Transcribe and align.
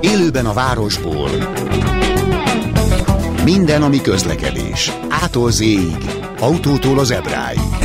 Élőben 0.00 0.46
a 0.46 0.52
városból 0.52 1.30
Minden, 3.44 3.82
ami 3.82 4.00
közlekedés 4.00 4.92
Ától 5.08 5.50
z 5.50 5.64
autótól 6.40 6.98
az 6.98 7.10
ebráig 7.10 7.75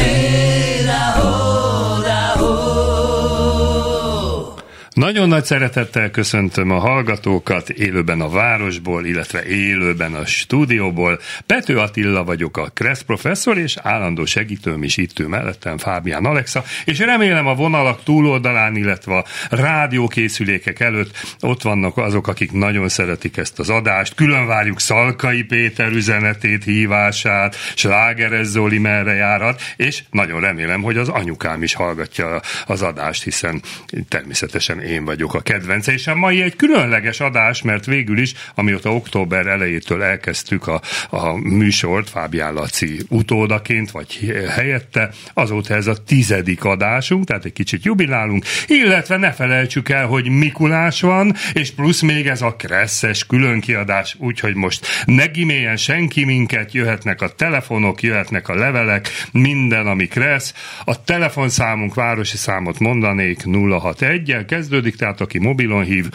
Nagyon 5.02 5.28
nagy 5.28 5.46
szeretettel 5.46 6.12
köszöntöm 6.12 6.72
a 6.72 6.80
hallgatókat 6.80 7.70
élőben 7.70 8.22
a 8.22 8.30
városból, 8.30 9.06
illetve 9.06 9.46
élőben 9.46 10.14
a 10.14 10.26
stúdióból. 10.26 11.20
Pető 11.46 11.78
Attila 11.78 12.24
vagyok 12.24 12.58
a 12.58 12.72
Kressz 12.74 13.02
professzor, 13.02 13.58
és 13.58 13.78
állandó 13.82 14.26
segítőm 14.26 14.84
is 14.84 14.98
itt 14.98 15.20
ül 15.20 15.28
mellettem 15.28 15.78
Fábián 15.78 16.26
Alexa, 16.26 16.64
és 16.86 17.00
remélem 17.00 17.48
a 17.48 17.56
vonalak 17.56 18.04
túloldalán, 18.04 18.76
illetve 18.76 19.16
a 19.18 19.26
rádiókészülékek 19.50 20.80
előtt 20.80 21.18
ott 21.40 21.62
vannak 21.62 21.98
azok, 21.98 22.28
akik 22.28 22.52
nagyon 22.52 22.90
szeretik 22.90 23.38
ezt 23.38 23.60
az 23.60 23.70
adást. 23.70 24.16
Külön 24.16 24.46
várjuk 24.46 24.80
Szalkai 24.80 25.44
Péter 25.44 25.92
üzenetét, 25.92 26.64
hívását, 26.64 27.56
Slágeres 27.76 28.46
Zoli 28.46 28.80
merre 28.80 29.14
járat, 29.14 29.62
és 29.76 30.04
nagyon 30.12 30.40
remélem, 30.40 30.82
hogy 30.82 30.98
az 30.98 31.10
anyukám 31.10 31.64
is 31.64 31.74
hallgatja 31.74 32.40
az 32.66 32.82
adást, 32.82 33.24
hiszen 33.24 33.62
természetesen 34.08 34.90
én 34.92 35.06
vagyok 35.06 35.34
a 35.34 35.40
kedvence, 35.40 35.94
és 35.94 36.08
a 36.08 36.16
mai 36.16 36.42
egy 36.42 36.56
különleges 36.56 37.20
adás, 37.20 37.62
mert 37.62 37.86
végül 37.86 38.18
is, 38.18 38.34
amióta 38.56 38.94
október 38.94 39.48
elejétől 39.48 40.04
elkezdtük 40.04 40.68
a, 40.68 40.82
a 41.10 41.34
műsort, 41.34 42.10
Fábián 42.10 42.54
Laci 42.54 43.02
utódaként, 43.10 43.92
vagy 43.92 44.34
helyette, 44.50 45.10
azóta 45.34 45.76
ez 45.76 45.88
a 45.88 46.04
tizedik 46.04 46.64
adásunk, 46.64 47.26
tehát 47.26 47.46
egy 47.46 47.54
kicsit 47.54 47.86
jubilálunk, 47.86 48.46
illetve 48.68 49.18
ne 49.18 49.32
felejtsük 49.32 49.90
el, 49.90 50.06
hogy 50.06 50.30
Mikulás 50.30 51.02
van, 51.02 51.34
és 51.54 51.72
plusz 51.72 52.02
még 52.02 52.28
ez 52.28 52.42
a 52.42 52.56
kresszes 52.56 53.26
különkiadás, 53.26 54.16
úgyhogy 54.20 54.56
most 54.56 54.88
ne 55.06 55.26
gimélyen 55.26 55.78
senki 55.78 56.26
minket, 56.26 56.74
jöhetnek 56.74 57.22
a 57.22 57.30
telefonok, 57.30 58.02
jöhetnek 58.02 58.50
a 58.50 58.56
levelek, 58.56 59.10
minden, 59.32 59.88
ami 59.88 60.08
kressz. 60.08 60.54
A 60.86 61.04
telefonszámunk, 61.04 61.94
városi 61.94 62.38
számot 62.38 62.80
mondanék 62.80 63.40
061-el, 63.46 64.44
kezdődik, 64.48 64.71
tehát 64.98 65.22
aki 65.22 65.40
mobilon 65.40 65.84
hív 65.84 66.10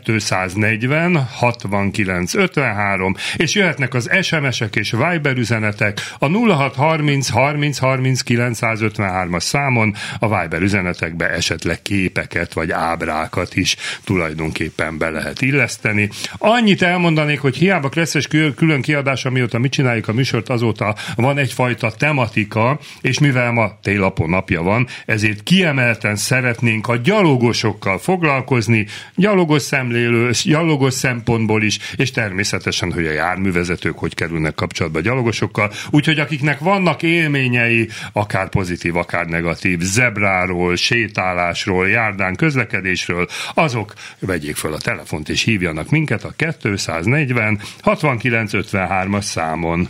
240 0.00 1.16
69 1.16 2.34
53, 2.34 3.14
és 3.36 3.54
jöhetnek 3.54 3.94
az 3.94 4.10
SMS-ek 4.22 4.76
és 4.76 4.90
Viber 4.90 5.36
üzenetek 5.36 6.00
a 6.18 6.28
0630 6.28 7.28
30 7.28 7.78
30 7.78 8.20
953-as 8.26 9.40
számon, 9.40 9.94
a 10.18 10.40
Viber 10.40 10.62
üzenetekbe 10.62 11.30
esetleg 11.30 11.82
képeket 11.82 12.52
vagy 12.52 12.70
ábrákat 12.70 13.56
is 13.56 13.76
tulajdonképpen 14.04 14.98
be 14.98 15.10
lehet 15.10 15.42
illeszteni. 15.42 16.08
Annyit 16.38 16.82
elmondanék, 16.82 17.40
hogy 17.40 17.56
hiába 17.56 17.88
kresszes 17.88 18.26
külön 18.56 18.82
kiadás, 18.82 19.24
amióta 19.24 19.58
mi 19.58 19.68
csináljuk 19.68 20.08
a 20.08 20.12
műsort, 20.12 20.48
azóta 20.48 20.94
van 21.16 21.38
egyfajta 21.38 21.90
tematika, 21.90 22.78
és 23.00 23.18
mivel 23.18 23.52
ma 23.52 23.78
télapon 23.82 24.28
napja 24.30 24.62
van, 24.62 24.86
ezért 25.06 25.42
kiemelten 25.42 26.16
szeretnénk 26.16 26.88
a 26.88 26.96
gyalogosokkal 26.96 27.93
dolgokkal 27.94 27.98
foglalkozni, 27.98 28.86
gyalogos 29.14 29.62
szemlélő, 29.62 30.30
gyalogos 30.44 30.94
szempontból 30.94 31.62
is, 31.62 31.78
és 31.96 32.10
természetesen, 32.10 32.92
hogy 32.92 33.06
a 33.06 33.12
járművezetők 33.12 33.98
hogy 33.98 34.14
kerülnek 34.14 34.54
kapcsolatba 34.54 34.98
a 34.98 35.02
gyalogosokkal. 35.02 35.72
Úgyhogy 35.90 36.18
akiknek 36.18 36.58
vannak 36.58 37.02
élményei, 37.02 37.88
akár 38.12 38.48
pozitív, 38.48 38.96
akár 38.96 39.26
negatív, 39.26 39.80
zebráról, 39.80 40.76
sétálásról, 40.76 41.88
járdán 41.88 42.34
közlekedésről, 42.34 43.28
azok 43.54 43.94
vegyék 44.18 44.56
fel 44.56 44.72
a 44.72 44.78
telefont 44.78 45.28
és 45.28 45.42
hívjanak 45.42 45.90
minket 45.90 46.24
a 46.24 46.34
240 46.62 47.60
6953-as 47.82 49.22
számon. 49.22 49.88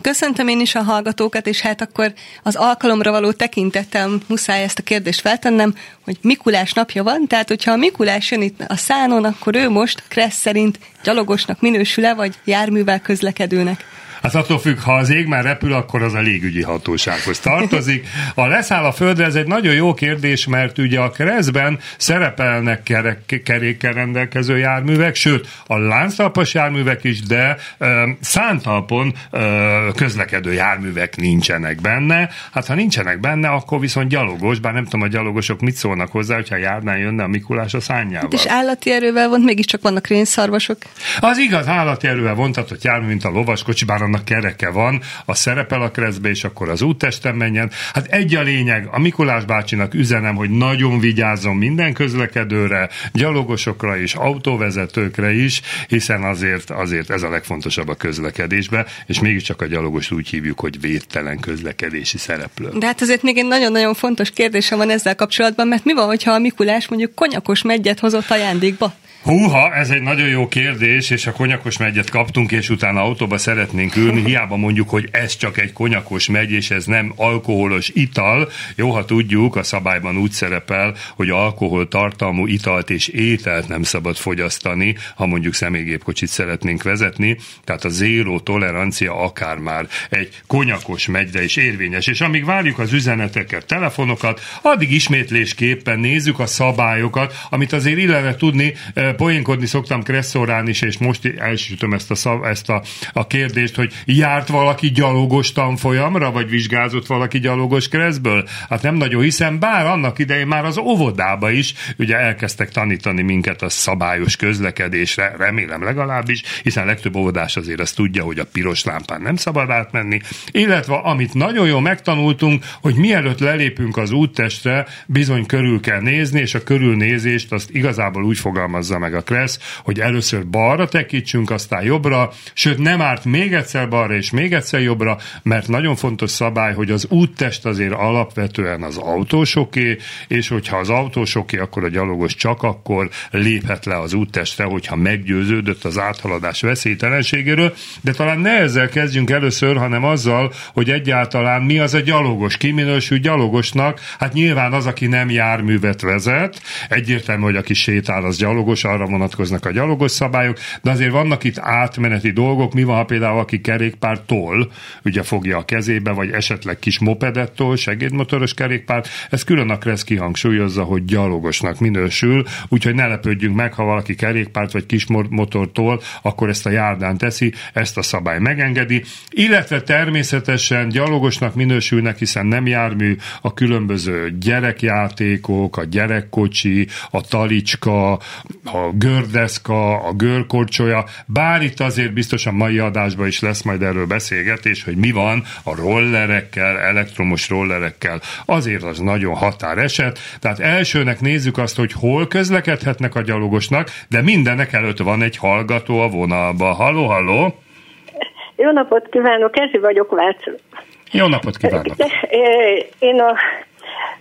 Köszöntöm 0.00 0.48
én 0.48 0.60
is 0.60 0.74
a 0.74 0.82
hallgatókat, 0.82 1.46
és 1.46 1.60
hát 1.60 1.80
akkor 1.80 2.12
az 2.42 2.56
alkalomra 2.56 3.10
való 3.10 3.32
tekintettel 3.32 4.10
muszáj 4.26 4.62
ezt 4.62 4.78
a 4.78 4.82
kérdést 4.82 5.20
feltennem, 5.20 5.74
hogy 6.04 6.18
Mikulás 6.20 6.72
napja 6.72 7.02
van, 7.02 7.26
tehát 7.26 7.48
hogyha 7.48 7.72
a 7.72 7.76
Mikulás 7.76 8.30
jön 8.30 8.42
itt 8.42 8.60
a 8.68 8.76
szánon, 8.76 9.24
akkor 9.24 9.54
ő 9.54 9.68
most 9.68 10.02
Kressz 10.08 10.40
szerint 10.40 10.78
gyalogosnak 11.04 11.60
minősül-e, 11.60 12.14
vagy 12.14 12.34
járművel 12.44 13.00
közlekedőnek? 13.00 13.84
Hát 14.22 14.34
attól 14.34 14.58
függ, 14.58 14.78
ha 14.78 14.92
az 14.92 15.10
ég 15.10 15.26
már 15.26 15.44
repül, 15.44 15.72
akkor 15.72 16.02
az 16.02 16.14
a 16.14 16.20
légügyi 16.20 16.62
hatósághoz 16.62 17.38
tartozik. 17.38 18.06
A 18.34 18.46
leszáll 18.46 18.84
a 18.84 18.92
földre, 18.92 19.24
ez 19.24 19.34
egy 19.34 19.46
nagyon 19.46 19.74
jó 19.74 19.94
kérdés, 19.94 20.46
mert 20.46 20.78
ugye 20.78 21.00
a 21.00 21.10
keresztben 21.10 21.78
szerepelnek 21.96 22.82
kerek, 22.82 23.42
kerékkel 23.44 23.92
rendelkező 23.92 24.58
járművek, 24.58 25.14
sőt, 25.14 25.48
a 25.66 25.78
lánctalpas 25.78 26.54
járművek 26.54 27.04
is, 27.04 27.20
de 27.20 27.56
ö, 27.78 28.08
szántalpon 28.20 29.14
ö, 29.30 29.88
közlekedő 29.96 30.52
járművek 30.52 31.16
nincsenek 31.16 31.80
benne. 31.80 32.28
Hát 32.52 32.66
ha 32.66 32.74
nincsenek 32.74 33.20
benne, 33.20 33.48
akkor 33.48 33.80
viszont 33.80 34.08
gyalogos, 34.08 34.58
bár 34.58 34.72
nem 34.72 34.84
tudom, 34.84 35.02
a 35.02 35.06
gyalogosok 35.06 35.60
mit 35.60 35.74
szólnak 35.74 36.12
hozzá, 36.12 36.34
hogyha 36.34 36.56
járdán 36.56 36.98
jönne 36.98 37.22
a 37.22 37.28
Mikulás 37.28 37.74
a 37.74 37.80
szányával. 37.80 38.20
Hát 38.20 38.32
és 38.32 38.46
állati 38.46 38.92
erővel 38.92 39.28
vont, 39.28 39.44
mégiscsak 39.44 39.82
vannak 39.82 40.06
rénszarvasok. 40.06 40.76
Az 41.20 41.38
igaz, 41.38 41.66
állati 41.66 42.06
erővel 42.06 42.34
vontatott 42.34 42.82
jármű, 42.82 43.06
mint 43.06 43.24
a 43.24 43.30
lovaskocsi, 43.30 43.84
bár 43.84 44.10
annak 44.12 44.24
kereke 44.24 44.70
van, 44.70 45.00
a 45.24 45.34
szerepel 45.34 45.82
a 45.82 45.90
kreszbe, 45.90 46.28
és 46.28 46.44
akkor 46.44 46.68
az 46.68 46.82
úttesten 46.82 47.34
menjen. 47.34 47.70
Hát 47.92 48.06
egy 48.06 48.34
a 48.34 48.42
lényeg, 48.42 48.88
a 48.90 48.98
Mikulás 48.98 49.44
bácsinak 49.44 49.94
üzenem, 49.94 50.34
hogy 50.34 50.50
nagyon 50.50 51.00
vigyázzon 51.00 51.56
minden 51.56 51.92
közlekedőre, 51.92 52.88
gyalogosokra 53.12 53.98
és 53.98 54.14
autóvezetőkre 54.14 55.32
is, 55.32 55.60
hiszen 55.88 56.22
azért, 56.22 56.70
azért 56.70 57.10
ez 57.10 57.22
a 57.22 57.30
legfontosabb 57.30 57.88
a 57.88 57.94
közlekedésbe, 57.94 58.86
és 59.06 59.20
mégiscsak 59.20 59.62
a 59.62 59.66
gyalogos 59.66 60.10
úgy 60.10 60.28
hívjuk, 60.28 60.60
hogy 60.60 60.80
védtelen 60.80 61.40
közlekedési 61.40 62.18
szereplő. 62.18 62.68
De 62.78 62.86
hát 62.86 63.00
azért 63.00 63.22
még 63.22 63.38
egy 63.38 63.46
nagyon-nagyon 63.46 63.94
fontos 63.94 64.30
kérdésem 64.30 64.78
van 64.78 64.90
ezzel 64.90 65.14
kapcsolatban, 65.14 65.68
mert 65.68 65.84
mi 65.84 65.94
van, 65.94 66.06
hogyha 66.06 66.32
a 66.32 66.38
Mikulás 66.38 66.88
mondjuk 66.88 67.14
konyakos 67.14 67.62
megyet 67.62 67.98
hozott 67.98 68.30
ajándékba? 68.30 68.94
Húha, 69.22 69.74
ez 69.74 69.90
egy 69.90 70.02
nagyon 70.02 70.28
jó 70.28 70.48
kérdés, 70.48 71.10
és 71.10 71.26
a 71.26 71.32
konyakos 71.32 71.78
megyet 71.78 72.10
kaptunk, 72.10 72.52
és 72.52 72.70
utána 72.70 73.00
autóba 73.00 73.38
szeretnénk 73.38 73.94
ülni. 74.02 74.24
Hiába 74.24 74.56
mondjuk, 74.56 74.88
hogy 74.88 75.08
ez 75.10 75.36
csak 75.36 75.58
egy 75.58 75.72
konyakos 75.72 76.28
megy, 76.28 76.50
és 76.50 76.70
ez 76.70 76.84
nem 76.84 77.12
alkoholos 77.16 77.90
ital. 77.94 78.50
Jó, 78.76 78.90
ha 78.90 79.04
tudjuk, 79.04 79.56
a 79.56 79.62
szabályban 79.62 80.16
úgy 80.16 80.30
szerepel, 80.30 80.94
hogy 81.16 81.30
alkohol 81.30 81.88
tartalmú 81.88 82.46
italt 82.46 82.90
és 82.90 83.08
ételt 83.08 83.68
nem 83.68 83.82
szabad 83.82 84.16
fogyasztani, 84.16 84.96
ha 85.14 85.26
mondjuk 85.26 85.54
személygépkocsit 85.54 86.28
szeretnénk 86.28 86.82
vezetni. 86.82 87.36
Tehát 87.64 87.84
a 87.84 87.88
zéró 87.88 88.40
tolerancia 88.40 89.20
akár 89.20 89.56
már 89.56 89.88
egy 90.10 90.28
konyakos 90.46 91.06
megyre 91.06 91.44
is 91.44 91.56
érvényes. 91.56 92.06
És 92.06 92.20
amíg 92.20 92.44
várjuk 92.44 92.78
az 92.78 92.92
üzeneteket, 92.92 93.66
telefonokat, 93.66 94.40
addig 94.62 94.92
ismétlésképpen 94.92 95.98
nézzük 95.98 96.38
a 96.38 96.46
szabályokat, 96.46 97.34
amit 97.50 97.72
azért 97.72 97.98
illene 97.98 98.34
tudni 98.34 98.74
eh, 98.94 99.12
poénkodni 99.12 99.66
szoktam 99.66 100.02
Kresszorán 100.02 100.68
is, 100.68 100.80
és 100.80 100.98
most 100.98 101.26
elsütöm 101.38 101.92
ezt, 101.92 102.10
a, 102.10 102.14
szav, 102.14 102.44
ezt 102.44 102.68
a, 102.68 102.82
a 103.12 103.26
kérdést, 103.26 103.74
hogy 103.74 103.91
járt 104.04 104.48
valaki 104.48 104.90
gyalogos 104.90 105.52
tanfolyamra, 105.52 106.30
vagy 106.30 106.48
vizsgázott 106.48 107.06
valaki 107.06 107.38
gyalogos 107.38 107.88
Kresszből? 107.88 108.48
Hát 108.68 108.82
nem 108.82 108.94
nagyon 108.94 109.22
hiszem, 109.22 109.58
bár 109.58 109.86
annak 109.86 110.18
idején 110.18 110.46
már 110.46 110.64
az 110.64 110.78
óvodába 110.78 111.50
is 111.50 111.74
ugye 111.98 112.16
elkezdtek 112.16 112.70
tanítani 112.70 113.22
minket 113.22 113.62
a 113.62 113.68
szabályos 113.68 114.36
közlekedésre, 114.36 115.34
remélem 115.38 115.82
legalábbis, 115.82 116.42
hiszen 116.62 116.86
legtöbb 116.86 117.16
óvodás 117.16 117.56
azért 117.56 117.80
azt 117.80 117.96
tudja, 117.96 118.24
hogy 118.24 118.38
a 118.38 118.46
piros 118.52 118.84
lámpán 118.84 119.22
nem 119.22 119.36
szabad 119.36 119.70
átmenni, 119.70 120.20
illetve 120.50 120.94
amit 120.94 121.34
nagyon 121.34 121.66
jól 121.66 121.80
megtanultunk, 121.80 122.64
hogy 122.80 122.94
mielőtt 122.94 123.38
lelépünk 123.38 123.96
az 123.96 124.10
úttestre, 124.10 124.86
bizony 125.06 125.46
körül 125.46 125.80
kell 125.80 126.00
nézni, 126.00 126.40
és 126.40 126.54
a 126.54 126.62
körülnézést 126.62 127.52
azt 127.52 127.70
igazából 127.70 128.24
úgy 128.24 128.38
fogalmazza 128.38 128.98
meg 128.98 129.14
a 129.14 129.22
Kressz, 129.22 129.58
hogy 129.84 130.00
először 130.00 130.46
balra 130.46 130.88
tekítsünk, 130.88 131.50
aztán 131.50 131.82
jobbra, 131.82 132.32
sőt 132.54 132.78
nem 132.78 133.00
árt 133.00 133.24
még 133.24 133.54
egyszer 133.54 133.81
balra 133.88 134.14
és 134.14 134.30
még 134.30 134.52
egyszer 134.52 134.80
jobbra, 134.80 135.18
mert 135.42 135.68
nagyon 135.68 135.96
fontos 135.96 136.30
szabály, 136.30 136.74
hogy 136.74 136.90
az 136.90 137.06
úttest 137.08 137.66
azért 137.66 137.92
alapvetően 137.92 138.82
az 138.82 138.96
autósoké, 138.96 139.96
és 140.28 140.48
hogyha 140.48 140.76
az 140.76 140.90
autósoké, 140.90 141.58
akkor 141.58 141.84
a 141.84 141.88
gyalogos 141.88 142.34
csak 142.34 142.62
akkor 142.62 143.10
léphet 143.30 143.84
le 143.84 143.98
az 143.98 144.12
úttestre, 144.14 144.64
hogyha 144.64 144.96
meggyőződött 144.96 145.84
az 145.84 145.98
áthaladás 145.98 146.60
veszélytelenségéről, 146.60 147.74
de 148.00 148.12
talán 148.12 148.38
ne 148.38 148.58
ezzel 148.58 148.88
kezdjünk 148.88 149.30
először, 149.30 149.76
hanem 149.76 150.04
azzal, 150.04 150.52
hogy 150.72 150.90
egyáltalán 150.90 151.62
mi 151.62 151.78
az 151.78 151.94
a 151.94 152.00
gyalogos, 152.00 152.56
ki 152.56 152.70
minősül 152.70 153.18
gyalogosnak, 153.18 154.00
hát 154.18 154.32
nyilván 154.32 154.72
az, 154.72 154.86
aki 154.86 155.06
nem 155.06 155.30
járművet 155.30 156.00
vezet, 156.00 156.62
egyértelmű, 156.88 157.42
hogy 157.42 157.56
aki 157.56 157.74
sétál, 157.74 158.24
az 158.24 158.36
gyalogos, 158.36 158.84
arra 158.84 159.06
vonatkoznak 159.06 159.66
a 159.66 159.70
gyalogos 159.70 160.10
szabályok, 160.10 160.58
de 160.82 160.90
azért 160.90 161.10
vannak 161.10 161.44
itt 161.44 161.58
átmeneti 161.58 162.30
dolgok. 162.30 162.74
Mi 162.74 162.82
van, 162.82 162.96
ha 162.96 163.04
például 163.04 163.38
aki 163.38 163.60
kerékpártól, 163.72 164.72
ugye 165.04 165.22
fogja 165.22 165.58
a 165.58 165.64
kezébe, 165.64 166.10
vagy 166.10 166.30
esetleg 166.30 166.78
kis 166.78 166.98
mopedettól, 166.98 167.76
segédmotoros 167.76 168.54
kerékpárt, 168.54 169.08
ez 169.30 169.44
külön 169.44 169.70
a 169.70 169.78
Kressz 169.78 170.04
kihangsúlyozza, 170.04 170.82
hogy 170.82 171.04
gyalogosnak 171.04 171.78
minősül, 171.78 172.44
úgyhogy 172.68 172.94
ne 172.94 173.06
lepődjünk 173.06 173.56
meg, 173.56 173.72
ha 173.72 173.84
valaki 173.84 174.14
kerékpárt 174.14 174.72
vagy 174.72 174.86
kis 174.86 175.06
motortól, 175.06 176.00
akkor 176.22 176.48
ezt 176.48 176.66
a 176.66 176.70
járdán 176.70 177.16
teszi, 177.18 177.52
ezt 177.72 177.98
a 177.98 178.02
szabály 178.02 178.38
megengedi, 178.38 179.02
illetve 179.30 179.82
természetesen 179.82 180.88
gyalogosnak 180.88 181.54
minősülnek, 181.54 182.18
hiszen 182.18 182.46
nem 182.46 182.66
jármű 182.66 183.16
a 183.40 183.54
különböző 183.54 184.36
gyerekjátékok, 184.40 185.76
a 185.76 185.84
gyerekkocsi, 185.84 186.88
a 187.10 187.20
talicska, 187.20 188.12
a 188.64 188.92
gördeszka, 188.94 190.02
a 190.02 190.12
görkorcsolya, 190.12 191.04
bár 191.26 191.62
itt 191.62 191.80
azért 191.80 192.12
biztosan 192.12 192.54
mai 192.54 192.78
adásban 192.78 193.26
is 193.26 193.40
lesz 193.40 193.51
majd 193.60 193.82
erről 193.82 194.06
beszélgetés, 194.06 194.84
hogy 194.84 194.96
mi 194.96 195.10
van 195.10 195.42
a 195.64 195.76
rollerekkel, 195.76 196.78
elektromos 196.78 197.48
rollerekkel. 197.48 198.20
Azért 198.46 198.82
az 198.82 198.98
nagyon 198.98 199.34
határeset. 199.34 200.18
Tehát 200.40 200.58
elsőnek 200.58 201.20
nézzük 201.20 201.58
azt, 201.58 201.76
hogy 201.76 201.92
hol 201.92 202.26
közlekedhetnek 202.26 203.14
a 203.14 203.22
gyalogosnak, 203.22 203.88
de 204.08 204.22
mindenek 204.22 204.72
előtt 204.72 204.98
van 204.98 205.22
egy 205.22 205.36
hallgató 205.36 206.00
a 206.00 206.08
vonalba. 206.08 206.72
Halló, 206.72 207.06
halló! 207.06 207.54
Jó 208.56 208.70
napot 208.70 209.08
kívánok, 209.10 209.58
Ezi 209.58 209.78
vagyok 209.78 210.10
Vácról. 210.10 210.58
Jó 211.12 211.26
napot 211.26 211.56
kívánok! 211.56 211.94
Én 212.98 213.20
a 213.20 213.34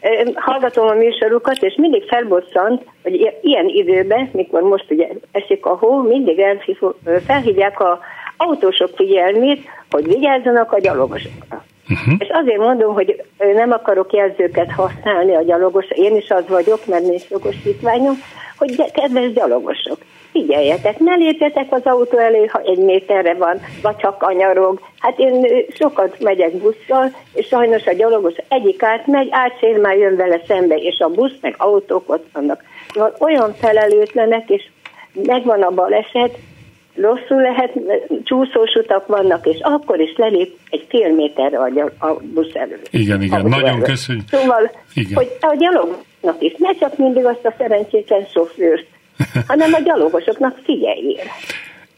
én 0.01 0.33
hallgatom 0.35 0.87
a 0.87 0.93
műsorukat, 0.93 1.63
és 1.63 1.75
mindig 1.77 2.03
felbosszant, 2.07 2.83
hogy 3.03 3.37
ilyen 3.41 3.67
időben, 3.67 4.29
mikor 4.33 4.61
most 4.61 4.85
ugye 4.89 5.07
esik 5.31 5.65
a 5.65 5.75
hó, 5.75 6.01
mindig 6.01 6.45
felhívják 7.25 7.79
a 7.79 7.99
autósok 8.47 8.89
figyelmét, 8.95 9.67
hogy 9.89 10.07
vigyázzanak 10.07 10.71
a 10.71 10.79
gyalogosokra. 10.79 11.63
Uh-huh. 11.89 12.13
És 12.17 12.27
azért 12.29 12.59
mondom, 12.59 12.93
hogy 12.93 13.23
nem 13.37 13.71
akarok 13.71 14.13
jelzőket 14.13 14.71
használni 14.71 15.35
a 15.35 15.43
gyalogos, 15.43 15.85
én 15.89 16.15
is 16.15 16.29
az 16.29 16.47
vagyok, 16.47 16.85
mert 16.85 17.03
nincs 17.03 17.29
jogosítványom, 17.29 18.15
hogy 18.57 18.91
kedves 18.91 19.31
gyalogosok, 19.33 19.97
figyeljetek, 20.31 20.99
ne 20.99 21.15
lépjetek 21.15 21.67
az 21.69 21.81
autó 21.83 22.17
elé, 22.17 22.45
ha 22.45 22.61
egy 22.65 22.77
méterre 22.77 23.33
van, 23.33 23.59
vagy 23.81 23.95
csak 23.95 24.17
kanyarog. 24.17 24.79
Hát 24.99 25.19
én 25.19 25.65
sokat 25.77 26.19
megyek 26.19 26.51
busszal, 26.51 27.15
és 27.33 27.47
sajnos 27.47 27.85
a 27.85 27.93
gyalogos 27.93 28.33
egyik 28.47 28.83
átmegy, 28.83 29.27
átsér 29.31 29.77
már 29.77 29.97
jön 29.97 30.15
vele 30.15 30.41
szembe, 30.47 30.75
és 30.75 30.99
a 30.99 31.09
busz 31.09 31.35
meg 31.41 31.55
autók 31.57 32.09
ott 32.09 32.25
vannak. 32.33 32.63
Olyan 33.19 33.53
felelőtlenek, 33.53 34.49
és 34.49 34.63
megvan 35.13 35.61
a 35.61 35.69
baleset, 35.69 36.37
rosszul 36.95 37.41
lehet, 37.41 37.73
csúszós 38.23 38.73
utak 38.75 39.07
vannak, 39.07 39.45
és 39.45 39.57
akkor 39.61 39.99
is 39.99 40.13
lelép 40.17 40.57
egy 40.69 40.85
fél 40.89 41.13
méterre 41.13 41.57
a, 41.57 42.05
a 42.07 42.21
busz 42.33 42.53
elő. 42.53 42.79
Igen, 42.89 43.21
igen, 43.21 43.45
nagyon 43.45 43.67
elő. 43.67 43.81
köszönjük. 43.81 44.27
Szóval, 44.27 44.71
igen. 44.93 45.13
hogy 45.13 45.31
a 45.39 45.55
gyalognak 45.55 46.41
is, 46.41 46.53
ne 46.57 46.73
csak 46.73 46.97
mindig 46.97 47.25
azt 47.25 47.45
a 47.45 47.53
szerencsétlen 47.57 48.25
sofőrt, 48.33 48.85
hanem 49.47 49.73
a 49.73 49.79
gyalogosoknak 49.79 50.57
figyeljél. 50.63 51.23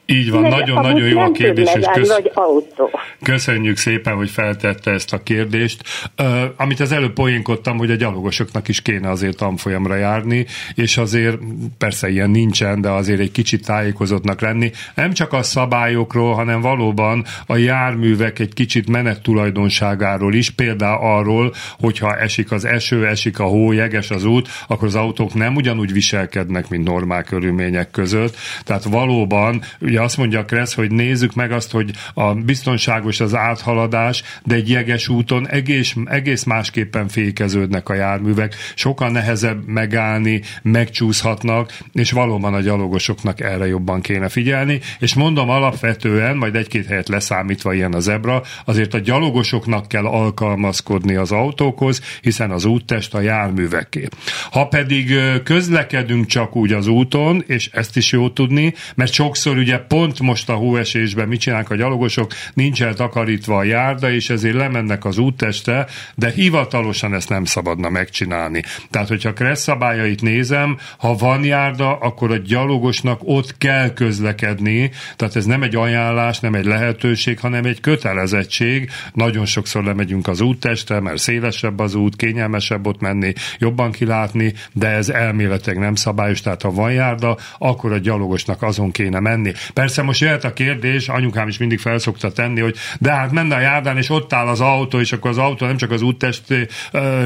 Így 0.05 0.31
van, 0.31 0.41
nagyon-nagyon 0.41 1.07
jó 1.07 1.19
a 1.19 1.31
kérdés. 1.31 1.69
És 1.73 1.85
kösz... 1.93 2.09
autó. 2.33 2.89
Köszönjük 3.21 3.77
szépen, 3.77 4.15
hogy 4.15 4.29
feltette 4.29 4.91
ezt 4.91 5.13
a 5.13 5.23
kérdést. 5.23 5.83
Uh, 6.17 6.41
amit 6.57 6.79
az 6.79 6.91
előbb 6.91 7.13
poénkodtam, 7.13 7.77
hogy 7.77 7.91
a 7.91 7.95
gyalogosoknak 7.95 8.67
is 8.67 8.81
kéne 8.81 9.09
azért 9.09 9.37
tanfolyamra 9.37 9.95
járni, 9.95 10.45
és 10.75 10.97
azért 10.97 11.37
persze 11.77 12.09
ilyen 12.09 12.29
nincsen, 12.29 12.81
de 12.81 12.89
azért 12.89 13.19
egy 13.19 13.31
kicsit 13.31 13.65
tájékozottnak 13.65 14.41
lenni. 14.41 14.71
Nem 14.95 15.13
csak 15.13 15.33
a 15.33 15.43
szabályokról, 15.43 16.33
hanem 16.33 16.61
valóban 16.61 17.25
a 17.45 17.55
járművek 17.55 18.39
egy 18.39 18.53
kicsit 18.53 18.89
menettulajdonságáról 18.89 20.33
is, 20.33 20.49
például 20.49 21.01
arról, 21.03 21.53
hogyha 21.79 22.17
esik 22.17 22.51
az 22.51 22.65
eső, 22.65 23.07
esik 23.07 23.39
a 23.39 23.43
hó, 23.43 23.71
jeges 23.71 24.11
az 24.11 24.25
út, 24.25 24.49
akkor 24.67 24.87
az 24.87 24.95
autók 24.95 25.33
nem 25.33 25.55
ugyanúgy 25.55 25.93
viselkednek, 25.93 26.69
mint 26.69 26.87
normál 26.87 27.23
körülmények 27.23 27.91
között. 27.91 28.35
Tehát 28.63 28.83
valóban 28.83 29.61
ugye 29.93 30.01
azt 30.01 30.17
mondja 30.17 30.39
a 30.39 30.45
Kressz, 30.45 30.73
hogy 30.73 30.91
nézzük 30.91 31.33
meg 31.33 31.51
azt, 31.51 31.71
hogy 31.71 31.91
a 32.13 32.33
biztonságos 32.33 33.19
az 33.19 33.35
áthaladás, 33.35 34.23
de 34.43 34.55
egy 34.55 34.69
jeges 34.69 35.07
úton 35.07 35.47
egész, 35.47 35.95
egész 36.05 36.43
másképpen 36.43 37.07
fékeződnek 37.07 37.89
a 37.89 37.93
járművek, 37.93 38.55
sokkal 38.75 39.09
nehezebb 39.09 39.67
megállni, 39.67 40.41
megcsúszhatnak, 40.61 41.77
és 41.91 42.11
valóban 42.11 42.53
a 42.53 42.59
gyalogosoknak 42.59 43.39
erre 43.39 43.67
jobban 43.67 44.01
kéne 44.01 44.29
figyelni, 44.29 44.79
és 44.99 45.13
mondom 45.13 45.49
alapvetően, 45.49 46.37
majd 46.37 46.55
egy-két 46.55 46.85
helyet 46.85 47.09
leszámítva 47.09 47.73
ilyen 47.73 47.93
a 47.93 47.99
zebra, 47.99 48.41
azért 48.65 48.93
a 48.93 48.99
gyalogosoknak 48.99 49.87
kell 49.87 50.05
alkalmazkodni 50.05 51.15
az 51.15 51.31
autókhoz, 51.31 52.01
hiszen 52.21 52.51
az 52.51 52.65
úttest 52.65 53.13
a 53.13 53.21
járműveké. 53.21 54.07
Ha 54.51 54.67
pedig 54.67 55.15
közlekedünk 55.43 56.25
csak 56.25 56.55
úgy 56.55 56.71
az 56.71 56.87
úton, 56.87 57.43
és 57.47 57.69
ezt 57.71 57.97
is 57.97 58.11
jó 58.11 58.29
tudni, 58.29 58.73
mert 58.95 59.11
sokszor 59.11 59.57
ugye 59.57 59.81
pont 59.87 60.19
most 60.19 60.49
a 60.49 60.53
hóesésben 60.53 61.27
mit 61.27 61.39
csinálnak 61.39 61.69
a 61.69 61.75
gyalogosok, 61.75 62.31
nincs 62.53 62.83
eltakarítva 62.83 63.57
a 63.57 63.63
járda, 63.63 64.11
és 64.11 64.29
ezért 64.29 64.55
lemennek 64.55 65.05
az 65.05 65.17
útteste, 65.17 65.87
de 66.15 66.31
hivatalosan 66.31 67.13
ezt 67.13 67.29
nem 67.29 67.45
szabadna 67.45 67.89
megcsinálni. 67.89 68.63
Tehát, 68.89 69.07
hogyha 69.07 69.33
Kressz 69.33 69.61
szabályait 69.61 70.21
nézem, 70.21 70.77
ha 70.97 71.15
van 71.15 71.43
járda, 71.43 71.97
akkor 71.97 72.31
a 72.31 72.37
gyalogosnak 72.37 73.19
ott 73.23 73.57
kell 73.57 73.93
közlekedni, 73.93 74.91
tehát 75.15 75.35
ez 75.35 75.45
nem 75.45 75.63
egy 75.63 75.75
ajánlás, 75.75 76.39
nem 76.39 76.53
egy 76.53 76.65
lehetőség, 76.65 77.39
hanem 77.39 77.65
egy 77.65 77.81
kötelezettség. 77.81 78.89
Nagyon 79.13 79.45
sokszor 79.45 79.83
lemegyünk 79.83 80.27
az 80.27 80.41
útteste, 80.41 80.99
mert 80.99 81.17
szélesebb 81.17 81.79
az 81.79 81.95
út, 81.95 82.15
kényelmesebb 82.15 82.87
ott 82.87 83.01
menni, 83.01 83.33
jobban 83.57 83.91
kilátni, 83.91 84.53
de 84.73 84.87
ez 84.87 85.09
elméletileg 85.09 85.79
nem 85.79 85.95
szabályos, 85.95 86.41
tehát 86.41 86.61
ha 86.61 86.71
van 86.71 86.91
járda, 86.91 87.37
akkor 87.57 87.91
a 87.91 87.97
gyalogosnak 87.97 88.61
azon 88.61 88.91
kéne 88.91 89.19
menni. 89.19 89.51
Persze 89.73 90.01
most 90.01 90.21
jöhet 90.21 90.43
a 90.43 90.53
kérdés, 90.53 91.07
anyukám 91.07 91.47
is 91.47 91.57
mindig 91.57 91.79
felszokta 91.79 92.31
tenni, 92.31 92.61
hogy 92.61 92.75
de 92.99 93.11
hát 93.11 93.31
menne 93.31 93.55
a 93.55 93.59
járdán, 93.59 93.97
és 93.97 94.09
ott 94.09 94.33
áll 94.33 94.47
az 94.47 94.61
autó, 94.61 94.99
és 94.99 95.11
akkor 95.11 95.29
az 95.29 95.37
autó 95.37 95.65
nem 95.65 95.77
csak 95.77 95.91
az 95.91 96.01
úttest 96.01 96.43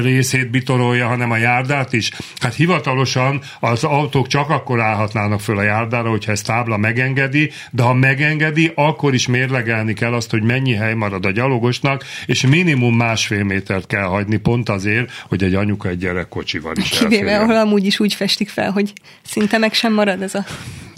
részét 0.00 0.50
bitorolja, 0.50 1.06
hanem 1.06 1.30
a 1.30 1.36
járdát 1.36 1.92
is. 1.92 2.10
Hát 2.38 2.54
hivatalosan 2.54 3.40
az 3.60 3.84
autók 3.84 4.26
csak 4.26 4.50
akkor 4.50 4.80
állhatnának 4.80 5.40
föl 5.40 5.58
a 5.58 5.62
járdára, 5.62 6.10
hogyha 6.10 6.32
ez 6.32 6.42
tábla 6.42 6.76
megengedi, 6.76 7.50
de 7.70 7.82
ha 7.82 7.94
megengedi, 7.94 8.72
akkor 8.74 9.14
is 9.14 9.26
mérlegelni 9.26 9.92
kell 9.92 10.12
azt, 10.12 10.30
hogy 10.30 10.42
mennyi 10.42 10.74
hely 10.74 10.94
marad 10.94 11.26
a 11.26 11.30
gyalogosnak, 11.30 12.04
és 12.26 12.46
minimum 12.46 12.96
másfél 12.96 13.44
métert 13.44 13.86
kell 13.86 14.06
hagyni, 14.06 14.36
pont 14.36 14.68
azért, 14.68 15.10
hogy 15.28 15.42
egy 15.42 15.54
anyuka 15.54 15.88
egy 15.88 15.98
gyerekkocsival 15.98 16.76
is 16.76 16.88
Kivéve, 16.88 17.40
ahol 17.40 17.56
amúgy 17.56 17.84
is 17.84 18.00
úgy 18.00 18.14
festik 18.14 18.48
fel, 18.48 18.70
hogy 18.70 18.92
szinte 19.22 19.58
meg 19.58 19.72
sem 19.72 19.92
marad 19.92 20.22
ez 20.22 20.34
a 20.34 20.44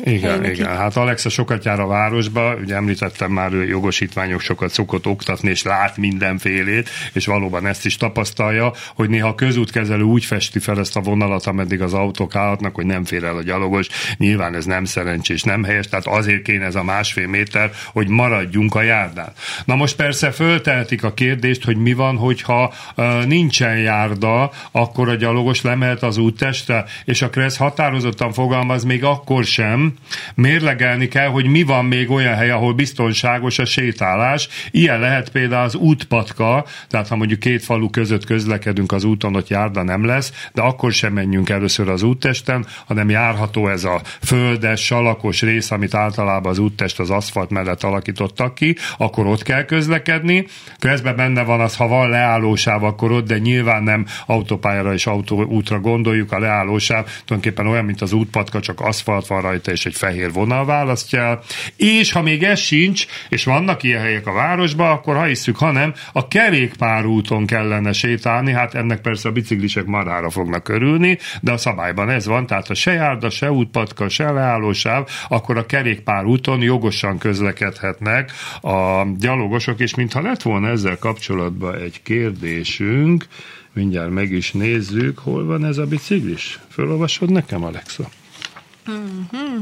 igen, 0.05 0.45
igen. 0.45 0.77
Hát 0.77 0.97
Alexa 0.97 1.29
sokat 1.29 1.65
jár 1.65 1.81
a 1.81 1.87
városba, 1.87 2.55
ugye 2.55 2.75
említettem 2.75 3.31
már, 3.31 3.53
ő 3.53 3.67
jogosítványok 3.67 4.41
sokat 4.41 4.71
szokott 4.71 5.07
oktatni, 5.07 5.51
és 5.51 5.63
lát 5.63 5.97
mindenfélét, 5.97 6.89
és 7.13 7.27
valóban 7.27 7.67
ezt 7.67 7.87
is 7.87 7.97
tapasztalja, 7.97 8.73
hogy 8.95 9.09
néha 9.09 9.29
a 9.29 9.35
közútkezelő 9.35 10.03
úgy 10.03 10.25
festi 10.25 10.59
fel 10.59 10.79
ezt 10.79 10.97
a 10.97 11.01
vonalat, 11.01 11.47
ameddig 11.47 11.83
az 11.83 11.95
autók 11.95 12.35
állhatnak, 12.35 12.75
hogy 12.75 12.87
nem 12.87 13.05
fér 13.05 13.25
el 13.25 13.37
a 13.37 13.43
gyalogos. 13.43 13.87
Nyilván 14.17 14.55
ez 14.55 14.65
nem 14.65 14.85
szerencsés, 14.85 15.43
nem 15.43 15.65
helyes, 15.65 15.89
tehát 15.89 16.07
azért 16.07 16.43
kéne 16.43 16.65
ez 16.65 16.75
a 16.75 16.83
másfél 16.83 17.27
méter, 17.27 17.71
hogy 17.93 18.09
maradjunk 18.09 18.75
a 18.75 18.83
járdán. 18.83 19.33
Na 19.65 19.75
most 19.75 19.97
persze 19.97 20.31
föltehetik 20.31 21.05
a 21.05 21.15
kérdést, 21.15 21.65
hogy 21.65 21.77
mi 21.77 21.93
van, 21.93 22.17
hogyha 22.17 22.73
uh, 22.97 23.25
nincsen 23.25 23.79
járda, 23.79 24.51
akkor 24.71 25.09
a 25.09 25.15
gyalogos 25.15 25.63
lemehet 25.63 26.03
az 26.03 26.17
úttestre, 26.17 26.85
és 27.05 27.23
a 27.23 27.31
Kressz 27.31 27.57
határozottan 27.57 28.33
fogalmaz 28.33 28.85
még 28.85 29.05
akkor 29.05 29.45
sem, 29.45 29.90
mérlegelni 30.35 31.09
kell, 31.09 31.29
hogy 31.29 31.47
mi 31.47 31.63
van 31.63 31.85
még 31.85 32.11
olyan 32.11 32.35
hely, 32.35 32.51
ahol 32.51 32.73
biztonságos 32.75 33.59
a 33.59 33.65
sétálás. 33.65 34.49
Ilyen 34.71 35.01
lehet 35.01 35.31
például 35.31 35.65
az 35.65 35.75
útpatka, 35.75 36.65
tehát 36.89 37.09
ha 37.09 37.17
mondjuk 37.17 37.41
két 37.41 37.65
falu 37.65 37.91
között 37.91 38.25
közlekedünk 38.25 38.93
az 38.93 39.05
úton, 39.05 39.37
ott 39.37 39.49
járda 39.49 39.83
nem 39.83 40.05
lesz, 40.05 40.49
de 40.53 40.63
akkor 40.63 40.93
sem 40.93 41.13
menjünk 41.13 41.49
először 41.49 41.89
az 41.89 42.03
úttesten, 42.03 42.67
hanem 42.87 43.11
járható 43.11 43.69
ez 43.69 43.85
a 43.85 44.01
földes, 44.23 44.85
salakos 44.85 45.43
rész, 45.43 45.71
amit 45.71 45.95
általában 45.95 46.51
az 46.51 46.59
úttest 46.59 47.01
az 47.01 47.11
aszfalt 47.11 47.51
mellett 47.51 47.83
alakítottak 47.83 48.55
ki, 48.55 48.77
akkor 48.99 49.27
ott 49.27 49.43
kell 49.43 49.65
közlekedni. 49.65 50.47
Közben 50.79 51.17
benne 51.17 51.43
van 51.43 51.61
az, 51.61 51.77
ha 51.77 51.89
van 51.89 52.09
leállósáv, 52.09 52.85
akkor 52.85 53.13
ott, 53.13 53.27
de 53.27 53.39
nyilván 53.39 53.83
nem 53.83 54.07
autópályára 54.27 54.93
és 54.93 55.07
autóútra 55.07 55.81
gondoljuk, 55.81 56.33
a 56.33 56.39
leállósáv 56.39 57.05
tulajdonképpen 57.25 57.67
olyan, 57.67 57.85
mint 57.85 58.01
az 58.01 58.13
útpatka, 58.13 58.61
csak 58.61 58.81
aszfalt 58.81 59.27
van 59.27 59.41
rajta, 59.41 59.71
és 59.71 59.80
és 59.81 59.87
egy 59.87 59.95
fehér 59.95 60.33
vonal 60.33 60.65
választja 60.65 61.21
el, 61.21 61.43
és 61.77 62.13
ha 62.13 62.23
még 62.23 62.43
ez 62.43 62.59
sincs, 62.59 63.07
és 63.29 63.45
vannak 63.45 63.83
ilyen 63.83 64.01
helyek 64.01 64.27
a 64.27 64.33
városban, 64.33 64.91
akkor 64.91 65.17
ha 65.17 65.25
hiszük, 65.25 65.57
ha 65.57 65.71
nem, 65.71 65.95
a 66.13 66.29
kerékpárúton 66.29 67.47
kellene 67.47 67.93
sétálni, 67.93 68.53
hát 68.53 68.75
ennek 68.75 69.01
persze 69.01 69.29
a 69.29 69.33
biciklisek 69.33 69.85
marára 69.85 70.31
fognak 70.31 70.69
örülni, 70.69 71.19
de 71.41 71.53
a 71.53 71.57
szabályban 71.57 72.11
ez 72.11 72.27
van, 72.27 72.47
tehát 72.47 72.71
a 72.71 72.75
se 72.75 72.93
járda, 72.93 73.31
se 73.31 73.53
útpatka, 73.53 74.09
se 74.09 74.31
leállósáv, 74.31 75.09
akkor 75.29 75.57
a 75.57 75.67
kerékpárúton 75.67 76.63
jogosan 76.63 77.19
közlekedhetnek 77.19 78.33
a 78.61 79.07
gyalogosok, 79.19 79.81
és 79.81 79.95
mintha 79.95 80.21
lett 80.21 80.43
volna 80.43 80.69
ezzel 80.69 80.99
kapcsolatban 80.99 81.75
egy 81.75 82.03
kérdésünk, 82.03 83.27
mindjárt 83.73 84.11
meg 84.11 84.31
is 84.31 84.53
nézzük, 84.53 85.19
hol 85.19 85.45
van 85.45 85.65
ez 85.65 85.79
a 85.79 85.87
biciklis. 85.87 86.59
Fölolvasod 86.69 87.31
nekem, 87.31 87.65
Alexa? 87.65 88.09
Mm-hmm. 88.91 89.59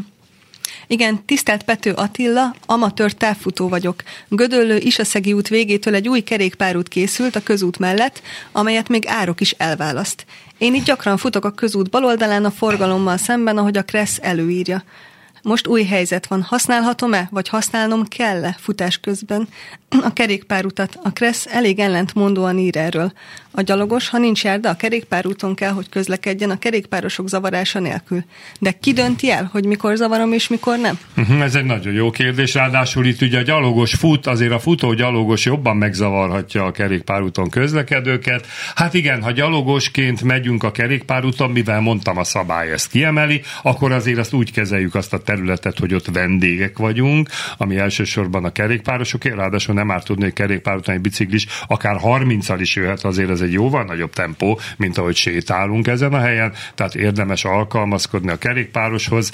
Igen, 0.86 1.24
tisztelt 1.24 1.62
Pető 1.62 1.92
Attila, 1.92 2.54
amatőr 2.66 3.12
távfutó 3.12 3.68
vagyok. 3.68 4.02
Gödöllő 4.28 4.76
Isaszegi 4.76 5.32
út 5.32 5.48
végétől 5.48 5.94
egy 5.94 6.08
új 6.08 6.20
kerékpárút 6.20 6.88
készült 6.88 7.36
a 7.36 7.42
közút 7.42 7.78
mellett, 7.78 8.22
amelyet 8.52 8.88
még 8.88 9.04
árok 9.06 9.40
is 9.40 9.50
elválaszt. 9.50 10.26
Én 10.58 10.74
itt 10.74 10.84
gyakran 10.84 11.16
futok 11.16 11.44
a 11.44 11.50
közút 11.50 11.90
baloldalán 11.90 12.44
a 12.44 12.50
forgalommal 12.50 13.16
szemben, 13.16 13.58
ahogy 13.58 13.76
a 13.76 13.82
Kressz 13.82 14.18
előírja. 14.22 14.82
Most 15.42 15.66
új 15.66 15.84
helyzet 15.84 16.26
van. 16.26 16.42
Használhatom-e, 16.42 17.28
vagy 17.30 17.48
használnom 17.48 18.04
kell-e 18.04 18.56
futás 18.58 18.98
közben? 18.98 19.48
A 20.08 20.12
kerékpárutat. 20.12 20.98
A 21.02 21.12
Kressz 21.12 21.46
elég 21.46 21.78
ellentmondóan 21.78 22.58
ír 22.58 22.76
erről. 22.76 23.12
A 23.50 23.62
gyalogos, 23.62 24.08
ha 24.08 24.18
nincs 24.18 24.44
járda, 24.44 24.68
a 24.68 24.76
kerékpárúton 24.76 25.54
kell, 25.54 25.72
hogy 25.72 25.88
közlekedjen 25.88 26.50
a 26.50 26.58
kerékpárosok 26.58 27.28
zavarása 27.28 27.78
nélkül. 27.78 28.24
De 28.60 28.72
ki 28.72 28.92
dönti 28.92 29.30
el, 29.30 29.48
hogy 29.52 29.64
mikor 29.64 29.96
zavarom 29.96 30.32
és 30.32 30.48
mikor 30.48 30.78
nem? 30.78 30.98
Uh-huh, 31.16 31.42
ez 31.42 31.54
egy 31.54 31.64
nagyon 31.64 31.92
jó 31.92 32.10
kérdés. 32.10 32.54
Ráadásul 32.54 33.06
itt 33.06 33.20
ugye 33.20 33.38
a 33.38 33.42
gyalogos 33.42 33.94
fut, 33.94 34.26
azért 34.26 34.52
a 34.52 34.58
futó 34.58 34.92
gyalogos 34.92 35.44
jobban 35.44 35.76
megzavarhatja 35.76 36.64
a 36.64 36.70
kerékpárúton 36.70 37.50
közlekedőket. 37.50 38.46
Hát 38.74 38.94
igen, 38.94 39.22
ha 39.22 39.30
gyalogosként 39.30 40.22
megyünk 40.22 40.62
a 40.62 40.70
kerékpárúton, 40.70 41.50
mivel 41.50 41.80
mondtam 41.80 42.18
a 42.18 42.24
szabály 42.24 42.72
ezt 42.72 42.90
kiemeli, 42.90 43.42
akkor 43.62 43.92
azért 43.92 44.18
azt 44.18 44.32
úgy 44.32 44.52
kezeljük 44.52 44.94
azt 44.94 45.12
a 45.12 45.18
területet, 45.28 45.78
hogy 45.78 45.94
ott 45.94 46.06
vendégek 46.12 46.78
vagyunk, 46.78 47.28
ami 47.56 47.76
elsősorban 47.76 48.44
a 48.44 48.52
kerékpárosok, 48.52 49.24
ráadásul 49.24 49.74
nem 49.74 49.86
már 49.86 50.02
tudni, 50.02 50.22
hogy 50.22 50.32
kerékpárúton 50.32 50.94
egy 50.94 51.00
biciklis 51.00 51.46
akár 51.66 51.96
30-al 52.02 52.56
is 52.60 52.76
jöhet, 52.76 53.04
azért 53.04 53.30
ez 53.30 53.40
egy 53.40 53.52
jóval 53.52 53.84
nagyobb 53.84 54.12
tempó, 54.12 54.60
mint 54.76 54.98
ahogy 54.98 55.16
sétálunk 55.16 55.86
ezen 55.86 56.12
a 56.12 56.20
helyen, 56.20 56.52
tehát 56.74 56.94
érdemes 56.94 57.44
alkalmazkodni 57.44 58.30
a 58.30 58.38
kerékpároshoz. 58.38 59.32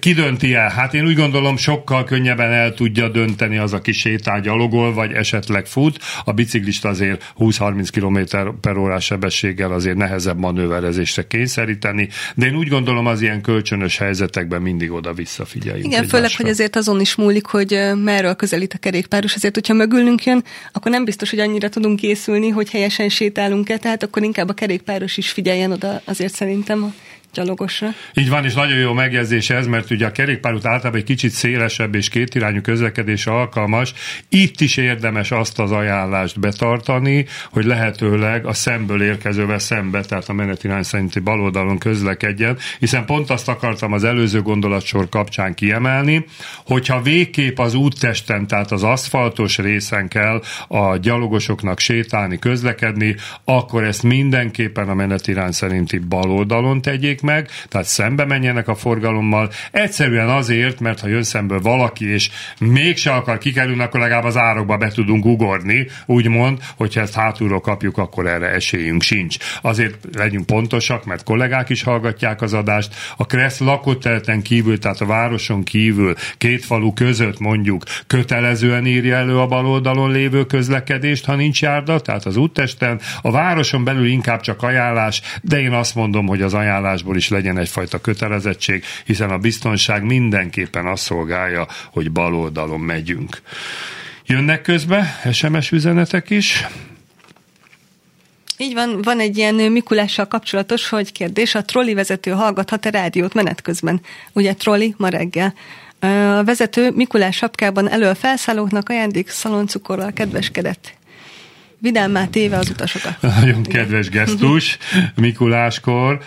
Ki 0.00 0.12
dönti 0.12 0.54
el? 0.54 0.68
Hát 0.68 0.94
én 0.94 1.04
úgy 1.04 1.16
gondolom, 1.16 1.56
sokkal 1.56 2.04
könnyebben 2.04 2.52
el 2.52 2.74
tudja 2.74 3.08
dönteni 3.08 3.58
az, 3.58 3.72
aki 3.72 3.92
sétál 3.92 4.40
gyalogol, 4.40 4.92
vagy 4.94 5.12
esetleg 5.12 5.66
fut. 5.66 5.98
A 6.24 6.32
biciklist 6.32 6.84
azért 6.84 7.32
20-30 7.38 7.88
km 7.92 8.36
per 8.60 8.76
órás 8.76 9.04
sebességgel 9.04 9.72
azért 9.72 9.96
nehezebb 9.96 10.38
manőverezésre 10.38 11.26
kényszeríteni, 11.26 12.08
de 12.34 12.46
én 12.46 12.56
úgy 12.56 12.68
gondolom, 12.68 13.06
az 13.06 13.20
ilyen 13.20 13.40
kölcsönös 13.40 13.98
helyzetekben 13.98 14.62
mindig 14.62 14.92
oda-vissza 14.92 15.35
figyeljünk. 15.44 15.86
Igen, 15.86 16.06
főleg, 16.08 16.30
hogy 16.36 16.48
azért 16.48 16.76
azon 16.76 17.00
is 17.00 17.14
múlik, 17.14 17.46
hogy 17.46 17.80
merről 17.94 18.34
közelít 18.34 18.72
a 18.72 18.78
kerékpáros, 18.78 19.34
azért, 19.34 19.54
hogyha 19.54 19.74
mögülünk 19.74 20.24
jön, 20.24 20.44
akkor 20.72 20.90
nem 20.90 21.04
biztos, 21.04 21.30
hogy 21.30 21.38
annyira 21.38 21.68
tudunk 21.68 22.00
készülni, 22.00 22.48
hogy 22.48 22.70
helyesen 22.70 23.08
sétálunk-e, 23.08 23.78
tehát 23.78 24.02
akkor 24.02 24.22
inkább 24.22 24.48
a 24.48 24.52
kerékpáros 24.52 25.16
is 25.16 25.30
figyeljen 25.30 25.72
oda 25.72 26.00
azért 26.04 26.34
szerintem 26.34 26.82
a 26.82 26.92
gyalogosra. 27.32 27.88
Így 28.14 28.28
van, 28.28 28.44
és 28.44 28.54
nagyon 28.54 28.78
jó 28.78 28.92
megjegyzés 28.92 29.50
ez, 29.50 29.66
mert 29.66 29.90
ugye 29.90 30.06
a 30.06 30.12
kerékpárút 30.12 30.66
általában 30.66 31.00
egy 31.00 31.06
kicsit 31.06 31.30
szélesebb 31.30 31.94
és 31.94 32.08
kétirányú 32.08 32.60
közlekedés 32.60 33.26
alkalmas. 33.26 33.92
Itt 34.28 34.60
is 34.60 34.76
érdemes 34.76 35.30
azt 35.30 35.58
az 35.58 35.70
ajánlást 35.70 36.40
betartani, 36.40 37.26
hogy 37.50 37.64
lehetőleg 37.64 38.46
a 38.46 38.52
szemből 38.52 39.02
érkezővel 39.02 39.58
szembe, 39.58 40.00
tehát 40.00 40.28
a 40.28 40.32
menetirány 40.32 40.82
szerinti 40.82 41.20
baloldalon 41.20 41.78
közlekedjen, 41.78 42.58
hiszen 42.78 43.04
pont 43.04 43.30
azt 43.30 43.48
akartam 43.48 43.92
az 43.92 44.04
előző 44.04 44.42
gondolatsor 44.42 45.08
kapcsán 45.08 45.54
kiemelni, 45.54 46.24
hogyha 46.64 47.02
végképp 47.02 47.58
az 47.58 47.74
úttesten, 47.74 48.46
tehát 48.46 48.72
az 48.72 48.82
aszfaltos 48.82 49.58
részen 49.58 50.08
kell 50.08 50.42
a 50.68 50.96
gyalogosoknak 50.96 51.78
sétálni, 51.78 52.38
közlekedni, 52.38 53.16
akkor 53.44 53.84
ezt 53.84 54.02
mindenképpen 54.02 54.88
a 54.88 54.94
menetirány 54.94 55.52
szerinti 55.52 55.98
baloldalon 55.98 56.82
tegyék 56.82 57.15
meg, 57.22 57.48
tehát 57.68 57.86
szembe 57.86 58.24
menjenek 58.24 58.68
a 58.68 58.74
forgalommal. 58.74 59.50
Egyszerűen 59.70 60.28
azért, 60.28 60.80
mert 60.80 61.00
ha 61.00 61.08
jön 61.08 61.22
szemből 61.22 61.60
valaki, 61.60 62.12
és 62.12 62.30
mégse 62.58 63.12
akar 63.12 63.38
kikerülni, 63.38 63.82
akkor 63.82 64.00
legalább 64.00 64.24
az 64.24 64.36
árokba 64.36 64.76
be 64.76 64.88
tudunk 64.88 65.24
ugorni, 65.24 65.86
úgymond, 66.06 66.58
hogyha 66.76 67.00
ezt 67.00 67.14
hátulról 67.14 67.60
kapjuk, 67.60 67.98
akkor 67.98 68.26
erre 68.26 68.46
esélyünk 68.46 69.02
sincs. 69.02 69.36
Azért 69.62 69.96
legyünk 70.12 70.46
pontosak, 70.46 71.04
mert 71.04 71.22
kollégák 71.22 71.68
is 71.68 71.82
hallgatják 71.82 72.42
az 72.42 72.52
adást. 72.52 72.94
A 73.16 73.26
Kressz 73.26 73.58
lakóteleten 73.58 74.42
kívül, 74.42 74.78
tehát 74.78 75.00
a 75.00 75.06
városon 75.06 75.62
kívül, 75.64 76.14
két 76.38 76.64
falu 76.64 76.92
között 76.92 77.38
mondjuk 77.38 77.82
kötelezően 78.06 78.86
írja 78.86 79.16
elő 79.16 79.38
a 79.38 79.46
baloldalon 79.46 80.10
lévő 80.10 80.44
közlekedést, 80.44 81.24
ha 81.24 81.34
nincs 81.34 81.62
járda, 81.62 82.00
tehát 82.00 82.24
az 82.24 82.36
úttesten. 82.36 83.00
A 83.22 83.30
városon 83.30 83.84
belül 83.84 84.06
inkább 84.06 84.40
csak 84.40 84.62
ajánlás, 84.62 85.22
de 85.42 85.60
én 85.60 85.72
azt 85.72 85.94
mondom, 85.94 86.26
hogy 86.26 86.42
az 86.42 86.54
ajánlásból 87.06 87.16
is 87.16 87.28
legyen 87.28 87.58
egyfajta 87.58 88.00
kötelezettség, 88.00 88.84
hiszen 89.04 89.30
a 89.30 89.38
biztonság 89.38 90.02
mindenképpen 90.02 90.86
azt 90.86 91.02
szolgálja, 91.02 91.66
hogy 91.92 92.10
bal 92.10 92.34
oldalon 92.34 92.80
megyünk. 92.80 93.42
Jönnek 94.26 94.62
közbe 94.62 95.20
SMS 95.32 95.70
üzenetek 95.70 96.30
is. 96.30 96.66
Így 98.58 98.74
van, 98.74 99.02
van 99.02 99.20
egy 99.20 99.36
ilyen 99.36 99.54
Mikulással 99.54 100.26
kapcsolatos, 100.26 100.88
hogy 100.88 101.12
kérdés, 101.12 101.54
a 101.54 101.64
trolli 101.64 101.94
vezető 101.94 102.30
hallgathat-e 102.30 102.90
rádiót 102.90 103.34
menet 103.34 103.62
közben? 103.62 104.00
Ugye 104.32 104.54
trolli 104.54 104.94
ma 104.98 105.08
reggel. 105.08 105.54
A 106.00 106.44
vezető 106.44 106.90
Mikulás 106.90 107.36
sapkában 107.36 107.88
elől 107.88 108.14
felszállóknak 108.14 108.88
ajándék 108.88 109.28
szaloncukorral 109.28 110.12
kedveskedett 110.12 110.94
vidámmá 111.78 112.26
téve 112.26 112.56
az 112.56 112.70
utasokat. 112.70 113.20
Nagyon 113.40 113.62
kedves 113.62 114.08
gesztus 114.08 114.78
Mikuláskor. 115.14 116.18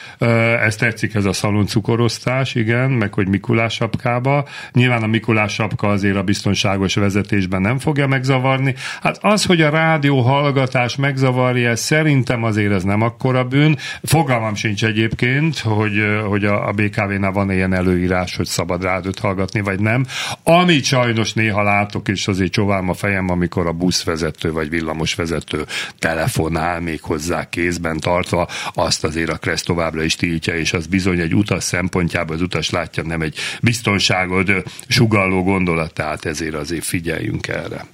Ez 0.64 0.76
tetszik, 0.76 1.14
ez 1.14 1.26
a 1.26 1.34
szalon 1.34 1.66
cukorosztás, 1.66 2.56
igen, 2.56 2.92
meg 2.92 3.14
hogy 3.14 3.28
Mikulás 3.28 3.74
sapkába. 3.74 4.48
Nyilván 4.72 5.04
a 5.04 5.08
Mikulás 5.08 5.54
sapka 5.54 5.88
azért 5.88 6.16
a 6.16 6.24
biztonságos 6.24 6.96
vezetésben 6.96 7.62
nem 7.62 7.80
fogja 7.80 8.08
megzavarni. 8.08 8.76
Hát 9.02 9.18
az, 9.22 9.46
hogy 9.46 9.62
a 9.62 9.70
rádió 9.70 10.20
hallgatás 10.20 10.96
megzavarja, 10.96 11.76
szerintem 11.76 12.44
azért 12.44 12.74
ez 12.74 12.84
nem 12.84 13.02
akkora 13.02 13.44
bűn. 13.44 13.78
Fogalmam 14.04 14.56
sincs 14.56 14.86
egyébként, 14.86 15.60
hogy, 15.60 16.04
hogy 16.28 16.46
a, 16.46 16.68
a 16.68 16.72
BKV-nál 16.72 17.32
van 17.32 17.52
ilyen 17.52 17.74
előírás, 17.74 18.36
hogy 18.36 18.46
szabad 18.46 18.84
rádiót 18.84 19.20
hallgatni, 19.20 19.62
vagy 19.62 19.80
nem. 19.80 20.06
Amit 20.44 20.84
sajnos 20.84 21.34
néha 21.34 21.64
látok, 21.64 22.08
és 22.08 22.28
azért 22.28 22.52
csóválom 22.52 22.90
a 22.90 22.94
fejem, 22.94 23.30
amikor 23.30 23.68
a 23.68 23.72
buszvezető 23.72 24.52
vagy 24.52 24.70
villamosvezető 24.70 25.39
vezető 25.48 25.66
telefonál 26.00 26.80
még 26.80 27.02
hozzá 27.02 27.50
kézben 27.50 28.00
tartva, 28.00 28.48
azt 28.74 29.04
azért 29.04 29.30
a 29.30 29.38
Kressz 29.38 29.64
továbbra 29.64 30.04
is 30.04 30.16
tiltja, 30.16 30.56
és 30.56 30.74
az 30.74 30.88
bizony 30.88 31.20
egy 31.20 31.36
utas 31.36 31.64
szempontjából 31.64 32.36
az 32.36 32.42
utas 32.42 32.70
látja 32.70 33.04
nem 33.04 33.22
egy 33.22 33.38
biztonságot 33.62 34.52
sugalló 34.88 35.44
gondolat, 35.44 35.94
tehát 35.94 36.26
ezért 36.26 36.56
azért 36.56 36.86
figyeljünk 36.86 37.48
erre. 37.48 37.86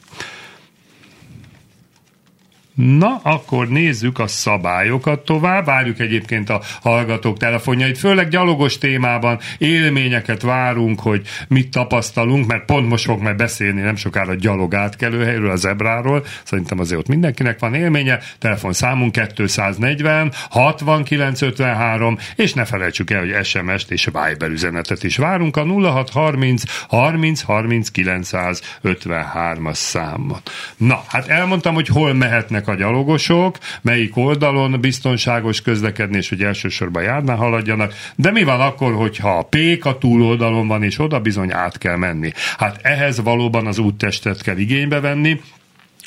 Na, 2.75 3.20
akkor 3.24 3.67
nézzük 3.67 4.20
a 4.20 4.27
szabályokat 4.27 5.20
tovább. 5.20 5.65
Várjuk 5.65 6.00
egyébként 6.00 6.50
a 6.50 6.62
hallgatók 6.82 7.38
telefonjait, 7.38 7.98
főleg 7.98 8.29
gyalogos 8.29 8.77
témában 8.77 9.39
élményeket 9.58 10.41
várunk, 10.41 11.00
hogy 11.00 11.22
mit 11.48 11.70
tapasztalunk, 11.70 12.48
mert 12.48 12.65
pont 12.65 12.89
most 12.89 13.05
fog 13.05 13.22
majd 13.22 13.36
beszélni 13.36 13.82
nem 13.82 13.96
sokára 13.96 14.32
a 14.32 14.36
gyalog 14.36 14.75
átkelőhelyről, 14.75 15.50
a 15.50 15.55
zebráról. 15.55 16.25
Szerintem 16.44 16.79
azért 16.79 17.00
ott 17.00 17.08
mindenkinek 17.08 17.60
van 17.60 17.74
élménye. 17.74 18.20
Telefon 18.39 18.74
számunk 18.74 19.12
240 19.36 20.32
6953, 20.50 22.17
és 22.36 22.53
ne 22.53 22.65
felejtsük 22.65 23.12
el, 23.12 23.20
hogy 23.20 23.46
SMS-t 23.46 23.91
és 23.91 24.05
Viber 24.05 24.50
üzenetet 24.50 25.03
is 25.03 25.17
várunk 25.17 25.58
a 25.58 25.63
0630 25.63 26.63
30 26.88 27.41
30 27.41 27.89
953-as 27.94 29.74
számot. 29.74 30.51
Na, 30.77 31.03
hát 31.08 31.27
elmondtam, 31.27 31.74
hogy 31.74 31.88
hol 31.88 32.13
mehetnek 32.13 32.64
a 32.67 32.75
gyalogosok, 32.75 33.57
melyik 33.81 34.17
oldalon 34.17 34.79
biztonságos 34.81 35.62
közlekedni, 35.62 36.17
és 36.17 36.29
hogy 36.29 36.41
elsősorban 36.41 37.03
járnál 37.03 37.36
haladjanak, 37.36 37.93
de 38.15 38.31
mi 38.31 38.43
van 38.43 38.62
akkor, 38.62 38.93
hogyha 38.93 39.38
a 39.38 39.43
pék 39.43 39.86
a 39.86 39.98
túloldalon 39.98 40.67
van, 40.67 40.84
és 40.84 41.00
oda 41.00 41.19
bizony 41.19 41.53
át 41.53 41.77
kell 41.77 41.95
menni. 41.95 42.31
Hát 42.57 42.79
ehhez 42.81 43.22
valóban 43.22 43.67
az 43.67 43.77
úttestet 43.77 44.41
kell 44.41 44.57
igénybe 44.57 45.00
venni, 45.00 45.39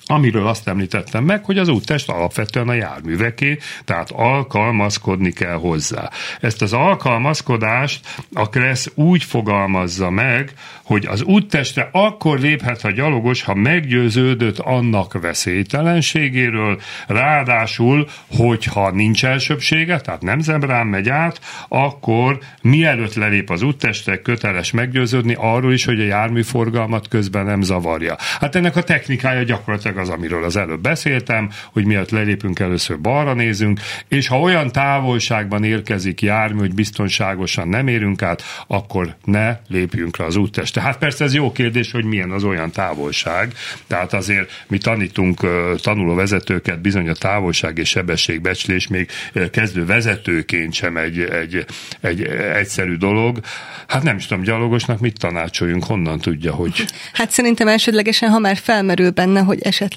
amiről 0.09 0.47
azt 0.47 0.69
említettem 0.69 1.25
meg, 1.25 1.45
hogy 1.45 1.59
az 1.59 1.69
úttest 1.69 2.09
alapvetően 2.09 2.69
a 2.69 2.73
járműveké, 2.73 3.59
tehát 3.85 4.11
alkalmazkodni 4.11 5.31
kell 5.31 5.57
hozzá. 5.57 6.11
Ezt 6.41 6.63
az 6.63 6.73
alkalmazkodást 6.73 8.07
a 8.33 8.49
Kressz 8.49 8.91
úgy 8.95 9.25
fogalmazza 9.25 10.11
meg, 10.11 10.53
hogy 10.83 11.07
az 11.07 11.23
úttestre 11.23 11.89
akkor 11.93 12.41
léphet 12.41 12.85
a 12.85 12.91
gyalogos, 12.91 13.43
ha 13.43 13.55
meggyőződött 13.55 14.59
annak 14.59 15.21
veszélytelenségéről, 15.21 16.81
ráadásul, 17.07 18.09
hogyha 18.37 18.91
nincs 18.91 19.25
elsőbsége, 19.25 20.01
tehát 20.01 20.23
nem 20.23 20.41
zebrán 20.41 20.87
megy 20.87 21.09
át, 21.09 21.41
akkor 21.69 22.39
mielőtt 22.63 23.15
lelép 23.15 23.51
az 23.51 23.63
úttestre, 23.63 24.23
köteles 24.23 24.71
meggyőződni 24.71 25.37
arról 25.39 25.73
is, 25.73 25.85
hogy 25.85 26.01
a 26.01 26.05
járműforgalmat 26.05 27.09
közben 27.09 27.45
nem 27.45 27.63
zavarja. 27.63 28.17
Hát 28.41 28.55
ennek 28.55 28.77
a 28.77 28.83
technikája 28.83 29.43
gyakorlatilag 29.43 29.98
az, 29.99 30.09
amiről 30.09 30.45
az 30.45 30.57
előbb 30.57 30.81
beszéltem, 30.81 31.51
hogy 31.73 31.85
miatt 31.85 32.11
lelépünk, 32.11 32.59
először 32.59 33.01
balra 33.01 33.35
nézünk, 33.35 33.81
és 34.09 34.29
ha 34.29 34.41
olyan 34.41 34.73
távolságban 34.73 35.65
érkezik 35.65 36.23
jármű, 36.23 36.59
hogy 36.59 36.75
biztonságosan 36.75 37.69
nem 37.69 37.89
érünk 37.89 38.23
át, 38.23 38.43
akkor 38.67 39.15
ne 39.25 39.57
lépjünk 39.69 40.17
le 40.17 40.25
az 40.25 40.37
úttestre. 40.37 40.81
Hát 40.81 40.99
persze 40.99 41.25
ez 41.25 41.35
jó 41.35 41.53
kérdés, 41.53 41.91
hogy 41.91 42.05
milyen 42.05 42.31
az 42.31 42.45
olyan 42.45 42.71
távolság. 42.71 43.53
Tehát 43.87 44.13
azért 44.13 44.65
mi 44.69 44.79
tanítunk 44.79 45.41
tanuló 45.83 46.15
vezetőket, 46.15 46.81
bizony 46.81 47.09
a 47.09 47.15
távolság 47.15 47.79
és 47.79 47.89
sebességbecslés 47.89 48.87
még 48.87 49.11
kezdő 49.51 49.85
vezetőként 49.85 50.73
sem 50.73 50.97
egy, 50.97 51.21
egy, 51.21 51.67
egy 52.01 52.23
egyszerű 52.55 52.97
dolog. 52.97 53.41
Hát 53.87 54.03
nem 54.03 54.17
is 54.17 54.27
tudom, 54.27 54.43
gyalogosnak 54.43 55.01
mit 55.01 55.19
tanácsoljunk, 55.19 55.85
honnan 55.85 56.19
tudja, 56.19 56.53
hogy... 56.53 56.85
Hát 57.13 57.31
szerintem 57.31 57.69
elsődlegesen, 57.69 58.31
ha 58.31 58.39
már 58.39 58.57
felmerül 58.57 59.11
benne, 59.11 59.41
hogy 59.41 59.63
esetleg 59.63 59.88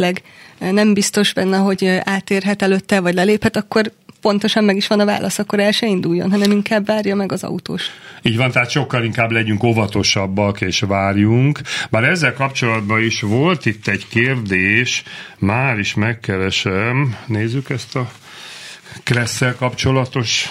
nem 0.59 0.93
biztos 0.93 1.33
benne, 1.33 1.57
hogy 1.57 1.99
átérhet 2.03 2.61
előtte, 2.61 2.99
vagy 2.99 3.13
leléphet, 3.13 3.55
akkor 3.55 3.91
pontosan 4.21 4.63
meg 4.63 4.75
is 4.75 4.87
van 4.87 4.99
a 4.99 5.05
válasz, 5.05 5.39
akkor 5.39 5.59
el 5.59 5.71
se 5.71 5.87
induljon, 5.87 6.31
hanem 6.31 6.51
inkább 6.51 6.85
várja 6.85 7.15
meg 7.15 7.31
az 7.31 7.43
autós. 7.43 7.83
Így 8.21 8.37
van, 8.37 8.51
tehát 8.51 8.69
sokkal 8.69 9.03
inkább 9.03 9.31
legyünk 9.31 9.63
óvatosabbak 9.63 10.61
és 10.61 10.79
várjunk. 10.79 11.59
Bár 11.89 12.03
ezzel 12.03 12.33
kapcsolatban 12.33 13.03
is 13.03 13.21
volt 13.21 13.65
itt 13.65 13.87
egy 13.87 14.07
kérdés, 14.07 15.03
már 15.37 15.79
is 15.79 15.93
megkeresem, 15.93 17.15
nézzük 17.25 17.69
ezt 17.69 17.95
a 17.95 18.11
Kresszel 19.03 19.55
kapcsolatos 19.55 20.49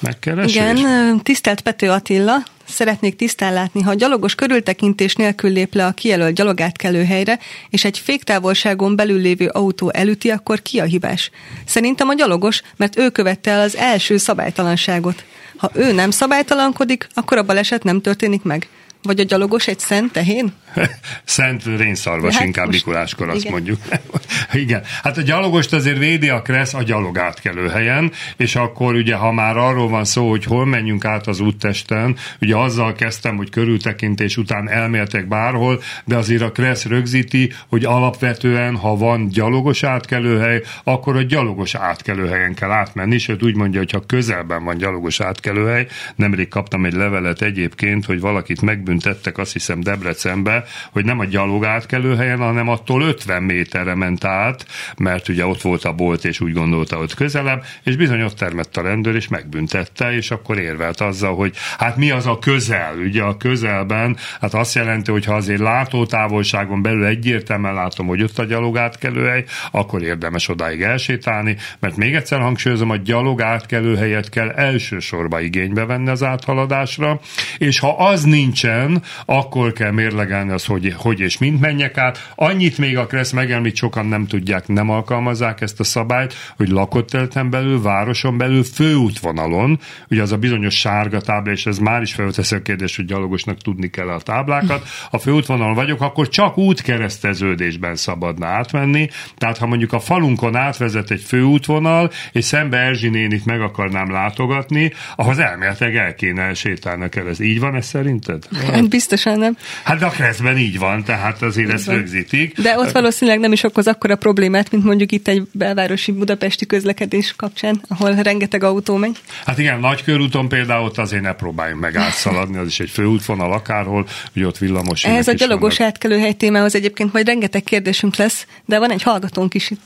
megkeresést. 0.00 0.54
Igen, 0.54 1.20
tisztelt 1.22 1.60
Pető 1.60 1.90
Attila, 1.90 2.36
Szeretnék 2.64 3.16
tisztán 3.16 3.52
látni, 3.52 3.82
ha 3.82 3.90
a 3.90 3.94
gyalogos 3.94 4.34
körültekintés 4.34 5.14
nélkül 5.14 5.50
lép 5.50 5.74
le 5.74 5.86
a 5.86 5.92
kijelölt 5.92 6.34
gyalogátkelő 6.34 7.04
helyre, 7.04 7.38
és 7.70 7.84
egy 7.84 7.98
féktávolságon 7.98 8.96
belül 8.96 9.20
lévő 9.20 9.46
autó 9.46 9.90
elüti, 9.90 10.30
akkor 10.30 10.62
ki 10.62 10.80
a 10.80 10.84
hibás? 10.84 11.30
Szerintem 11.66 12.08
a 12.08 12.14
gyalogos, 12.14 12.62
mert 12.76 12.98
ő 12.98 13.10
követte 13.10 13.50
el 13.50 13.60
az 13.60 13.76
első 13.76 14.16
szabálytalanságot. 14.16 15.24
Ha 15.56 15.70
ő 15.74 15.92
nem 15.92 16.10
szabálytalankodik, 16.10 17.08
akkor 17.14 17.38
a 17.38 17.42
baleset 17.42 17.82
nem 17.82 18.00
történik 18.00 18.42
meg. 18.42 18.68
Vagy 19.02 19.20
a 19.20 19.24
gyalogos 19.24 19.66
egy 19.66 19.78
szent 19.78 20.12
tehén? 20.12 20.52
szent 21.24 21.64
rénszarvas 21.64 22.36
hát 22.36 22.46
inkább 22.46 22.68
Mikuláskor 22.68 23.28
azt 23.28 23.40
igen. 23.40 23.52
mondjuk. 23.52 23.78
igen. 24.52 24.82
Hát 25.02 25.16
a 25.16 25.22
gyalogost 25.22 25.72
azért 25.72 25.98
védi 25.98 26.28
a 26.28 26.42
Kressz 26.42 26.74
a 26.74 26.82
gyalog 26.82 27.18
átkelő 27.18 27.68
helyen, 27.68 28.12
és 28.36 28.56
akkor 28.56 28.94
ugye, 28.94 29.14
ha 29.14 29.32
már 29.32 29.56
arról 29.56 29.88
van 29.88 30.04
szó, 30.04 30.30
hogy 30.30 30.44
hol 30.44 30.66
menjünk 30.66 31.04
át 31.04 31.26
az 31.26 31.40
úttesten, 31.40 32.16
ugye 32.40 32.56
azzal 32.56 32.92
kezdtem, 32.92 33.36
hogy 33.36 33.50
körültekintés 33.50 34.36
után 34.36 34.68
elméltek 34.68 35.28
bárhol, 35.28 35.82
de 36.04 36.16
azért 36.16 36.42
a 36.42 36.52
Kressz 36.52 36.84
rögzíti, 36.84 37.52
hogy 37.68 37.84
alapvetően, 37.84 38.76
ha 38.76 38.96
van 38.96 39.28
gyalogos 39.28 39.82
átkelőhely, 39.82 40.62
akkor 40.84 41.16
a 41.16 41.22
gyalogos 41.22 41.74
átkelőhelyen 41.74 42.54
kell 42.54 42.70
átmenni, 42.70 43.18
sőt 43.18 43.42
úgy 43.42 43.56
mondja, 43.56 43.78
hogy 43.78 43.90
ha 43.90 44.06
közelben 44.06 44.64
van 44.64 44.76
gyalogos 44.76 45.20
átkelőhely, 45.20 45.86
nemrég 46.14 46.48
kaptam 46.48 46.84
egy 46.84 46.94
levelet 46.94 47.42
egyébként, 47.42 48.04
hogy 48.04 48.20
valakit 48.20 48.60
megbüntettek, 48.92 49.38
azt 49.38 49.52
hiszem 49.52 49.80
Debrecenbe, 49.80 50.64
hogy 50.90 51.04
nem 51.04 51.18
a 51.18 51.24
gyalog 51.24 51.64
átkelő 51.64 52.16
helyen, 52.16 52.38
hanem 52.38 52.68
attól 52.68 53.02
50 53.02 53.42
méterre 53.42 53.94
ment 53.94 54.24
át, 54.24 54.66
mert 54.96 55.28
ugye 55.28 55.46
ott 55.46 55.60
volt 55.60 55.84
a 55.84 55.92
bolt, 55.92 56.24
és 56.24 56.40
úgy 56.40 56.52
gondolta, 56.52 56.96
hogy 56.96 57.14
közelebb, 57.14 57.64
és 57.82 57.96
bizony 57.96 58.22
ott 58.22 58.36
termett 58.36 58.76
a 58.76 58.82
rendőr, 58.82 59.14
és 59.14 59.28
megbüntette, 59.28 60.12
és 60.12 60.30
akkor 60.30 60.58
érvelt 60.58 61.00
azzal, 61.00 61.34
hogy 61.34 61.54
hát 61.78 61.96
mi 61.96 62.10
az 62.10 62.26
a 62.26 62.38
közel, 62.38 62.94
ugye 62.98 63.22
a 63.22 63.36
közelben, 63.36 64.16
hát 64.40 64.54
azt 64.54 64.74
jelenti, 64.74 65.10
hogy 65.10 65.24
ha 65.24 65.34
azért 65.34 65.60
látótávolságon 65.60 66.82
belül 66.82 67.04
egyértelműen 67.04 67.74
látom, 67.74 68.06
hogy 68.06 68.22
ott 68.22 68.38
a 68.38 68.44
gyalog 68.44 68.76
átkelőhely, 68.76 69.44
akkor 69.70 70.02
érdemes 70.02 70.48
odáig 70.48 70.82
elsétálni, 70.82 71.56
mert 71.78 71.96
még 71.96 72.14
egyszer 72.14 72.40
hangsúlyozom, 72.40 72.90
a 72.90 72.96
gyalog 72.96 73.42
átkelőhelyet 73.42 74.28
kell 74.28 74.50
elsősorban 74.50 75.42
igénybe 75.42 75.84
venni 75.84 76.08
az 76.08 76.22
áthaladásra, 76.22 77.20
és 77.58 77.78
ha 77.78 77.96
az 77.96 78.22
nincsen, 78.22 78.81
akkor 79.26 79.72
kell 79.72 79.90
mérlegelni 79.90 80.52
az, 80.52 80.64
hogy, 80.64 80.94
hogy 80.96 81.20
és 81.20 81.38
mint 81.38 81.60
menjek 81.60 81.98
át. 81.98 82.32
Annyit 82.34 82.78
még 82.78 82.98
a 82.98 83.06
Kressz 83.06 83.32
megemlít, 83.32 83.76
sokan 83.76 84.06
nem 84.06 84.26
tudják, 84.26 84.68
nem 84.68 84.90
alkalmazzák 84.90 85.60
ezt 85.60 85.80
a 85.80 85.84
szabályt, 85.84 86.34
hogy 86.56 86.68
lakott 86.68 87.08
területen 87.08 87.50
belül, 87.50 87.82
városon 87.82 88.38
belül, 88.38 88.64
főútvonalon, 88.64 89.78
ugye 90.10 90.22
az 90.22 90.32
a 90.32 90.36
bizonyos 90.36 90.78
sárga 90.78 91.20
tábla, 91.20 91.52
és 91.52 91.66
ez 91.66 91.78
már 91.78 92.02
is 92.02 92.14
felteszi 92.14 92.54
a 92.54 92.62
kérdés, 92.62 92.96
hogy 92.96 93.04
gyalogosnak 93.04 93.58
tudni 93.62 93.90
kell 93.90 94.08
a 94.08 94.20
táblákat. 94.20 94.88
Ha 95.10 95.18
főútvonalon 95.18 95.74
vagyok, 95.74 96.00
akkor 96.00 96.28
csak 96.28 96.58
útkereszteződésben 96.58 97.96
szabadna 97.96 98.46
átmenni. 98.46 99.08
Tehát 99.38 99.58
ha 99.58 99.66
mondjuk 99.66 99.92
a 99.92 100.00
falunkon 100.00 100.56
átvezet 100.56 101.10
egy 101.10 101.22
főútvonal, 101.22 102.10
és 102.32 102.44
szembe 102.44 102.78
Erzsi 102.78 103.08
nénit 103.08 103.44
meg 103.44 103.60
akarnám 103.60 104.10
látogatni, 104.10 104.92
ahhoz 105.16 105.38
elméletileg 105.38 105.96
el 105.96 106.14
kéne 106.14 106.54
sétálni 106.54 107.08
kell. 107.08 107.26
Ez 107.26 107.40
így 107.40 107.60
van 107.60 107.74
ez 107.74 107.86
szerinted? 107.86 108.48
Hát 108.72 108.88
biztosan 108.88 109.38
nem. 109.38 109.56
Hát 109.84 109.98
de 109.98 110.06
a 110.06 110.10
Kreszben 110.10 110.58
így 110.58 110.78
van, 110.78 111.04
tehát 111.04 111.42
azért 111.42 111.72
ezt 111.72 111.88
rögzítik. 111.88 112.60
De 112.60 112.78
ott 112.78 112.90
valószínűleg 112.90 113.40
nem 113.40 113.52
is 113.52 113.62
okoz 113.62 113.86
akkora 113.86 114.16
problémát, 114.16 114.70
mint 114.70 114.84
mondjuk 114.84 115.12
itt 115.12 115.28
egy 115.28 115.42
belvárosi 115.52 116.12
budapesti 116.12 116.66
közlekedés 116.66 117.34
kapcsán, 117.36 117.80
ahol 117.88 118.14
rengeteg 118.14 118.62
autó 118.62 118.96
megy. 118.96 119.18
Hát 119.46 119.58
igen, 119.58 119.80
nagykörúton 119.80 120.48
például 120.48 120.84
ott 120.84 120.98
azért 120.98 121.22
ne 121.22 121.32
próbáljunk 121.32 121.80
meg 121.80 121.96
átszaladni, 121.96 122.56
az 122.56 122.66
is 122.66 122.80
egy 122.80 122.90
főútvonal 122.90 123.52
akárhol, 123.52 124.06
hogy 124.32 124.44
ott 124.44 124.58
villamos. 124.58 125.04
Ez 125.04 125.28
a 125.28 125.32
gyalogos 125.32 125.80
átkelőhely 125.80 126.32
témához 126.32 126.74
egyébként 126.74 127.12
majd 127.12 127.26
rengeteg 127.26 127.62
kérdésünk 127.62 128.16
lesz, 128.16 128.46
de 128.64 128.78
van 128.78 128.90
egy 128.90 129.02
hallgatónk 129.02 129.54
is 129.54 129.70
itt. 129.70 129.80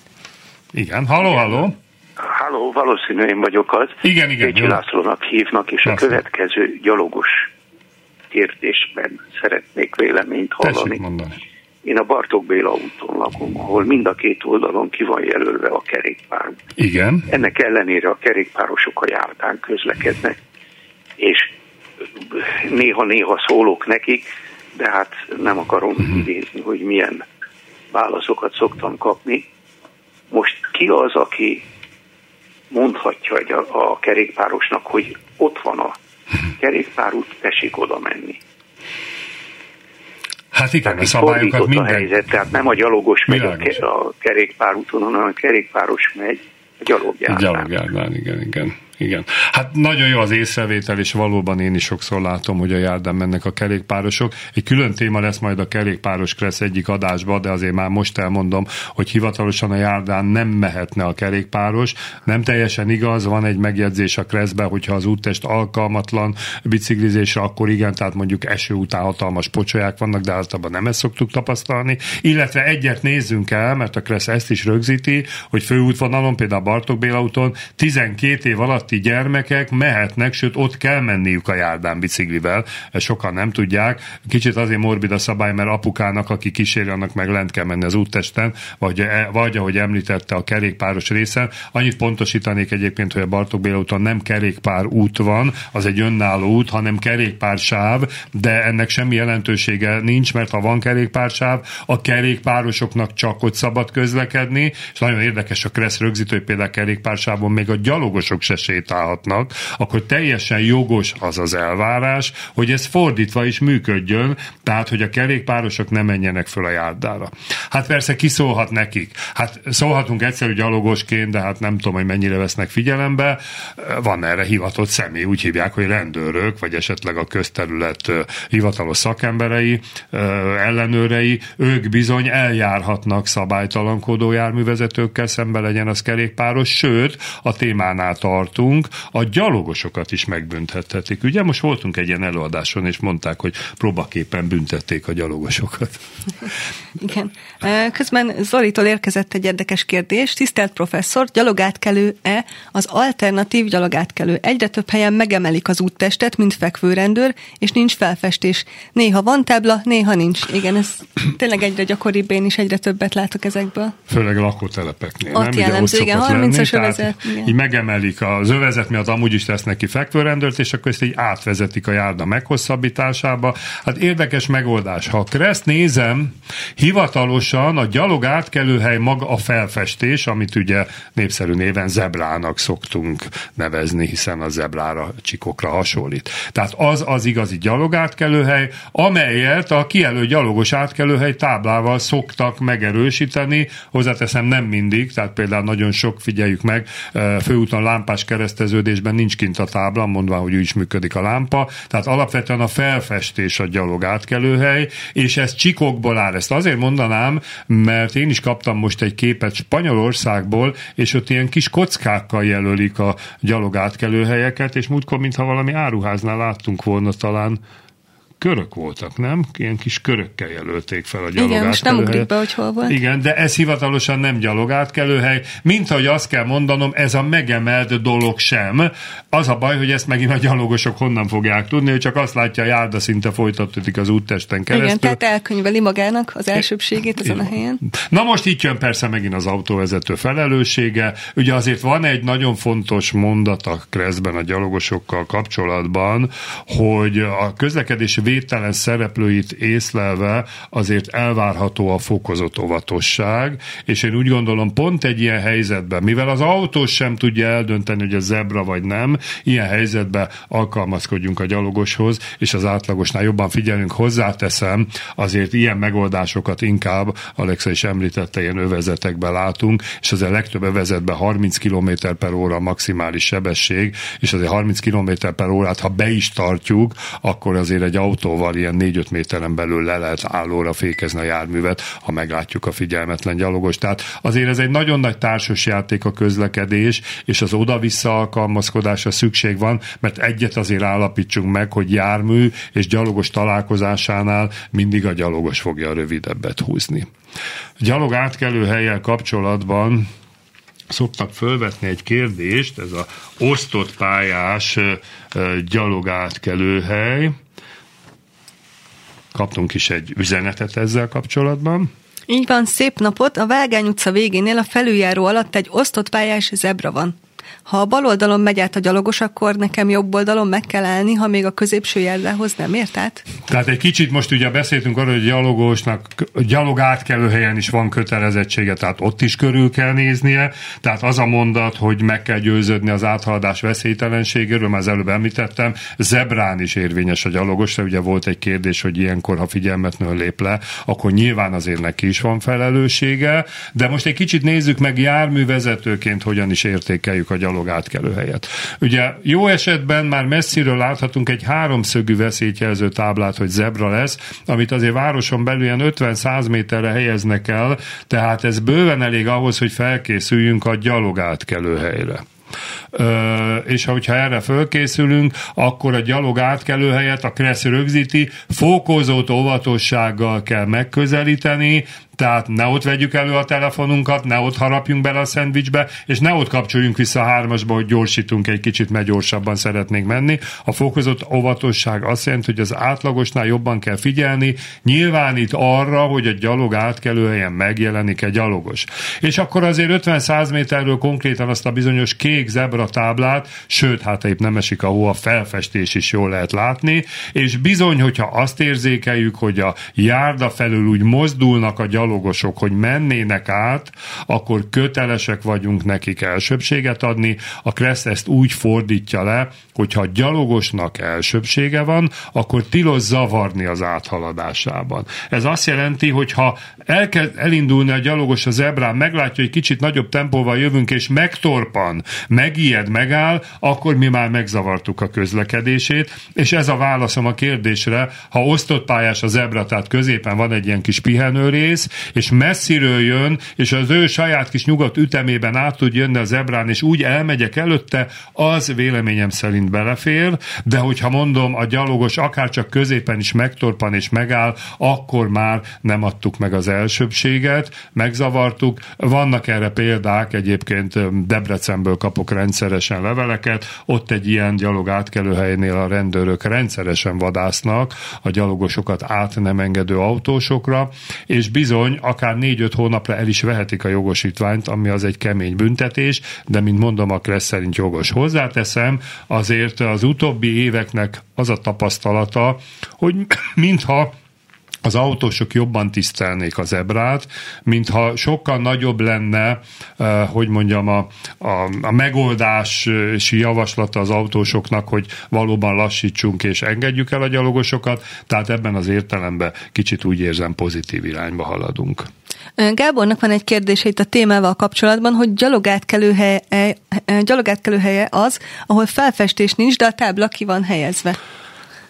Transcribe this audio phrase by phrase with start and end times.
[0.73, 1.77] Igen, halló, halló.
[2.15, 3.89] Halló, valószínű én vagyok az.
[4.03, 4.53] Igen, igen.
[4.53, 6.07] Pécsi Lászlónak hívnak, és László.
[6.07, 7.29] a következő gyalogos
[8.37, 11.01] kérdésben szeretnék véleményt hallani.
[11.83, 15.81] Én a Bartók Béla úton lakom, ahol mind a két oldalon ki van jelölve a
[15.81, 16.53] kerékpár.
[16.75, 17.25] Igen.
[17.31, 20.39] Ennek ellenére a kerékpárosok a járdán közlekednek,
[21.15, 21.53] és
[22.71, 24.25] néha-néha szólok nekik,
[24.77, 26.17] de hát nem akarom uh-huh.
[26.17, 27.25] idézni, hogy milyen
[27.93, 29.45] válaszokat szoktam kapni.
[30.29, 31.63] Most ki az, aki
[32.69, 35.95] mondhatja a, a kerékpárosnak, hogy ott van a
[36.61, 38.39] kerékpárút, tessék oda menni.
[40.51, 41.85] Hát igen, tehát a szabályokat minden...
[41.85, 46.41] a helyzet, tehát nem a gyalogos megy a, a kerékpárúton, hanem a kerékpáros megy
[46.79, 47.39] a gyalogjárdán.
[47.39, 48.77] Gyalogjárdán, igen, igen.
[48.99, 49.25] Igen.
[49.53, 53.45] Hát nagyon jó az észrevétel, és valóban én is sokszor látom, hogy a járdán mennek
[53.45, 54.33] a kerékpárosok.
[54.55, 58.67] Egy külön téma lesz majd a kerékpáros kressz egyik adásba, de azért már most elmondom,
[58.89, 61.95] hogy hivatalosan a járdán nem mehetne a kerékpáros.
[62.25, 67.95] Nem teljesen igaz, van egy megjegyzés a kresszbe, hogyha az úttest alkalmatlan biciklizésre, akkor igen,
[67.95, 71.99] tehát mondjuk eső után hatalmas pocsolyák vannak, de általában nem ezt szoktuk tapasztalni.
[72.21, 77.23] Illetve egyet nézzünk el, mert a kressz ezt is rögzíti, hogy főútvonalon, például Bartók Béla
[77.23, 83.05] úton 12 év alatt alatti gyermekek mehetnek, sőt ott kell menniük a járdán biciklivel, ezt
[83.05, 84.01] sokan nem tudják.
[84.29, 87.95] Kicsit azért morbid a szabály, mert apukának, aki kíséri, annak meg lent kell menni az
[87.95, 91.51] úttesten, vagy, e, vagy ahogy említette a kerékpáros részen.
[91.73, 96.55] Annyit pontosítanék egyébként, hogy a Bartók Béla úton nem kerékpár út van, az egy önálló
[96.55, 103.43] út, hanem kerékpársáv, de ennek semmi jelentősége nincs, mert ha van kerékpársáv, a kerékpárosoknak csak
[103.43, 108.43] ott szabad közlekedni, és nagyon érdekes a Kressz rögzítő, hogy például kerékpársávon még a gyalogosok
[108.43, 115.03] se sétálhatnak, akkor teljesen jogos az az elvárás, hogy ez fordítva is működjön, tehát, hogy
[115.03, 117.29] a kerékpárosok ne menjenek föl a járdára.
[117.71, 119.11] Hát persze kiszólhat nekik.
[119.35, 123.39] Hát szólhatunk egyszerű gyalogosként, de hát nem tudom, hogy mennyire vesznek figyelembe.
[124.03, 128.13] Van erre hivatott személy, úgy hívják, hogy rendőrök, vagy esetleg a közterület
[128.49, 129.81] hivatalos szakemberei,
[130.59, 138.66] ellenőrei, ők bizony eljárhatnak szabálytalankodó járművezetőkkel szembe legyen az kerékpáros, sőt, a témánál tartunk,
[139.11, 141.23] a gyalogosokat is megbüntethetik.
[141.23, 145.99] Ugye most voltunk egy ilyen előadáson, és mondták, hogy próbaképpen büntették a gyalogosokat.
[147.09, 147.31] Igen.
[147.93, 150.33] Közben Zoritól érkezett egy érdekes kérdés.
[150.33, 154.39] Tisztelt professzor, gyalogátkelő-e az alternatív gyalogátkelő?
[154.43, 158.65] Egyre több helyen megemelik az úttestet, mint fekvőrendőr, és nincs felfestés.
[158.93, 160.41] Néha van tábla, néha nincs.
[160.53, 160.95] Igen, ez
[161.39, 163.93] tényleg egyre gyakoribb, én is egyre többet látok ezekből.
[164.07, 165.35] Főleg lakótelepeknél.
[165.35, 165.59] Ott nem?
[165.59, 167.25] jellemző, igen, 30-as övezet.
[167.47, 171.87] Így megemelik az övezet miatt amúgy is tesznek ki fekvőrendőrt, és akkor ezt így átvezetik
[171.87, 173.55] a járda meghosszabbításába.
[173.85, 175.09] Hát érdekes megoldás.
[175.09, 176.35] Ha a Kreszt nézem,
[176.75, 183.23] hivatalosan a gyalog átkelőhely maga a felfestés, amit ugye népszerű néven zebrának szoktunk
[183.55, 186.31] nevezni, hiszen a zebrára, csikokra hasonlít.
[186.53, 194.65] Tehát az az igazi gyalogátkelőhely, amelyet a kijelölt gyalogos átkelőhely táblával szoktak megerősíteni, hozzáteszem nem
[194.65, 196.89] mindig, tehát például nagyon sok, figyeljük meg,
[197.43, 202.07] főúton lámpás kereszteződésben nincs kint a tábla, mondva, hogy úgy is működik a lámpa, tehát
[202.07, 206.35] alapvetően a felfestés a gyalog átkelőhely, és ez csikokból áll.
[206.35, 211.69] Ezt azért mondanám, mert én is kaptam most egy képet Spanyolországból, és ott ilyen kis
[211.69, 217.59] kockákkal jelölik a gyalog átkelőhelyeket, és múltkor, mintha valami áruháznál láttunk volna talán
[218.39, 219.45] körök voltak, nem?
[219.57, 221.59] Ilyen kis körökkel jelölték fel a gyalogátkelőhelyet.
[221.59, 222.91] Igen, most nem ugrik be, hogy hol volt.
[222.91, 225.43] Igen, de ez hivatalosan nem gyalogátkelőhely.
[225.63, 228.91] Mint ahogy azt kell mondanom, ez a megemelt dolog sem.
[229.31, 232.63] Az a baj, hogy ezt megint a gyalogosok honnan fogják tudni, hogy csak azt látja,
[232.63, 234.89] a járda szinte folytatódik az úttesten keresztül.
[234.89, 237.79] Igen, tehát elkönyveli magának az elsőbségét ezen a helyen.
[238.09, 241.13] Na most itt jön persze megint az autóvezető felelőssége.
[241.35, 246.31] Ugye azért van egy nagyon fontos mondat a kreszben a gyalogosokkal kapcsolatban,
[246.67, 254.73] hogy a közlekedési védtelen szereplőit észlelve azért elvárható a fokozott óvatosság, és én úgy gondolom
[254.73, 259.19] pont egy ilyen helyzetben, mivel az autós sem tudja eldönteni, hogy a zebra vagy nem,
[259.43, 267.17] ilyen helyzetben alkalmazkodjunk a gyalogoshoz, és az átlagosnál jobban figyelünk, hozzáteszem, azért ilyen megoldásokat inkább,
[267.35, 273.25] Alexa is említette, ilyen övezetekben látunk, és azért legtöbb övezetben 30 km per óra maximális
[273.25, 278.16] sebesség, és azért 30 km per órát, ha be is tartjuk, akkor azért egy autó
[278.17, 283.37] autóval ilyen 4-5 méteren belül le lehet állóra fékezni a járművet, ha meglátjuk a figyelmetlen
[283.37, 283.79] gyalogos.
[283.79, 289.59] Tehát azért ez egy nagyon nagy társas játék a közlekedés, és az oda-vissza alkalmazkodásra szükség
[289.59, 295.91] van, mert egyet azért állapítsunk meg, hogy jármű és gyalogos találkozásánál mindig a gyalogos fogja
[295.91, 297.07] a rövidebbet húzni.
[297.69, 300.09] A gyalog átkelő helyel kapcsolatban
[300.89, 303.07] szoktak fölvetni egy kérdést, ez a
[303.39, 304.79] osztott pályás
[305.67, 307.31] gyalogátkelőhely,
[309.37, 311.93] kaptunk is egy üzenetet ezzel kapcsolatban.
[312.27, 313.37] Így van, szép napot!
[313.37, 317.15] A Vágány utca végénél a felüljáró alatt egy osztott pályás zebra van.
[317.63, 321.15] Ha a bal oldalon megy át a gyalogos, akkor nekem jobb oldalon meg kell állni,
[321.15, 323.23] ha még a középső járdához nem ért át?
[323.47, 327.91] Tehát egy kicsit most ugye beszéltünk arról, hogy a gyalogosnak gyalog átkelő helyen is van
[327.91, 330.53] kötelezettsége, tehát ott is körül kell néznie.
[330.81, 335.75] Tehát az a mondat, hogy meg kell győződni az áthaladás veszélytelenségéről, már az előbb említettem,
[335.99, 340.59] zebrán is érvényes a gyalogos, ugye volt egy kérdés, hogy ilyenkor, ha figyelmetlenül lép le,
[340.85, 346.51] akkor nyilván azért neki is van felelőssége, de most egy kicsit nézzük meg járművezetőként, hogyan
[346.51, 347.83] is értékeljük a gyalog
[348.17, 348.47] helyet.
[348.81, 354.93] Ugye jó esetben már messziről láthatunk egy háromszögű veszélyjelző táblát, hogy zebra lesz, amit azért
[354.93, 360.75] városon belül ilyen 50-100 méterre helyeznek el, tehát ez bőven elég ahhoz, hogy felkészüljünk a
[360.75, 361.19] gyalog
[361.81, 362.21] helyre
[363.67, 370.65] és hogyha erre fölkészülünk, akkor a gyalog átkelő helyet a Kressz rögzíti, fokozott óvatossággal kell
[370.65, 371.85] megközelíteni,
[372.17, 376.33] Tehát ne ott vegyük elő a telefonunkat, ne ott harapjunk bele a szendvicsbe, és ne
[376.33, 380.39] ott kapcsoljunk vissza a hármasba, hogy gyorsítunk egy kicsit, mert gyorsabban szeretnénk menni.
[380.65, 386.33] A fokozott óvatosság azt jelenti, hogy az átlagosnál jobban kell figyelni, nyilvánít arra, hogy a
[386.33, 388.85] gyalog átkelőhelyen megjelenik egy gyalogos.
[389.21, 394.39] És akkor azért 50-100 méterről konkrétan azt a bizonyos kék zebra táblát, sőt, hát épp
[394.39, 399.37] nem esik a hó, a felfestés is jól lehet látni, és bizony, hogyha azt érzékeljük,
[399.37, 403.93] hogy a járda felül úgy mozdulnak a gyalogosok, hogy mennének át,
[404.27, 407.37] akkor kötelesek vagyunk nekik elsőbséget adni.
[407.63, 415.05] A Kressz ezt úgy fordítja le, hogyha gyalogosnak elsőbsége van, akkor tilos zavarni az áthaladásában.
[415.31, 420.09] Ez azt jelenti, hogy ha elkezd elindulni a gyalogos az ebrán, meglátja, hogy kicsit nagyobb
[420.09, 426.77] tempóval jövünk, és megtorpan, megijed, megáll, akkor mi már megzavartuk a közlekedését, és ez a
[426.77, 432.11] válaszom a kérdésre, ha osztott pályás az ebra, tehát középen van egy ilyen kis pihenőrész,
[432.13, 436.69] és messziről jön, és az ő saját kis nyugodt ütemében át tud jönni az ebrán,
[436.69, 442.71] és úgy elmegyek előtte, az véleményem szerint belefér, de hogyha mondom, a gyalogos akár csak
[442.71, 448.79] középen is megtorpan és megáll, akkor már nem adtuk meg az elsőbséget, megzavartuk.
[448.97, 456.45] Vannak erre példák, egyébként Debrecenből kapok rendszeresen leveleket, ott egy ilyen gyalog átkelőhelynél a rendőrök
[456.45, 460.89] rendszeresen vadásznak a gyalogosokat át nem engedő autósokra,
[461.27, 466.21] és bizony akár négy-öt hónapra el is vehetik a jogosítványt, ami az egy kemény büntetés,
[466.47, 468.11] de mint mondom, a Kressz szerint jogos.
[468.11, 472.57] Hozzáteszem, azért az utóbbi éveknek az a tapasztalata,
[472.91, 473.15] hogy
[473.55, 474.13] mintha
[474.87, 477.29] az autósok jobban tisztelnék az ebrát,
[477.63, 479.61] mintha sokkal nagyobb lenne,
[479.97, 481.07] eh, hogy mondjam, a,
[481.39, 488.51] a, a megoldási javaslata az autósoknak, hogy valóban lassítsunk és engedjük el a gyalogosokat, tehát
[488.51, 492.05] ebben az értelemben kicsit úgy érzem pozitív irányba haladunk.
[492.57, 496.41] Gábornak van egy kérdése itt a témával kapcsolatban, hogy gyalogátkelőhelye,
[497.21, 501.17] gyalogátkelőhelye az, ahol felfestés nincs, de a tábla ki van helyezve.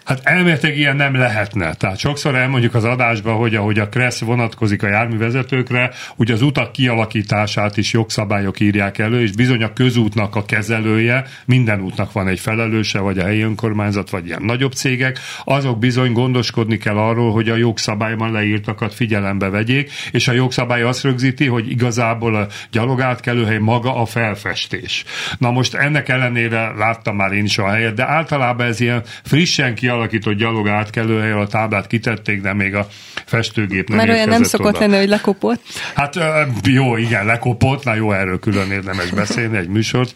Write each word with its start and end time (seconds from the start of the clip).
Hát 0.06 0.20
elméletileg 0.22 0.76
ilyen 0.76 0.96
nem 0.96 1.14
lehetne. 1.14 1.74
Tehát 1.74 1.98
sokszor 1.98 2.34
elmondjuk 2.34 2.74
az 2.74 2.84
adásban, 2.84 3.36
hogy 3.36 3.54
ahogy 3.54 3.78
a 3.78 3.88
KRESZ 3.88 4.20
vonatkozik 4.20 4.82
a 4.82 4.88
járművezetőkre, 4.88 5.90
úgy 6.16 6.30
az 6.30 6.42
utak 6.42 6.72
kialakítását 6.72 7.76
is 7.76 7.92
jogszabályok 7.92 8.60
írják 8.60 8.98
elő, 8.98 9.22
és 9.22 9.32
bizony 9.32 9.62
a 9.62 9.72
közútnak 9.72 10.36
a 10.36 10.44
kezelője, 10.44 11.24
minden 11.44 11.80
útnak 11.80 12.12
van 12.12 12.28
egy 12.28 12.40
felelőse, 12.40 12.98
vagy 12.98 13.18
a 13.18 13.24
helyi 13.24 13.40
önkormányzat, 13.40 14.10
vagy 14.10 14.26
ilyen 14.26 14.42
nagyobb 14.42 14.72
cégek, 14.72 15.18
azok 15.44 15.78
bizony 15.78 16.12
gondoskodni 16.12 16.76
kell 16.76 16.96
arról, 16.96 17.32
hogy 17.32 17.48
a 17.48 17.56
jogszabályban 17.56 18.32
leírtakat 18.32 18.94
figyelembe 18.94 19.48
vegyék, 19.48 19.90
és 20.10 20.28
a 20.28 20.32
jogszabály 20.32 20.82
azt 20.82 21.02
rögzíti, 21.02 21.46
hogy 21.46 21.70
igazából 21.70 22.34
a 22.34 22.46
gyalogátkelőhely 22.70 23.58
maga 23.58 23.96
a 23.96 24.04
felfestés. 24.04 25.04
Na 25.38 25.50
most 25.50 25.74
ennek 25.74 26.08
ellenére 26.08 26.72
láttam 26.76 27.16
már 27.16 27.32
én 27.32 27.44
is 27.44 27.58
a 27.58 27.68
helyet, 27.68 27.94
de 27.94 28.08
általában 28.08 28.66
ez 28.66 28.80
ilyen 28.80 29.02
frissen 29.24 29.74
ki 29.74 29.94
kialakított 29.96 30.34
gyalog 30.34 30.68
átkelőhelyen 30.68 31.38
a 31.38 31.46
táblát 31.46 31.86
kitették, 31.86 32.40
de 32.40 32.52
még 32.52 32.74
a 32.74 32.86
festőgép 33.26 33.88
nem 33.88 33.96
Mert 33.96 34.10
olyan 34.10 34.28
nem 34.28 34.42
szokott 34.42 34.74
oda. 34.74 34.80
lenni, 34.80 34.96
hogy 34.96 35.08
lekopott. 35.08 35.60
Hát 35.94 36.18
jó, 36.64 36.96
igen, 36.96 37.26
lekopott, 37.26 37.84
na 37.84 37.94
jó, 37.94 38.12
erről 38.12 38.38
külön 38.38 38.70
érdemes 38.70 39.10
beszélni, 39.10 39.56
egy 39.56 39.68
műsort 39.68 40.14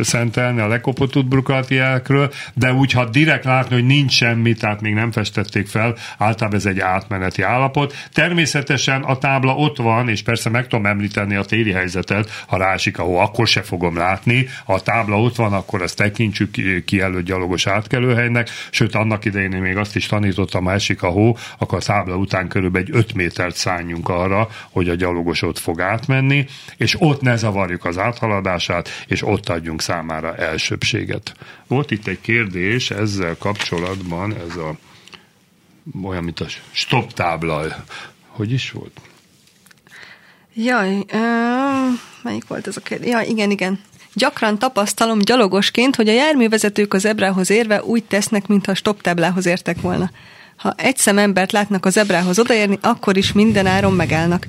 szentelni 0.00 0.60
a 0.60 0.66
lekopott 0.66 1.16
útbrukatiákról, 1.16 2.30
de 2.54 2.72
úgy, 2.72 2.92
ha 2.92 3.04
direkt 3.04 3.44
látni, 3.44 3.74
hogy 3.74 3.86
nincs 3.86 4.12
semmi, 4.12 4.54
tehát 4.54 4.80
még 4.80 4.94
nem 4.94 5.12
festették 5.12 5.66
fel, 5.66 5.96
általában 6.18 6.58
ez 6.58 6.66
egy 6.66 6.80
átmeneti 6.80 7.42
állapot. 7.42 7.94
Természetesen 8.12 9.02
a 9.02 9.18
tábla 9.18 9.54
ott 9.54 9.76
van, 9.76 10.08
és 10.08 10.22
persze 10.22 10.50
meg 10.50 10.66
tudom 10.66 10.86
említeni 10.86 11.34
a 11.34 11.42
téli 11.42 11.72
helyzetet, 11.72 12.44
ha 12.46 12.56
rásik 12.56 12.98
ahol 12.98 13.20
akkor 13.20 13.46
se 13.46 13.62
fogom 13.62 13.96
látni. 13.96 14.48
Ha 14.64 14.74
a 14.74 14.80
tábla 14.80 15.20
ott 15.20 15.36
van, 15.36 15.52
akkor 15.52 15.82
azt 15.82 15.96
tekintsük 15.96 16.50
ki 16.84 17.00
előtt 17.00 17.24
gyalogos 17.24 17.66
átkelőhelynek, 17.66 18.50
sőt 18.76 18.94
annak 18.94 19.24
idején 19.24 19.52
én 19.52 19.60
még 19.60 19.76
azt 19.76 19.96
is 19.96 20.06
tanítottam, 20.06 20.64
ha 20.64 20.72
esik 20.72 21.02
a 21.02 21.08
hó, 21.08 21.36
akkor 21.58 21.78
a 21.78 21.82
tábla 21.82 22.16
után 22.16 22.48
körülbelül 22.48 22.88
egy 22.88 22.96
5 22.96 23.14
métert 23.14 23.56
szálljunk 23.56 24.08
arra, 24.08 24.48
hogy 24.70 24.88
a 24.88 24.94
gyalogos 24.94 25.42
ott 25.42 25.58
fog 25.58 25.80
átmenni, 25.80 26.46
és 26.76 26.96
ott 26.98 27.20
ne 27.20 27.36
zavarjuk 27.36 27.84
az 27.84 27.98
áthaladását, 27.98 28.88
és 29.06 29.22
ott 29.22 29.48
adjunk 29.48 29.82
számára 29.82 30.36
elsőbséget. 30.36 31.34
Volt 31.66 31.90
itt 31.90 32.06
egy 32.06 32.20
kérdés 32.20 32.90
ezzel 32.90 33.36
kapcsolatban, 33.38 34.34
ez 34.34 34.56
a 34.56 34.76
olyan, 36.02 36.24
mint 36.24 36.40
a 36.40 36.46
stop 36.70 37.12
tábla. 37.12 37.84
Hogy 38.26 38.52
is 38.52 38.70
volt? 38.70 39.00
Jaj, 40.54 40.96
uh, 40.96 41.98
melyik 42.22 42.46
volt 42.46 42.66
ez 42.66 42.76
a 42.76 42.80
kérdés? 42.80 43.10
Ja, 43.10 43.20
igen, 43.20 43.50
igen. 43.50 43.80
Gyakran 44.18 44.58
tapasztalom 44.58 45.18
gyalogosként, 45.18 45.96
hogy 45.96 46.08
a 46.08 46.12
járművezetők 46.12 46.94
az 46.94 47.04
ebrához 47.04 47.50
érve 47.50 47.82
úgy 47.82 48.04
tesznek, 48.04 48.46
mintha 48.46 48.74
stop 48.74 49.02
táblához 49.02 49.46
értek 49.46 49.80
volna. 49.80 50.10
Ha 50.56 50.74
egy 50.76 50.96
szem 50.96 51.18
embert 51.18 51.52
látnak 51.52 51.86
az 51.86 51.96
ebrához 51.96 52.38
odaérni, 52.38 52.78
akkor 52.80 53.16
is 53.16 53.32
minden 53.32 53.66
áron 53.66 53.92
megállnak. 53.92 54.46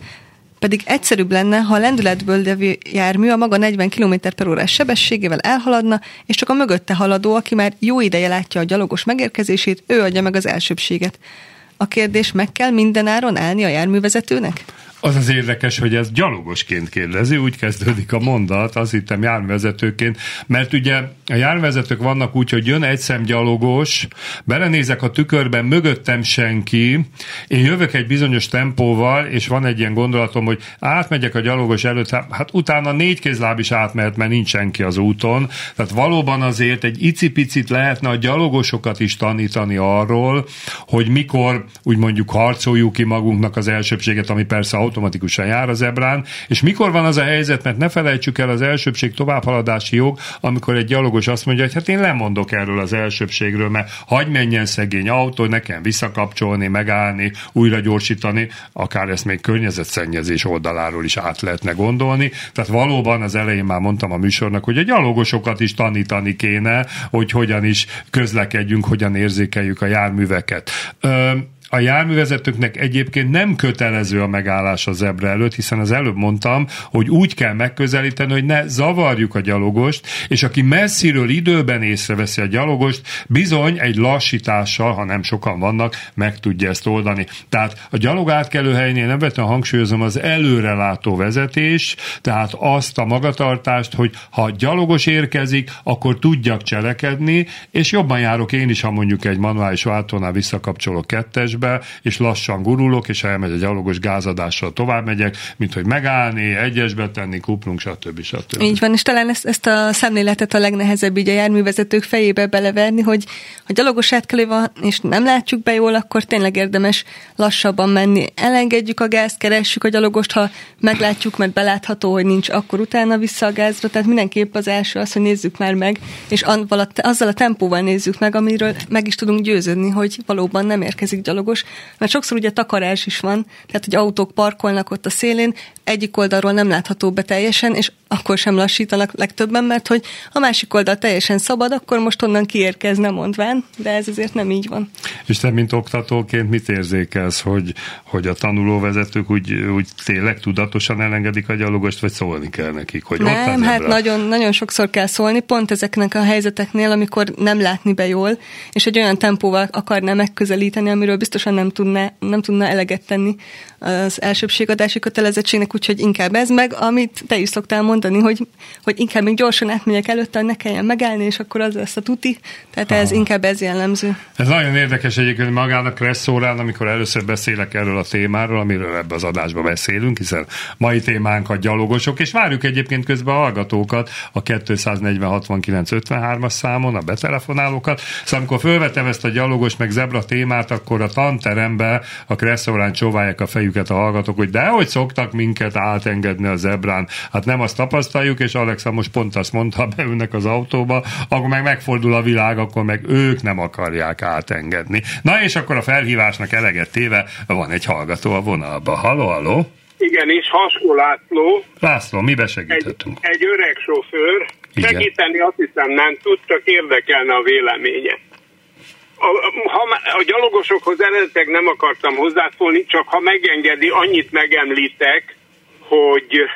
Pedig 0.60 0.82
egyszerűbb 0.86 1.32
lenne, 1.32 1.58
ha 1.58 1.76
a 1.76 1.80
lendületből 1.80 2.42
levő 2.42 2.78
jármű 2.92 3.30
a 3.30 3.36
maga 3.36 3.58
40 3.58 3.90
km 3.90 4.14
per 4.36 4.48
órás 4.48 4.72
sebességével 4.72 5.40
elhaladna, 5.40 6.02
és 6.26 6.36
csak 6.36 6.50
a 6.50 6.54
mögötte 6.54 6.94
haladó, 6.94 7.36
aki 7.36 7.56
már 7.56 7.74
jó 7.80 8.00
ideje 8.00 8.28
látja 8.28 8.62
a 8.62 8.64
gyalogos 8.64 9.04
megérkezését, 9.04 9.84
ő 9.88 10.02
adja 10.02 10.22
meg 10.22 10.36
az 10.36 10.46
elsőbséget. 10.48 11.20
A 11.78 11.88
kérdés, 11.88 12.32
meg 12.32 12.52
kell 12.52 12.70
minden 12.70 13.08
áron 13.08 13.38
állni 13.38 13.64
a 13.64 13.68
járművezetőnek? 13.68 14.64
Az 15.08 15.16
az 15.16 15.30
érdekes, 15.30 15.80
hogy 15.80 15.96
ez 15.96 16.12
gyalogosként 16.12 16.90
kérdezi, 16.90 17.38
úgy 17.38 17.58
kezdődik 17.58 18.14
a 18.14 18.20
mondat, 18.20 18.76
azt 18.76 18.92
hittem 18.92 19.22
járvezetőként, 19.22 20.18
mert 20.48 20.74
ugye 20.74 20.96
a 21.26 21.34
járvezetők 21.34 22.02
vannak 22.02 22.36
úgy, 22.36 22.50
hogy 22.50 22.66
jön 22.68 22.84
egy 22.84 22.98
szem 22.98 23.24
gyalogos, 23.24 24.08
belenézek 24.44 25.02
a 25.02 25.12
tükörben, 25.12 25.66
mögöttem 25.66 26.24
senki, 26.24 27.06
én 27.48 27.60
jövök 27.60 27.94
egy 27.94 28.08
bizonyos 28.08 28.48
tempóval, 28.48 29.26
és 29.26 29.48
van 29.48 29.66
egy 29.66 29.80
ilyen 29.80 29.94
gondolatom, 29.94 30.46
hogy 30.46 30.62
átmegyek 30.80 31.36
a 31.36 31.40
gyalogos 31.40 31.84
előtt, 31.84 32.10
hát 32.10 32.50
utána 32.54 32.92
négy 32.92 33.20
kézláb 33.20 33.60
is 33.60 33.72
átmehet, 33.72 34.18
mert 34.18 34.32
nincs 34.32 34.50
senki 34.50 34.84
az 34.84 34.98
úton. 34.98 35.50
Tehát 35.76 35.92
valóban 35.92 36.42
azért 36.42 36.84
egy 36.84 37.06
icipicit 37.06 37.70
lehetne 37.70 38.10
a 38.10 38.16
gyalogosokat 38.16 39.00
is 39.00 39.16
tanítani 39.16 39.76
arról, 39.78 40.48
hogy 40.88 41.10
mikor 41.10 41.66
úgy 41.84 41.98
mondjuk 41.98 42.30
harcoljuk 42.30 42.94
ki 42.94 43.04
magunknak 43.04 43.56
az 43.56 43.68
elsőbséget, 43.68 44.30
ami 44.30 44.44
persze 44.44 44.78
automatikusan 44.98 45.46
jár 45.46 45.70
az 45.70 45.82
ebrán, 45.82 46.26
és 46.48 46.62
mikor 46.62 46.92
van 46.92 47.06
az 47.06 47.18
a 47.18 47.24
helyzet, 47.24 47.64
mert 47.64 47.78
ne 47.78 47.90
felejtsük 47.90 48.38
el 48.38 48.50
az 48.50 48.62
elsőbség 48.62 49.14
továbbhaladási 49.14 49.96
jog, 49.96 50.20
amikor 50.42 50.76
egy 50.76 50.86
gyalogos 50.86 51.28
azt 51.28 51.46
mondja, 51.46 51.64
hogy 51.64 51.74
hát 51.74 51.90
én 51.90 52.00
lemondok 52.00 52.52
erről 52.52 52.80
az 52.80 52.94
elsőbségről, 52.94 53.70
mert 53.70 53.92
hagy 54.08 54.28
menjen 54.28 54.66
szegény 54.66 55.10
autó, 55.10 55.46
nekem 55.46 55.82
visszakapcsolni, 55.82 56.68
megállni, 56.68 57.32
újra 57.52 57.80
gyorsítani, 57.80 58.50
akár 58.74 59.10
ezt 59.10 59.26
még 59.26 59.42
környezetszennyezés 59.42 60.46
oldaláról 60.46 61.04
is 61.04 61.18
át 61.18 61.42
lehetne 61.42 61.72
gondolni. 61.72 62.32
Tehát 62.54 62.70
valóban 62.70 63.22
az 63.22 63.36
elején 63.36 63.66
már 63.66 63.80
mondtam 63.80 64.12
a 64.12 64.18
műsornak, 64.18 64.64
hogy 64.64 64.78
a 64.78 64.84
gyalogosokat 64.84 65.60
is 65.60 65.74
tanítani 65.74 66.36
kéne, 66.36 66.86
hogy 67.10 67.32
hogyan 67.32 67.66
is 67.66 67.86
közlekedjünk, 68.10 68.86
hogyan 68.86 69.16
érzékeljük 69.16 69.82
a 69.82 69.86
járműveket. 69.86 70.70
Ö, 71.00 71.32
a 71.70 71.80
járművezetőknek 71.80 72.78
egyébként 72.78 73.32
nem 73.32 73.56
kötelező 73.56 74.22
a 74.22 74.28
megállás 74.28 74.88
a 74.88 74.92
zebra 74.92 75.28
előtt, 75.28 75.56
hiszen 75.56 75.80
az 75.80 75.92
előbb 75.92 76.16
mondtam, 76.16 76.68
hogy 76.84 77.10
úgy 77.10 77.34
kell 77.34 77.54
megközelíteni, 77.54 78.32
hogy 78.32 78.46
ne 78.46 78.68
zavarjuk 78.68 79.36
a 79.36 79.40
gyalogost, 79.40 80.08
és 80.28 80.44
aki 80.44 80.62
messziről 80.62 81.30
időben 81.30 81.84
észreveszi 81.84 82.42
a 82.42 82.46
gyalogost, 82.46 83.26
bizony 83.28 83.80
egy 83.80 83.96
lassítással, 83.96 84.94
ha 84.94 85.04
nem 85.04 85.24
sokan 85.24 85.60
vannak, 85.60 85.96
meg 86.14 86.40
tudja 86.40 86.70
ezt 86.70 86.88
oldani. 86.88 87.26
Tehát 87.50 87.88
a 87.92 87.98
gyalog 87.98 88.30
átkelő 88.30 88.74
helynél 88.74 89.08
nem 89.08 89.20
vettem 89.20 89.46
hangsúlyozom 89.46 90.02
az 90.02 90.20
előrelátó 90.20 91.16
vezetés, 91.16 91.96
tehát 92.22 92.54
azt 92.54 92.98
a 92.98 93.06
magatartást, 93.06 93.94
hogy 93.94 94.12
ha 94.30 94.50
gyalogos 94.50 95.06
érkezik, 95.06 95.72
akkor 95.84 96.20
tudjak 96.20 96.64
cselekedni, 96.64 97.48
és 97.72 97.92
jobban 97.92 98.20
járok 98.20 98.52
én 98.52 98.70
is, 98.70 98.82
ha 98.82 98.92
mondjuk 98.92 99.26
egy 99.26 99.38
manuális 99.38 99.84
váltónál 99.84 100.32
visszakapcsolok 100.32 101.06
kettesbe, 101.58 101.86
és 102.02 102.18
lassan 102.18 102.62
gurulok, 102.62 103.08
és 103.08 103.24
elmegy 103.24 103.52
a 103.52 103.56
gyalogos 103.56 104.00
gázadással 104.00 104.74
tovább 104.74 105.06
megyek, 105.06 105.36
mint 105.58 105.74
hogy 105.74 105.86
megállni, 105.86 106.56
egyesbe 106.56 107.10
tenni, 107.10 107.40
kuplunk, 107.40 107.80
stb. 107.80 108.22
stb. 108.22 108.62
Így 108.62 108.80
van, 108.80 108.94
és 108.94 109.02
talán 109.02 109.30
ezt, 109.30 109.46
ezt 109.46 109.68
a 109.68 109.94
szemléletet 109.94 110.54
a 110.54 110.60
legnehezebb 110.60 111.18
így 111.18 111.30
a 111.30 111.34
járművezetők 111.34 112.04
fejébe 112.04 112.48
beleverni, 112.48 113.02
hogy 113.02 113.26
ha 113.66 113.74
gyalogos 113.74 114.14
átkelő 114.14 114.46
van, 114.46 114.72
és 114.82 115.00
nem 115.00 115.24
látjuk 115.24 115.64
be 115.64 115.74
jól, 115.74 115.96
akkor 115.96 116.24
tényleg 116.24 116.56
érdemes 116.56 117.04
lassabban 117.36 117.90
menni. 117.90 118.26
Elengedjük 118.36 119.00
a 119.00 119.08
gázt, 119.08 119.38
keressük 119.38 119.84
a 119.84 119.90
gyalogost, 119.90 120.32
ha 120.32 120.50
meglátjuk, 120.80 121.38
mert 121.38 121.54
belátható, 121.54 122.12
hogy 122.12 122.26
nincs, 122.26 122.50
akkor 122.50 122.80
utána 122.80 123.18
vissza 123.18 123.46
a 123.46 123.52
gázra. 123.52 123.90
Tehát 123.90 124.08
mindenképp 124.08 124.56
az 124.56 124.68
első 124.68 125.00
az, 125.00 125.14
hogy 125.14 125.22
nézzük 125.22 125.58
már 125.58 125.74
meg, 125.74 126.00
és 126.30 126.42
azzal 126.96 127.28
a 127.28 127.34
tempóval 127.34 127.82
nézzük 127.82 128.20
meg, 128.20 128.36
amiről 128.36 128.76
meg 128.90 129.08
is 129.08 129.16
tudunk 129.16 129.42
győződni, 129.42 129.90
hogy 129.90 130.18
valóban 130.26 130.66
nem 130.66 130.82
érkezik 130.82 131.22
gyalogos. 131.22 131.47
Mert 131.98 132.12
sokszor 132.12 132.38
ugye 132.38 132.52
takarás 132.52 133.06
is 133.06 133.20
van, 133.20 133.46
tehát 133.66 133.86
hogy 133.86 133.96
autók 133.96 134.32
parkolnak 134.32 134.92
ott 134.92 135.06
a 135.06 135.10
szélén, 135.10 135.54
egyik 135.84 136.18
oldalról 136.18 136.52
nem 136.52 136.68
látható 136.68 137.12
be 137.12 137.22
teljesen, 137.22 137.76
és 137.76 137.92
akkor 138.08 138.38
sem 138.38 138.56
lassítanak 138.56 139.12
legtöbben, 139.16 139.64
mert 139.64 139.88
hogy 139.88 140.04
a 140.32 140.40
másik 140.40 140.74
oldal 140.74 140.98
teljesen 140.98 141.38
szabad, 141.38 141.72
akkor 141.72 142.00
most 142.00 142.22
onnan 142.22 142.46
kiérkezne 142.46 143.10
mondván, 143.10 143.64
de 143.78 143.90
ez 143.90 144.08
azért 144.08 144.34
nem 144.34 144.52
így 144.52 144.68
van. 144.68 144.90
És 145.26 145.38
te, 145.38 145.50
mint 145.52 145.74
oktatóként 145.74 146.50
mit 146.50 146.70
érzékelsz, 146.70 147.42
hogy, 147.42 147.74
hogy 148.04 148.28
a 148.28 148.34
tanulóvezetők 148.34 149.32
úgy, 149.32 149.54
úgy 149.54 149.88
tényleg 150.06 150.40
tudatosan 150.40 151.02
elengedik 151.02 151.50
a 151.50 151.54
gyalogost, 151.54 152.00
vagy 152.00 152.12
szólni 152.12 152.50
kell 152.50 152.72
nekik, 152.72 153.04
hogy 153.04 153.22
nem, 153.22 153.62
ott 153.62 153.66
hát 153.66 153.88
nagyon, 153.88 154.20
nagyon 154.20 154.52
sokszor 154.52 154.90
kell 154.90 155.08
szólni, 155.08 155.40
pont 155.40 155.72
ezeknek 155.72 156.16
a 156.16 156.24
helyzeteknél, 156.24 156.92
amikor 156.92 157.34
nem 157.38 157.62
látni 157.62 157.94
be 157.94 158.08
jól, 158.08 158.40
és 158.72 158.86
egy 158.86 158.98
olyan 158.98 159.18
tempóval 159.18 159.68
akarná 159.72 160.14
megközelíteni, 160.14 160.90
amiről 160.90 161.18
biztosan 161.18 161.54
nem 161.54 161.70
tudná, 161.70 162.12
nem 162.20 162.42
tudna 162.42 162.68
eleget 162.68 163.06
tenni 163.06 163.36
az 163.80 164.22
elsőbségadási 164.22 165.00
kötelezettségnek, 165.00 165.76
úgyhogy 165.76 166.00
inkább 166.00 166.36
ez 166.36 166.50
meg, 166.50 166.74
amit 166.74 167.24
te 167.28 167.38
is 167.38 167.50
szoktál 167.50 167.82
mondani, 167.82 167.96
hogy, 168.04 168.48
hogy 168.84 169.00
inkább 169.00 169.24
még 169.24 169.36
gyorsan 169.36 169.70
átmegyek 169.70 170.08
előtte, 170.08 170.42
ne 170.42 170.56
kelljen 170.56 170.86
megállni, 170.86 171.24
és 171.24 171.40
akkor 171.40 171.62
az 171.62 171.74
lesz 171.74 171.98
a 171.98 172.02
tuti. 172.02 172.38
Tehát 172.74 172.92
ez 172.92 173.12
inkább 173.12 173.44
ez 173.44 173.62
jellemző. 173.62 174.18
Ez 174.36 174.48
nagyon 174.48 174.76
érdekes 174.76 175.18
egyébként 175.18 175.52
magának 175.52 175.96
Kresszórán, 175.96 176.60
amikor 176.60 176.88
először 176.88 177.26
beszélek 177.26 177.74
erről 177.74 177.98
a 177.98 178.04
témáról, 178.04 178.60
amiről 178.60 178.96
ebbe 178.96 179.16
az 179.16 179.24
adásba 179.24 179.62
beszélünk, 179.62 180.18
hiszen 180.18 180.46
mai 180.78 181.00
témánk 181.00 181.50
a 181.50 181.56
gyalogosok, 181.56 182.20
és 182.20 182.32
várjuk 182.32 182.64
egyébként 182.64 183.06
közben 183.06 183.36
a 183.36 183.38
hallgatókat 183.38 184.10
a 184.32 184.42
240 184.42 185.42
as 186.42 186.54
számon, 186.54 186.96
a 186.96 187.00
betelefonálókat. 187.00 188.02
Szóval 188.24 188.40
amikor 188.40 188.60
fölvetem 188.60 189.06
ezt 189.06 189.26
a 189.26 189.30
gyalogos 189.30 189.76
meg 189.78 189.90
zebra 189.90 190.26
témát, 190.26 190.72
akkor 190.72 191.02
a 191.02 191.08
tanterembe 191.08 192.02
a 192.28 192.36
Kresszórán 192.36 192.94
csóválják 192.94 193.42
a 193.42 193.48
fejüket 193.48 193.90
a 193.90 193.94
hallgatók, 193.94 194.36
hogy 194.36 194.50
dehogy 194.50 194.88
szoktak 194.88 195.32
minket 195.32 195.76
átengedni 195.76 196.48
a 196.48 196.56
zebrán. 196.56 197.08
Hát 197.32 197.46
nem 197.46 197.62
azt 197.62 197.76
tapasztaljuk, 197.88 198.40
és 198.40 198.54
Alexa 198.54 198.92
most 198.92 199.12
pont 199.12 199.36
azt 199.36 199.54
mondta, 199.54 199.88
beülnek 199.96 200.34
az 200.34 200.46
autóba, 200.46 201.04
akkor 201.30 201.48
meg 201.48 201.64
megfordul 201.64 202.14
a 202.14 202.22
világ, 202.22 202.58
akkor 202.58 202.84
meg 202.84 203.00
ők 203.10 203.42
nem 203.42 203.60
akarják 203.60 204.22
átengedni. 204.22 205.02
Na 205.22 205.42
és 205.44 205.56
akkor 205.56 205.76
a 205.76 205.82
felhívásnak 205.82 206.52
eleget 206.52 206.92
téve 206.92 207.26
van 207.48 207.72
egy 207.72 207.86
hallgató 207.86 208.34
a 208.34 208.42
vonalba. 208.42 208.96
Halló, 208.96 209.26
halló? 209.28 209.72
Igen, 209.98 210.30
és 210.30 210.50
Haskó 210.50 210.94
László. 210.94 211.64
László, 211.80 212.22
mibe 212.22 212.48
segíthetünk? 212.48 213.18
Egy, 213.22 213.30
egy 213.32 213.46
öreg 213.46 213.78
sofőr. 213.86 214.46
Igen. 214.74 214.90
Segíteni 214.90 215.40
azt 215.40 215.56
hiszem 215.56 215.92
nem 215.92 216.18
tud, 216.24 216.40
csak 216.46 216.62
érdekelne 216.64 217.34
a 217.34 217.42
véleménye. 217.42 218.18
A, 219.20 219.28
ha, 219.70 219.88
a 220.18 220.24
gyalogosokhoz 220.26 221.02
eredetileg 221.02 221.48
nem 221.48 221.68
akartam 221.68 222.16
hozzászólni, 222.16 222.86
csak 222.86 223.08
ha 223.08 223.20
megengedi, 223.20 223.90
annyit 223.90 224.32
megemlítek, 224.32 225.36
hogy 225.80 226.50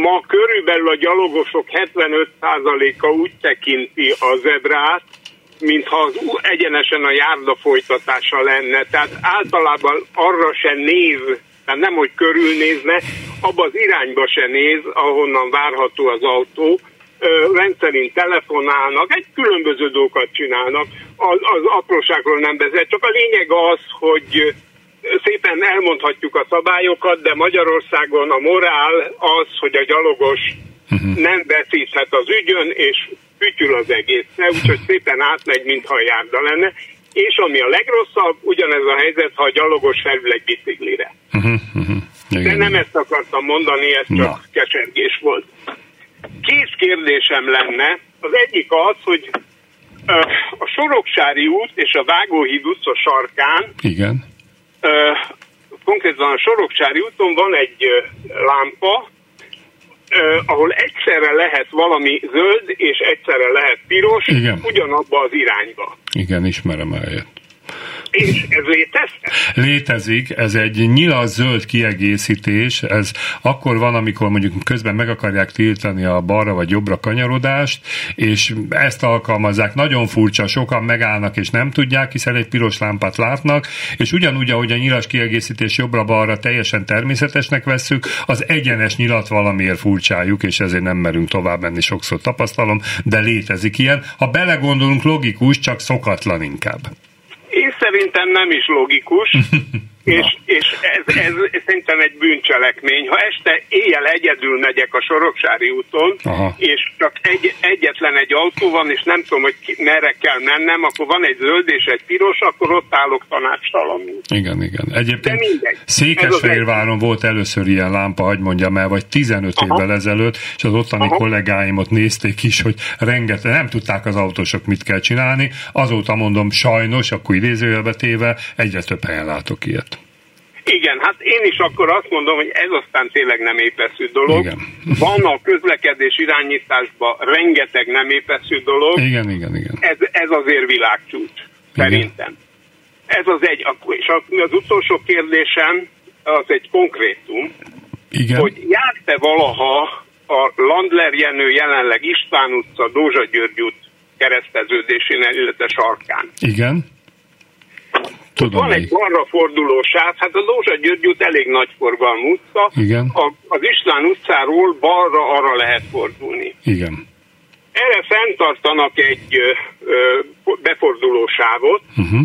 ma 0.00 0.20
körülbelül 0.26 0.88
a 0.88 0.94
gyalogosok 0.94 1.66
75%-a 1.68 3.06
úgy 3.06 3.32
tekinti 3.40 4.10
a 4.10 4.36
zebrát, 4.36 5.02
mintha 5.60 5.96
az 5.96 6.20
egyenesen 6.42 7.04
a 7.04 7.10
járda 7.10 7.54
folytatása 7.54 8.42
lenne. 8.42 8.84
Tehát 8.90 9.10
általában 9.20 10.06
arra 10.14 10.54
se 10.54 10.72
néz, 10.74 11.20
tehát 11.64 11.80
nem, 11.80 11.94
hogy 11.94 12.10
körülnézne, 12.14 13.00
abba 13.40 13.64
az 13.64 13.74
irányba 13.74 14.28
se 14.28 14.46
néz, 14.46 14.80
ahonnan 14.92 15.50
várható 15.50 16.06
az 16.08 16.22
autó, 16.22 16.80
rendszerint 17.52 18.14
telefonálnak, 18.14 19.16
egy 19.16 19.26
különböző 19.34 19.88
dolgokat 19.88 20.28
csinálnak, 20.32 20.86
az, 21.16 21.38
az 21.40 21.62
apróságról 21.64 22.38
nem 22.38 22.56
beszél, 22.56 22.86
csak 22.86 23.04
a 23.04 23.10
lényeg 23.10 23.52
az, 23.52 23.80
hogy 23.90 24.54
szépen 25.24 25.64
elmondhatjuk 25.64 26.34
a 26.34 26.46
szabályokat, 26.50 27.22
de 27.22 27.34
Magyarországon 27.34 28.30
a 28.30 28.38
morál 28.38 29.14
az, 29.18 29.48
hogy 29.58 29.76
a 29.76 29.84
gyalogos 29.84 30.40
uh-huh. 30.90 31.16
nem 31.16 31.44
veszíthet 31.46 32.14
az 32.14 32.28
ügyön, 32.28 32.70
és 32.74 33.10
fütyül 33.38 33.74
az 33.74 33.90
egész, 33.90 34.26
úgyhogy 34.36 34.80
szépen 34.86 35.20
átmegy, 35.20 35.64
mintha 35.64 36.00
járda 36.00 36.40
lenne. 36.42 36.72
És 37.12 37.36
ami 37.36 37.60
a 37.60 37.68
legrosszabb, 37.68 38.36
ugyanez 38.40 38.84
a 38.84 38.96
helyzet, 38.96 39.32
ha 39.34 39.44
a 39.44 39.50
gyalogos 39.50 40.00
felül 40.02 40.32
egy 40.32 40.44
biciklire. 40.44 41.14
Uh-huh, 41.32 41.60
uh-huh. 41.74 41.96
Igen. 42.30 42.44
De 42.44 42.64
nem 42.64 42.74
ezt 42.74 42.96
akartam 42.96 43.44
mondani, 43.44 43.94
ez 43.94 44.06
csak 44.06 44.16
Na. 44.16 44.40
kesergés 44.52 45.18
volt. 45.22 45.44
Két 46.42 46.76
kérdésem 46.76 47.50
lenne. 47.50 47.98
Az 48.20 48.30
egyik 48.46 48.66
az, 48.68 48.96
hogy 49.02 49.30
a 50.58 50.66
Soroksári 50.66 51.46
út 51.46 51.70
és 51.74 51.92
a 51.92 52.04
Vágóhíd 52.04 52.64
utca 52.64 52.94
sarkán 52.94 53.72
Igen 53.80 54.31
konkrétan 55.84 56.30
a 56.32 56.38
Soroksári 56.38 57.00
úton 57.00 57.34
van 57.34 57.54
egy 57.56 57.86
lámpa, 58.46 59.10
ahol 60.46 60.70
egyszerre 60.70 61.32
lehet 61.32 61.66
valami 61.70 62.20
zöld, 62.32 62.64
és 62.66 62.98
egyszerre 62.98 63.52
lehet 63.52 63.78
piros, 63.88 64.26
Igen. 64.26 64.60
ugyanabba 64.64 65.20
az 65.20 65.32
irányba. 65.32 65.96
Igen, 66.12 66.46
ismerem 66.46 66.92
eljött. 66.92 67.40
És 68.12 68.46
ez 68.48 68.64
létezhet? 68.64 69.54
Létezik, 69.54 70.30
ez 70.36 70.54
egy 70.54 70.88
nyilas-zöld 70.88 71.66
kiegészítés, 71.66 72.82
ez 72.82 73.12
akkor 73.40 73.78
van, 73.78 73.94
amikor 73.94 74.28
mondjuk 74.28 74.64
közben 74.64 74.94
meg 74.94 75.08
akarják 75.08 75.52
tiltani 75.52 76.04
a 76.04 76.20
balra 76.20 76.54
vagy 76.54 76.70
jobbra 76.70 77.00
kanyarodást, 77.00 77.86
és 78.14 78.54
ezt 78.68 79.02
alkalmazzák. 79.02 79.74
Nagyon 79.74 80.06
furcsa, 80.06 80.46
sokan 80.46 80.84
megállnak 80.84 81.36
és 81.36 81.50
nem 81.50 81.70
tudják, 81.70 82.12
hiszen 82.12 82.36
egy 82.36 82.48
piros 82.48 82.78
lámpát 82.78 83.16
látnak, 83.16 83.66
és 83.96 84.12
ugyanúgy, 84.12 84.50
ahogy 84.50 84.72
a 84.72 84.76
nyilas 84.76 85.06
kiegészítés 85.06 85.78
jobbra-balra 85.78 86.38
teljesen 86.38 86.86
természetesnek 86.86 87.64
vesszük, 87.64 88.06
az 88.26 88.48
egyenes 88.48 88.96
nyilat 88.96 89.28
valamiért 89.28 89.78
furcsájuk, 89.78 90.42
és 90.42 90.60
ezért 90.60 90.82
nem 90.82 90.96
merünk 90.96 91.28
tovább 91.28 91.60
menni, 91.60 91.80
sokszor 91.80 92.20
tapasztalom, 92.20 92.80
de 93.04 93.20
létezik 93.20 93.78
ilyen. 93.78 94.02
Ha 94.16 94.26
belegondolunk, 94.26 95.02
logikus, 95.02 95.58
csak 95.58 95.80
szokatlan 95.80 96.42
inkább. 96.42 96.80
Szerintem 97.82 98.28
nem 98.28 98.50
is 98.50 98.66
logikus, 98.66 99.30
és, 100.04 100.36
és 100.44 100.66
ez, 100.80 101.14
ez 101.50 101.62
szerintem 101.66 102.00
egy 102.00 102.16
bűncselekmény. 102.18 103.08
Ha 103.08 103.16
este 103.16 103.62
éjjel 103.68 104.06
egyedül 104.06 104.58
megyek 104.58 104.94
a 104.94 105.00
Soroksári 105.00 105.70
úton, 105.70 106.16
Aha. 106.22 106.54
és 106.58 106.92
csak 106.98 107.12
egy, 107.22 107.54
egyetlen 107.60 108.16
egy 108.16 108.32
autó 108.32 108.70
van, 108.70 108.90
és 108.90 109.02
nem 109.02 109.22
tudom, 109.22 109.42
hogy 109.42 109.54
ki, 109.64 109.76
merre 109.82 110.14
kell 110.20 110.40
mennem, 110.44 110.84
akkor 110.84 111.06
van 111.06 111.26
egy 111.26 111.36
zöld 111.40 111.68
és 111.68 111.84
egy 111.84 112.04
piros, 112.06 112.38
akkor 112.40 112.72
ott 112.72 112.94
állok 112.94 113.26
tanácstalanul. 113.28 114.20
Igen, 114.34 114.62
igen. 114.62 114.86
Egyébként 114.94 115.40
Székesfehérváron 115.84 116.98
volt 116.98 117.24
először 117.24 117.66
ilyen 117.66 117.90
lámpa, 117.90 118.24
hogy 118.24 118.38
mondjam 118.38 118.76
el, 118.76 118.88
vagy 118.88 119.06
15 119.06 119.52
Aha. 119.56 119.74
évvel 119.74 119.94
ezelőtt, 119.94 120.38
és 120.56 120.64
az 120.64 120.74
ottani 120.74 121.04
Aha. 121.04 121.16
kollégáim 121.16 121.76
ott 121.76 121.90
nézték 121.90 122.42
is, 122.42 122.60
hogy 122.62 122.74
rengeteg, 122.98 123.52
nem 123.52 123.68
tudták 123.68 124.06
az 124.06 124.16
autósok 124.16 124.66
mit 124.66 124.82
kell 124.82 125.00
csinálni. 125.00 125.50
Azóta 125.72 126.14
mondom, 126.14 126.50
sajnos, 126.50 127.12
akkor 127.12 127.34
idézőjelbe 127.34 127.94
téve, 127.94 128.36
egyre 128.56 128.82
több 128.82 129.04
helyen 129.04 129.26
látok 129.26 129.66
ilyet. 129.66 130.01
Igen, 130.64 130.98
hát 131.00 131.14
én 131.18 131.42
is 131.42 131.58
akkor 131.58 131.90
azt 131.92 132.10
mondom, 132.10 132.36
hogy 132.36 132.50
ez 132.52 132.70
aztán 132.70 133.10
tényleg 133.12 133.40
nem 133.40 133.58
épeszű 133.58 134.06
dolog. 134.12 134.44
Igen. 134.44 134.58
Van 134.98 135.24
a 135.24 135.40
közlekedés 135.42 136.18
irányításban 136.18 137.16
rengeteg 137.18 137.86
nem 137.86 138.10
épeszű 138.10 138.62
dolog. 138.64 138.98
Igen, 138.98 139.30
igen, 139.30 139.56
igen. 139.56 139.76
Ez, 139.80 139.96
ez 140.12 140.30
azért 140.30 140.66
világcsúcs, 140.66 141.40
szerintem. 141.74 142.36
Ez 143.06 143.26
az 143.26 143.48
egy, 143.48 143.66
és 143.88 144.06
az 144.42 144.52
utolsó 144.52 145.00
kérdésem, 145.06 145.88
az 146.22 146.44
egy 146.46 146.68
konkrétum, 146.70 147.52
Igen. 148.10 148.40
hogy 148.40 148.66
járt-e 148.68 149.16
valaha 149.18 150.04
a 150.26 150.52
Landler 150.56 151.14
Jenő 151.14 151.50
jelenleg 151.50 152.04
István 152.04 152.52
utca, 152.52 152.88
Dózsa 152.88 153.24
György 153.32 153.60
út 153.60 153.74
kereszteződésénél, 154.16 155.42
illetve 155.42 155.66
sarkán. 155.68 156.30
Igen. 156.38 156.84
Tudom 158.34 158.60
van 158.60 158.72
egy 158.72 158.88
balra 158.88 159.26
forduló 159.26 159.82
sáv, 159.82 160.14
hát 160.16 160.34
a 160.34 160.44
Dózsa 160.44 160.76
György 160.76 161.06
út 161.06 161.22
elég 161.22 161.46
nagy 161.46 161.68
forgalmú 161.78 162.32
utca. 162.32 162.70
Igen. 162.74 163.10
A, 163.14 163.32
az 163.48 163.60
István 163.62 164.04
utcáról 164.04 164.76
balra 164.80 165.28
arra 165.36 165.56
lehet 165.56 165.82
fordulni. 165.90 166.54
Igen. 166.64 167.06
Erre 167.72 168.04
fenntartanak 168.08 168.98
egy 168.98 169.26
ö, 169.30 169.52
ö, 169.84 170.20
beforduló 170.62 171.26
sávot, 171.26 171.82
uh-huh. 171.96 172.20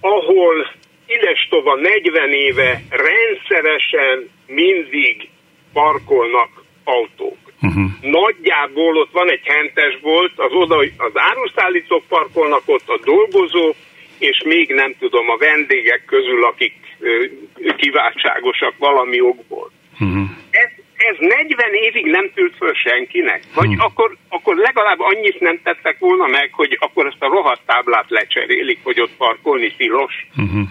ahol 0.00 0.66
idestova 1.06 1.74
40 1.74 2.32
éve 2.32 2.82
rendszeresen 2.88 4.30
mindig 4.46 5.28
parkolnak 5.72 6.50
autók. 6.84 7.36
Uh-huh. 7.62 7.90
Nagyjából 8.00 8.96
ott 8.96 9.12
van 9.12 9.30
egy 9.30 9.44
hentes 9.44 9.98
volt, 10.02 10.32
az 10.36 10.52
oda 10.52 10.76
az 10.96 11.12
áruszállítók 11.14 12.04
parkolnak 12.08 12.62
ott, 12.66 12.88
a 12.88 12.98
dolgozók, 13.04 13.76
és 14.18 14.42
még 14.44 14.74
nem 14.74 14.94
tudom, 14.98 15.30
a 15.30 15.36
vendégek 15.36 16.04
közül, 16.04 16.44
akik 16.44 16.74
kiváltságosak 17.76 18.74
valami 18.78 19.20
okból. 19.20 19.70
Uh-huh. 20.00 20.28
Ez, 20.50 20.70
ez 20.96 21.16
40 21.18 21.74
évig 21.74 22.06
nem 22.06 22.30
tűnt 22.34 22.56
föl 22.56 22.74
senkinek? 22.74 23.42
Vagy 23.54 23.68
uh-huh. 23.68 23.84
akkor, 23.84 24.16
akkor 24.28 24.56
legalább 24.56 25.00
annyit 25.00 25.40
nem 25.40 25.60
tettek 25.62 25.98
volna 25.98 26.26
meg, 26.26 26.50
hogy 26.52 26.76
akkor 26.80 27.06
ezt 27.06 27.22
a 27.22 27.28
rohadt 27.28 27.60
táblát 27.66 28.08
lecserélik, 28.08 28.78
hogy 28.82 29.00
ott 29.00 29.16
parkolni 29.16 29.74
tilos? 29.76 30.26
Uh-huh. 30.36 30.68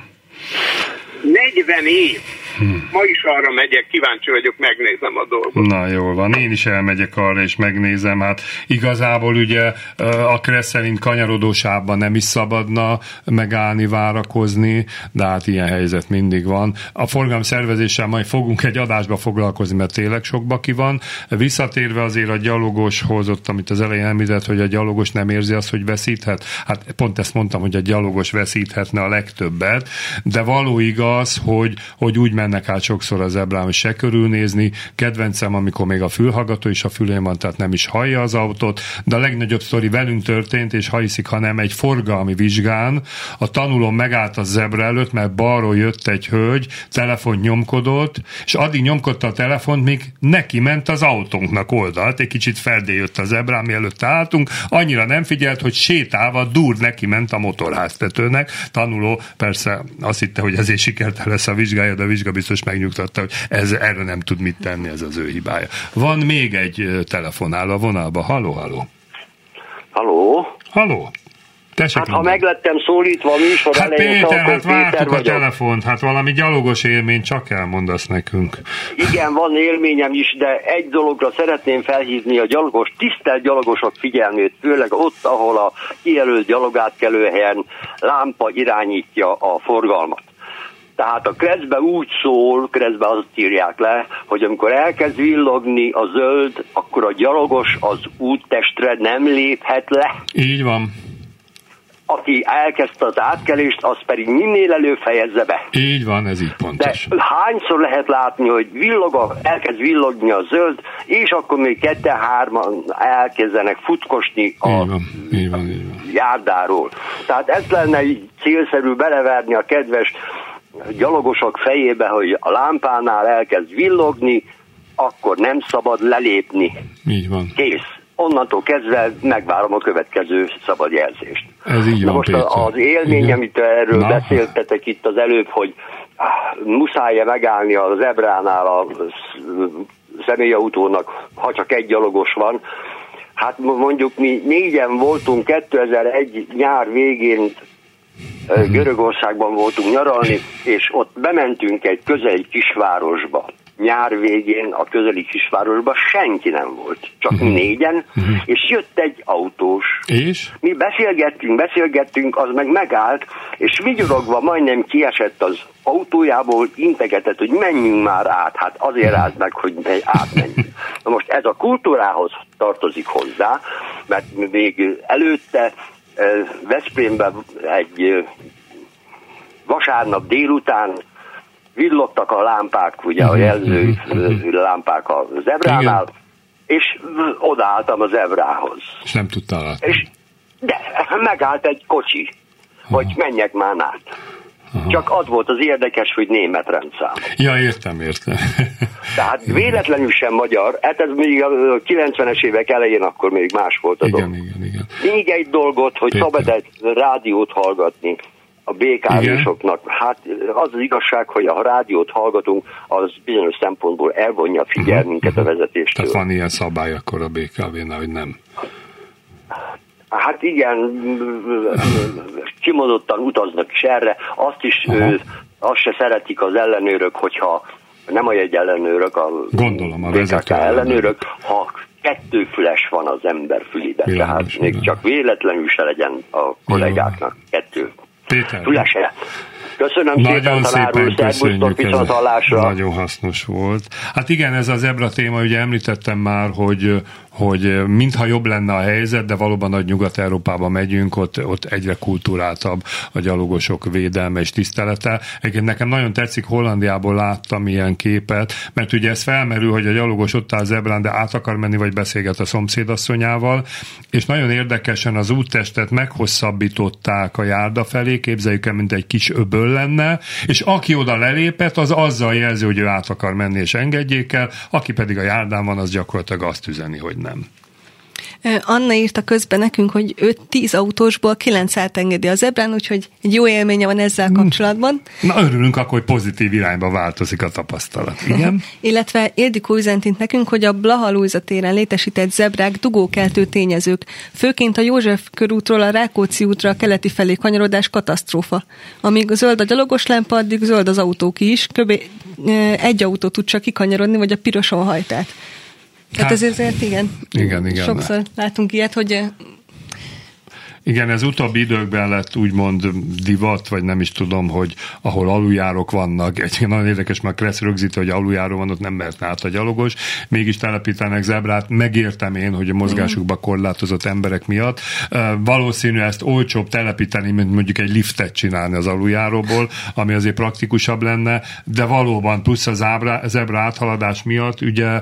40 1.22 1.86
év! 1.86 2.20
Hmm. 2.58 2.90
Ma 2.92 3.04
is 3.04 3.24
arra 3.24 3.52
megyek, 3.52 3.88
kíváncsi 3.92 4.32
vagyok, 4.32 4.56
megnézem 4.58 5.18
a 5.18 5.26
dolgot. 5.30 5.72
Na 5.72 5.88
jól 5.88 6.14
van, 6.16 6.34
én 6.34 6.52
is 6.52 6.66
elmegyek 6.66 7.18
arra 7.18 7.42
és 7.42 7.56
megnézem. 7.56 8.20
Hát 8.20 8.42
igazából 8.68 9.36
ugye 9.36 9.74
a 10.28 10.40
Kressz 10.40 10.70
szerint 10.70 11.00
kanyarodósában 11.00 11.98
nem 11.98 12.16
is 12.16 12.24
szabadna 12.24 13.00
megállni, 13.26 13.88
várakozni, 13.88 14.86
de 15.12 15.26
hát 15.26 15.48
ilyen 15.48 15.68
helyzet 15.68 16.10
mindig 16.10 16.46
van. 16.46 16.74
A 16.94 17.08
forgalom 17.08 17.42
szervezéssel 17.42 18.08
majd 18.08 18.26
fogunk 18.26 18.64
egy 18.64 18.78
adásba 18.78 19.18
foglalkozni, 19.18 19.78
mert 19.78 19.94
tényleg 19.94 20.24
sokba 20.24 20.60
ki 20.60 20.72
van. 20.72 21.00
Visszatérve 21.30 22.02
azért 22.04 22.30
a 22.30 22.38
gyalogoshoz, 22.38 23.30
ott 23.30 23.48
amit 23.48 23.70
az 23.70 23.82
elején 23.82 24.06
említett, 24.06 24.46
hogy 24.46 24.62
a 24.62 24.66
gyalogos 24.66 25.12
nem 25.12 25.30
érzi 25.30 25.54
azt, 25.54 25.70
hogy 25.70 25.86
veszíthet. 25.86 26.44
Hát 26.66 26.86
pont 26.96 27.20
ezt 27.20 27.34
mondtam, 27.34 27.62
hogy 27.62 27.76
a 27.76 27.80
gyalogos 27.80 28.32
veszíthetne 28.32 29.02
a 29.02 29.08
legtöbbet, 29.08 29.90
de 30.24 30.42
való 30.42 30.80
igaz, 30.80 31.42
hogy, 31.46 31.74
hogy 31.98 32.20
úgy 32.20 32.34
mennek 32.48 32.70
át 32.70 32.82
sokszor 32.82 33.22
az 33.22 33.40
hogy 33.50 33.74
se 33.74 33.94
körülnézni. 33.94 34.72
Kedvencem, 34.96 35.56
amikor 35.56 35.86
még 35.86 36.02
a 36.02 36.10
fülhallgató 36.10 36.70
is 36.70 36.84
a 36.84 36.90
fülén 36.90 37.24
van, 37.24 37.38
tehát 37.38 37.58
nem 37.58 37.74
is 37.74 37.86
hallja 37.86 38.22
az 38.22 38.34
autót, 38.34 38.82
de 39.04 39.16
a 39.16 39.20
legnagyobb 39.20 39.62
sztori 39.62 39.90
velünk 39.90 40.24
történt, 40.24 40.74
és 40.74 40.88
ha 40.88 40.98
hiszik, 40.98 41.28
hanem 41.28 41.60
egy 41.60 41.74
forgalmi 41.74 42.34
vizsgán 42.34 43.02
a 43.38 43.50
tanuló 43.50 43.90
megállt 43.90 44.38
a 44.38 44.44
zebra 44.44 44.84
előtt, 44.84 45.12
mert 45.12 45.36
balról 45.36 45.78
jött 45.78 46.08
egy 46.08 46.28
hölgy, 46.28 46.68
telefon 46.92 47.36
nyomkodott, 47.36 48.22
és 48.46 48.54
addig 48.54 48.82
nyomkodta 48.82 49.28
a 49.28 49.32
telefont, 49.32 49.84
míg 49.84 50.04
neki 50.20 50.60
ment 50.60 50.90
az 50.90 51.02
autónknak 51.02 51.72
oldalt, 51.72 52.20
egy 52.20 52.28
kicsit 52.28 52.58
feldé 52.58 52.96
jött 52.96 53.18
a 53.18 53.26
zebrán, 53.26 53.66
mielőtt 53.66 54.04
álltunk, 54.04 54.50
annyira 54.68 55.06
nem 55.06 55.24
figyelt, 55.24 55.62
hogy 55.62 55.74
sétálva 55.74 56.46
dur 56.46 56.78
neki 56.78 57.06
ment 57.06 57.32
a 57.32 57.38
motorháztetőnek. 57.38 58.52
Tanuló 58.72 59.22
persze 59.38 59.84
azt 60.02 60.20
hitte, 60.20 60.42
hogy 60.42 60.56
ezért 60.56 60.80
sikertel 60.80 61.26
lesz 61.28 61.48
a 61.48 61.54
vizsgája, 61.54 61.96
de 61.96 62.04
a 62.04 62.08
vizsga 62.08 62.32
biztos 62.38 62.64
megnyugtatta, 62.64 63.20
hogy 63.20 63.32
ez, 63.50 63.72
erre 63.72 64.04
nem 64.04 64.20
tud 64.20 64.40
mit 64.40 64.56
tenni, 64.62 64.88
ez 64.88 65.02
az 65.02 65.18
ő 65.18 65.30
hibája. 65.30 65.68
Van 65.94 66.20
még 66.20 66.54
egy 66.54 67.00
telefonáló 67.10 67.74
a 67.74 67.78
vonalba. 67.78 68.22
Haló, 68.22 68.52
haló. 68.52 68.88
Haló? 69.92 70.48
Haló. 70.70 71.10
Tessék 71.78 71.98
hát, 71.98 72.08
ha 72.08 72.22
meglettem 72.22 72.80
szólítva 72.80 73.34
a 73.34 73.38
műsor 73.38 73.76
hát 73.76 73.92
elején, 73.92 74.22
Péter, 74.22 74.40
hát 74.40 74.64
vártuk 74.64 75.12
a 75.12 75.22
telefont, 75.22 75.84
hát 75.84 76.00
valami 76.00 76.32
gyalogos 76.32 76.84
élmény 76.84 77.22
csak 77.22 77.50
elmondasz 77.50 78.08
nekünk. 78.08 78.58
Igen, 78.96 79.34
van 79.34 79.56
élményem 79.56 80.14
is, 80.14 80.36
de 80.38 80.58
egy 80.58 80.90
dologra 80.90 81.32
szeretném 81.32 81.82
felhívni 81.82 82.38
a 82.38 82.46
gyalogos, 82.46 82.94
tisztelt 82.98 83.44
gyalogosok 83.44 83.92
figyelmét, 84.00 84.54
főleg 84.62 84.94
ott, 84.94 85.18
ahol 85.22 85.58
a 85.58 85.72
kijelölt 86.04 86.46
gyalogátkelőhelyen 86.46 87.66
lámpa 88.00 88.50
irányítja 88.54 89.34
a 89.34 89.60
forgalmat. 89.60 90.22
Tehát 90.98 91.28
a 91.28 91.32
kreszbe 91.32 91.80
úgy 91.80 92.08
szól, 92.22 92.68
kreszbe 92.72 93.08
azt 93.08 93.28
írják 93.36 93.80
le, 93.80 94.06
hogy 94.26 94.44
amikor 94.44 94.72
elkezd 94.72 95.16
villogni 95.16 95.90
a 95.90 96.06
zöld, 96.14 96.66
akkor 96.74 97.06
a 97.06 97.12
gyalogos 97.12 97.78
az 97.80 98.00
úttestre 98.18 98.96
nem 99.00 99.26
léphet 99.26 99.90
le. 99.90 100.24
Így 100.34 100.64
van 100.64 100.92
aki 102.10 102.44
elkezdte 102.46 103.06
az 103.06 103.20
átkelést, 103.20 103.84
az 103.84 103.98
pedig 104.06 104.28
minél 104.28 104.74
előbb 104.74 104.98
fejezze 104.98 105.46
be. 105.46 105.68
Így 105.72 106.06
van, 106.06 106.28
ez 106.28 106.42
így 106.42 106.56
pontos. 106.58 107.08
De 107.10 107.16
hányszor 107.20 107.80
lehet 107.80 108.08
látni, 108.08 108.48
hogy 108.48 108.72
villog, 108.72 109.34
elkezd 109.42 109.78
villogni 109.78 110.32
a 110.32 110.42
zöld, 110.50 110.80
és 111.06 111.30
akkor 111.30 111.58
még 111.58 111.80
kette-hárman 111.80 112.84
elkezdenek 112.98 113.78
futkosni 113.78 114.56
a 114.60 114.70
így 114.70 114.88
van, 114.88 115.02
így 115.32 115.50
van, 115.50 115.60
így 115.60 115.88
van. 115.88 116.02
járdáról. 116.14 116.90
Tehát 117.26 117.50
ez 117.50 117.64
lenne 117.70 118.04
így 118.04 118.30
célszerű 118.42 118.94
beleverni 118.94 119.54
a 119.54 119.66
kedves 119.66 120.14
gyalogosok 120.98 121.58
fejébe, 121.58 122.08
hogy 122.08 122.38
a 122.40 122.52
lámpánál 122.52 123.28
elkezd 123.28 123.76
villogni, 123.76 124.44
akkor 124.96 125.38
nem 125.38 125.60
szabad 125.68 126.02
lelépni. 126.02 126.72
Így 127.08 127.30
van. 127.30 127.52
Kész 127.56 127.98
onnantól 128.16 128.62
kezdve 128.62 129.12
megvárom 129.22 129.74
a 129.74 129.78
következő 129.78 130.48
szabad 130.66 130.92
jelzést. 130.92 131.46
Ez 131.66 131.88
így 131.88 132.06
van, 132.06 132.14
most 132.14 132.32
Péter. 132.32 132.46
az 132.50 132.78
élmény, 132.78 133.24
Igen. 133.24 133.38
amit 133.38 133.58
erről 133.58 134.00
Na. 134.00 134.08
beszéltetek 134.08 134.86
itt 134.86 135.06
az 135.06 135.18
előbb, 135.18 135.48
hogy 135.48 135.74
muszáj-e 136.64 137.24
megállni 137.24 137.76
a 137.76 137.96
zebránál 138.00 138.66
a 138.66 138.86
személyautónak, 140.26 141.28
ha 141.36 141.54
csak 141.54 141.72
egy 141.72 141.86
gyalogos 141.86 142.34
van. 142.34 142.62
Hát 143.34 143.58
mondjuk 143.58 144.18
mi 144.18 144.42
négyen 144.46 144.98
voltunk 144.98 145.46
2001 145.46 146.48
nyár 146.54 146.92
végén. 146.92 147.52
Görögországban 148.72 149.54
voltunk 149.54 149.92
nyaralni, 149.92 150.40
és 150.64 150.90
ott 150.92 151.12
bementünk 151.20 151.86
egy 151.86 152.00
közeli 152.04 152.48
kisvárosba 152.50 153.46
nyár 153.78 154.20
végén 154.20 154.74
a 154.74 154.84
közeli 154.84 155.26
kisvárosban 155.26 155.96
senki 156.12 156.50
nem 156.50 156.76
volt, 156.76 157.10
csak 157.20 157.32
uh-huh. 157.32 157.50
négyen, 157.50 158.06
uh-huh. 158.16 158.38
és 158.46 158.70
jött 158.70 159.00
egy 159.00 159.22
autós. 159.26 159.86
És? 160.06 160.50
Mi 160.60 160.74
beszélgettünk, 160.74 161.56
beszélgettünk, 161.56 162.38
az 162.38 162.50
meg 162.54 162.68
megállt, 162.68 163.26
és 163.58 163.80
vigyorogva 163.84 164.40
majdnem 164.40 164.84
kiesett 164.84 165.44
az 165.44 165.60
autójából, 165.84 166.68
integetett, 166.76 167.38
hogy 167.38 167.50
menjünk 167.50 168.04
már 168.04 168.28
át, 168.28 168.56
hát 168.56 168.76
azért 168.78 169.14
állt 169.14 169.38
meg, 169.38 169.54
hogy 169.54 169.74
átmenjünk. 170.04 170.68
Na 171.04 171.12
most 171.12 171.30
ez 171.30 171.46
a 171.46 171.56
kultúrához 171.58 172.32
tartozik 172.58 173.06
hozzá, 173.06 173.60
mert 174.08 174.26
még 174.52 174.98
előtte 175.08 175.74
Veszprémben 176.68 177.34
egy 177.62 178.26
vasárnap 179.66 180.28
délután 180.28 180.92
villogtak 181.74 182.32
a 182.32 182.42
lámpák, 182.42 183.06
ugye 183.06 183.26
a 183.26 183.32
mhm, 183.32 183.42
jelző 183.42 183.98
mhm, 184.08 184.56
lámpák 184.56 185.10
a 185.10 185.28
zebránál, 185.44 186.04
Igen. 186.04 186.16
és 186.66 187.00
odaálltam 187.40 188.02
a 188.02 188.08
zebrához. 188.08 188.82
És 189.04 189.14
nem 189.14 189.28
tudtál 189.28 189.64
látni. 189.64 189.88
És, 189.88 190.08
de 190.60 190.76
megállt 191.22 191.66
egy 191.66 191.86
kocsi, 191.88 192.30
Aha. 192.84 192.96
hogy 192.96 193.14
menjek 193.16 193.54
már 193.54 193.76
át. 193.78 194.02
Aha. 194.78 194.90
Csak 194.90 195.12
az 195.12 195.28
volt 195.28 195.50
az 195.50 195.58
érdekes, 195.60 196.14
hogy 196.14 196.28
német 196.28 196.68
rendszám. 196.70 197.14
Ja, 197.36 197.58
értem, 197.58 198.02
értem. 198.02 198.36
Tehát 199.16 199.46
véletlenül 199.46 200.12
sem 200.12 200.34
magyar, 200.34 200.78
hát 200.82 201.00
ez 201.00 201.10
még 201.16 201.44
a 201.44 201.50
90-es 201.86 202.46
évek 202.46 202.70
elején 202.70 203.02
akkor 203.02 203.32
még 203.32 203.52
más 203.54 203.80
volt 203.82 204.02
a 204.02 204.08
igen, 204.08 204.20
dolog. 204.20 204.36
Igen, 204.36 204.64
igen. 204.64 204.86
Még 205.14 205.30
egy 205.30 205.50
dolgot, 205.50 205.98
hogy 205.98 206.12
szabad 206.20 206.48
egy 206.50 206.66
rádiót 206.94 207.52
hallgatni 207.52 208.16
a 208.64 208.74
békárosoknak. 208.74 209.82
Hát 209.86 210.18
az 210.54 210.70
az 210.74 210.80
igazság, 210.80 211.30
hogy 211.30 211.46
a 211.46 211.62
rádiót 211.62 212.10
hallgatunk, 212.10 212.66
az 212.88 213.14
bizonyos 213.26 213.56
szempontból 213.60 214.12
elvonja 214.12 214.62
a 214.62 214.66
figyelmünket 214.68 215.32
uh-huh. 215.32 215.48
a 215.48 215.54
vezetéstől. 215.54 216.06
Tehát 216.06 216.26
van 216.26 216.32
ilyen 216.32 216.50
szabály 216.50 216.94
akkor 216.94 217.22
a 217.22 217.28
BKV-nál, 217.28 217.98
hogy 217.98 218.10
nem? 218.10 218.36
Hát 220.10 220.44
igen, 220.44 220.78
kimondottan 222.62 223.20
utaznak 223.20 223.72
is 223.74 223.82
erre. 223.82 224.16
Azt 224.36 224.64
is, 224.64 224.86
ő, 224.90 225.20
azt 225.60 225.82
se 225.82 225.96
szeretik 225.98 226.42
az 226.42 226.56
ellenőrök, 226.56 227.16
hogyha 227.16 227.66
nem 228.08 228.28
a 228.28 228.34
jegy 228.34 228.56
ellenőrök, 228.56 229.16
a, 229.16 229.30
Gondolom, 229.52 230.04
a 230.04 230.10
BKK 230.10 230.50
ellenőrök, 230.50 231.18
ha 231.42 231.72
kettőfüles 232.02 232.88
van 232.90 233.08
az 233.08 233.20
ember 233.22 233.66
fülibe. 233.70 234.04
Tehát 234.04 234.60
még 234.60 234.82
csak 234.82 235.02
véletlenül 235.02 235.68
se 235.68 235.84
legyen 235.84 236.24
a 236.32 236.56
kollégáknak 236.66 237.36
kettő 237.50 237.92
Péter. 238.28 238.62
Fülese. 238.64 239.14
Köszönöm 239.78 240.14
Nagyon 240.22 240.64
szépen, 240.64 241.16
szépen 241.32 241.76
köszönjük. 241.76 241.80
Ez 241.80 242.62
nagyon 242.62 242.94
hasznos 242.94 243.46
volt. 243.46 243.84
Hát 244.14 244.30
igen, 244.30 244.54
ez 244.54 244.68
az 244.68 244.84
ebra 244.84 245.10
téma, 245.10 245.42
ugye 245.42 245.60
említettem 245.60 246.18
már, 246.18 246.50
hogy 246.56 247.02
hogy 247.38 247.88
mintha 247.88 248.26
jobb 248.26 248.46
lenne 248.46 248.74
a 248.74 248.82
helyzet, 248.82 249.26
de 249.26 249.36
valóban 249.36 249.70
nagy 249.70 249.86
Nyugat-Európába 249.86 250.70
megyünk, 250.70 251.18
ott, 251.18 251.46
ott 251.46 251.66
egyre 251.66 251.96
kultúráltabb 252.00 252.84
a 253.12 253.20
gyalogosok 253.20 253.92
védelme 253.92 254.40
és 254.40 254.50
tisztelete. 254.50 255.22
Egyébként 255.40 255.66
nekem 255.66 255.88
nagyon 255.88 256.14
tetszik, 256.14 256.46
Hollandiából 256.46 257.16
láttam 257.16 257.68
ilyen 257.68 257.96
képet, 257.96 258.54
mert 258.74 258.94
ugye 258.94 259.10
ez 259.10 259.24
felmerül, 259.24 259.72
hogy 259.72 259.88
a 259.88 259.92
gyalogos 259.92 260.34
ott 260.34 260.54
áll 260.54 260.64
zebrán, 260.64 261.02
de 261.02 261.10
át 261.10 261.34
akar 261.34 261.56
menni, 261.56 261.78
vagy 261.78 261.94
beszélget 261.94 262.40
a 262.40 262.46
szomszédasszonyával, 262.46 263.66
és 264.10 264.26
nagyon 264.26 264.52
érdekesen 264.52 265.16
az 265.16 265.30
úttestet 265.30 265.90
meghosszabbították 265.90 267.38
a 267.38 267.44
járda 267.44 267.84
felé, 267.84 268.20
képzeljük 268.20 268.66
el, 268.66 268.74
mint 268.74 268.92
egy 268.92 269.08
kis 269.08 269.30
öböl 269.30 269.68
lenne, 269.68 270.20
és 270.46 270.62
aki 270.62 270.96
oda 270.96 271.18
lelépett, 271.18 271.78
az 271.78 271.92
azzal 271.92 272.36
jelzi, 272.36 272.66
hogy 272.66 272.78
ő 272.78 272.88
át 272.88 273.10
akar 273.10 273.34
menni, 273.34 273.60
és 273.60 273.74
engedjék 273.74 274.34
el, 274.34 274.50
aki 274.70 274.94
pedig 274.94 275.18
a 275.18 275.22
járdán 275.22 275.66
van, 275.66 275.78
az 275.78 275.90
gyakorlatilag 275.90 276.42
azt 276.42 276.68
üzeni, 276.68 276.98
hogy. 276.98 277.27
Anna 278.62 278.94
írta 278.94 279.22
közben 279.22 279.60
nekünk, 279.60 279.92
hogy 279.92 280.14
ő 280.18 280.36
tíz 280.50 280.74
autósból 280.74 281.36
kilenc 281.36 281.78
átengedi 281.78 282.28
az 282.28 282.44
ebrán, 282.44 282.74
úgyhogy 282.74 283.10
egy 283.22 283.34
jó 283.34 283.48
élménye 283.48 283.86
van 283.86 284.00
ezzel 284.00 284.32
kapcsolatban. 284.32 285.02
Na 285.22 285.42
örülünk 285.42 285.76
akkor, 285.76 286.00
hogy 286.00 286.16
pozitív 286.16 286.54
irányba 286.54 286.90
változik 286.90 287.42
a 287.42 287.50
tapasztalat. 287.50 288.22
Igen? 288.28 288.64
Illetve 288.80 289.32
Ildikó 289.36 289.76
üzentint 289.76 290.20
nekünk, 290.20 290.48
hogy 290.48 290.66
a 290.66 290.72
Blaha 290.72 291.12
Lújza 291.12 291.40
téren 291.40 291.74
létesített 291.74 292.32
zebrák 292.32 292.72
dugókeltő 292.72 293.46
tényezők, 293.46 294.06
főként 294.34 294.78
a 294.78 294.82
József 294.82 295.22
körútról 295.34 295.82
a 295.82 295.90
Rákóczi 295.90 296.46
útra 296.46 296.70
a 296.70 296.76
keleti 296.76 297.10
felé 297.10 297.36
kanyarodás 297.36 297.90
katasztrófa. 297.90 298.64
Amíg 299.02 299.32
zöld 299.32 299.62
a 299.62 299.64
gyalogos 299.64 300.06
lámpa, 300.06 300.36
addig 300.36 300.64
zöld 300.64 300.88
az 300.88 300.98
autók 300.98 301.40
is, 301.40 301.68
kb. 301.72 302.02
egy 302.82 303.04
autó 303.04 303.28
tud 303.28 303.46
csak 303.46 303.62
kikanyarodni, 303.62 304.18
vagy 304.18 304.32
a 304.32 304.38
piroson 304.38 304.84
hajtát. 304.84 305.28
Tehát 306.12 306.32
hát, 306.32 306.42
ezért 306.42 306.82
igen. 306.82 307.18
Igen, 307.32 307.68
igen. 307.68 307.84
Sokszor 307.84 308.22
látunk 308.36 308.74
ilyet, 308.74 308.94
hogy 308.94 309.24
igen, 310.88 311.10
ez 311.10 311.24
utóbbi 311.24 311.60
időkben 311.60 312.10
lett 312.10 312.36
úgymond 312.36 312.88
divat, 313.24 313.68
vagy 313.68 313.84
nem 313.84 314.02
is 314.02 314.12
tudom, 314.12 314.50
hogy 314.50 314.76
ahol 315.02 315.30
aluljárók 315.30 315.92
vannak, 315.92 316.40
egy 316.40 316.68
nagyon 316.68 316.88
érdekes, 316.88 317.22
mert 317.22 317.36
Kressz 317.36 317.62
rögzít, 317.62 317.96
hogy 317.96 318.10
aluljáró 318.10 318.58
van, 318.58 318.70
ott 318.70 318.80
nem 318.80 318.94
mert 318.94 319.22
át 319.22 319.44
a 319.44 319.50
gyalogos, 319.50 319.94
mégis 320.28 320.58
telepítenek 320.58 321.24
zebrát, 321.24 321.70
megértem 321.70 322.36
én, 322.36 322.54
hogy 322.54 322.70
a 322.70 322.74
mozgásukba 322.74 323.36
korlátozott 323.36 324.06
emberek 324.06 324.48
miatt. 324.48 324.80
Valószínű 325.40 326.00
ezt 326.00 326.22
olcsóbb 326.22 326.70
telepíteni, 326.70 327.32
mint 327.32 327.54
mondjuk 327.54 327.78
egy 327.78 327.90
liftet 327.90 328.34
csinálni 328.34 328.76
az 328.76 328.88
aluljáróból, 328.88 329.70
ami 329.94 330.14
azért 330.14 330.36
praktikusabb 330.36 331.02
lenne, 331.02 331.42
de 331.64 331.84
valóban 331.84 332.44
plusz 332.44 332.68
az 332.68 332.82
ábra, 332.82 333.22
zebra 333.26 333.60
áthaladás 333.60 334.24
miatt 334.24 334.62
ugye 334.62 335.02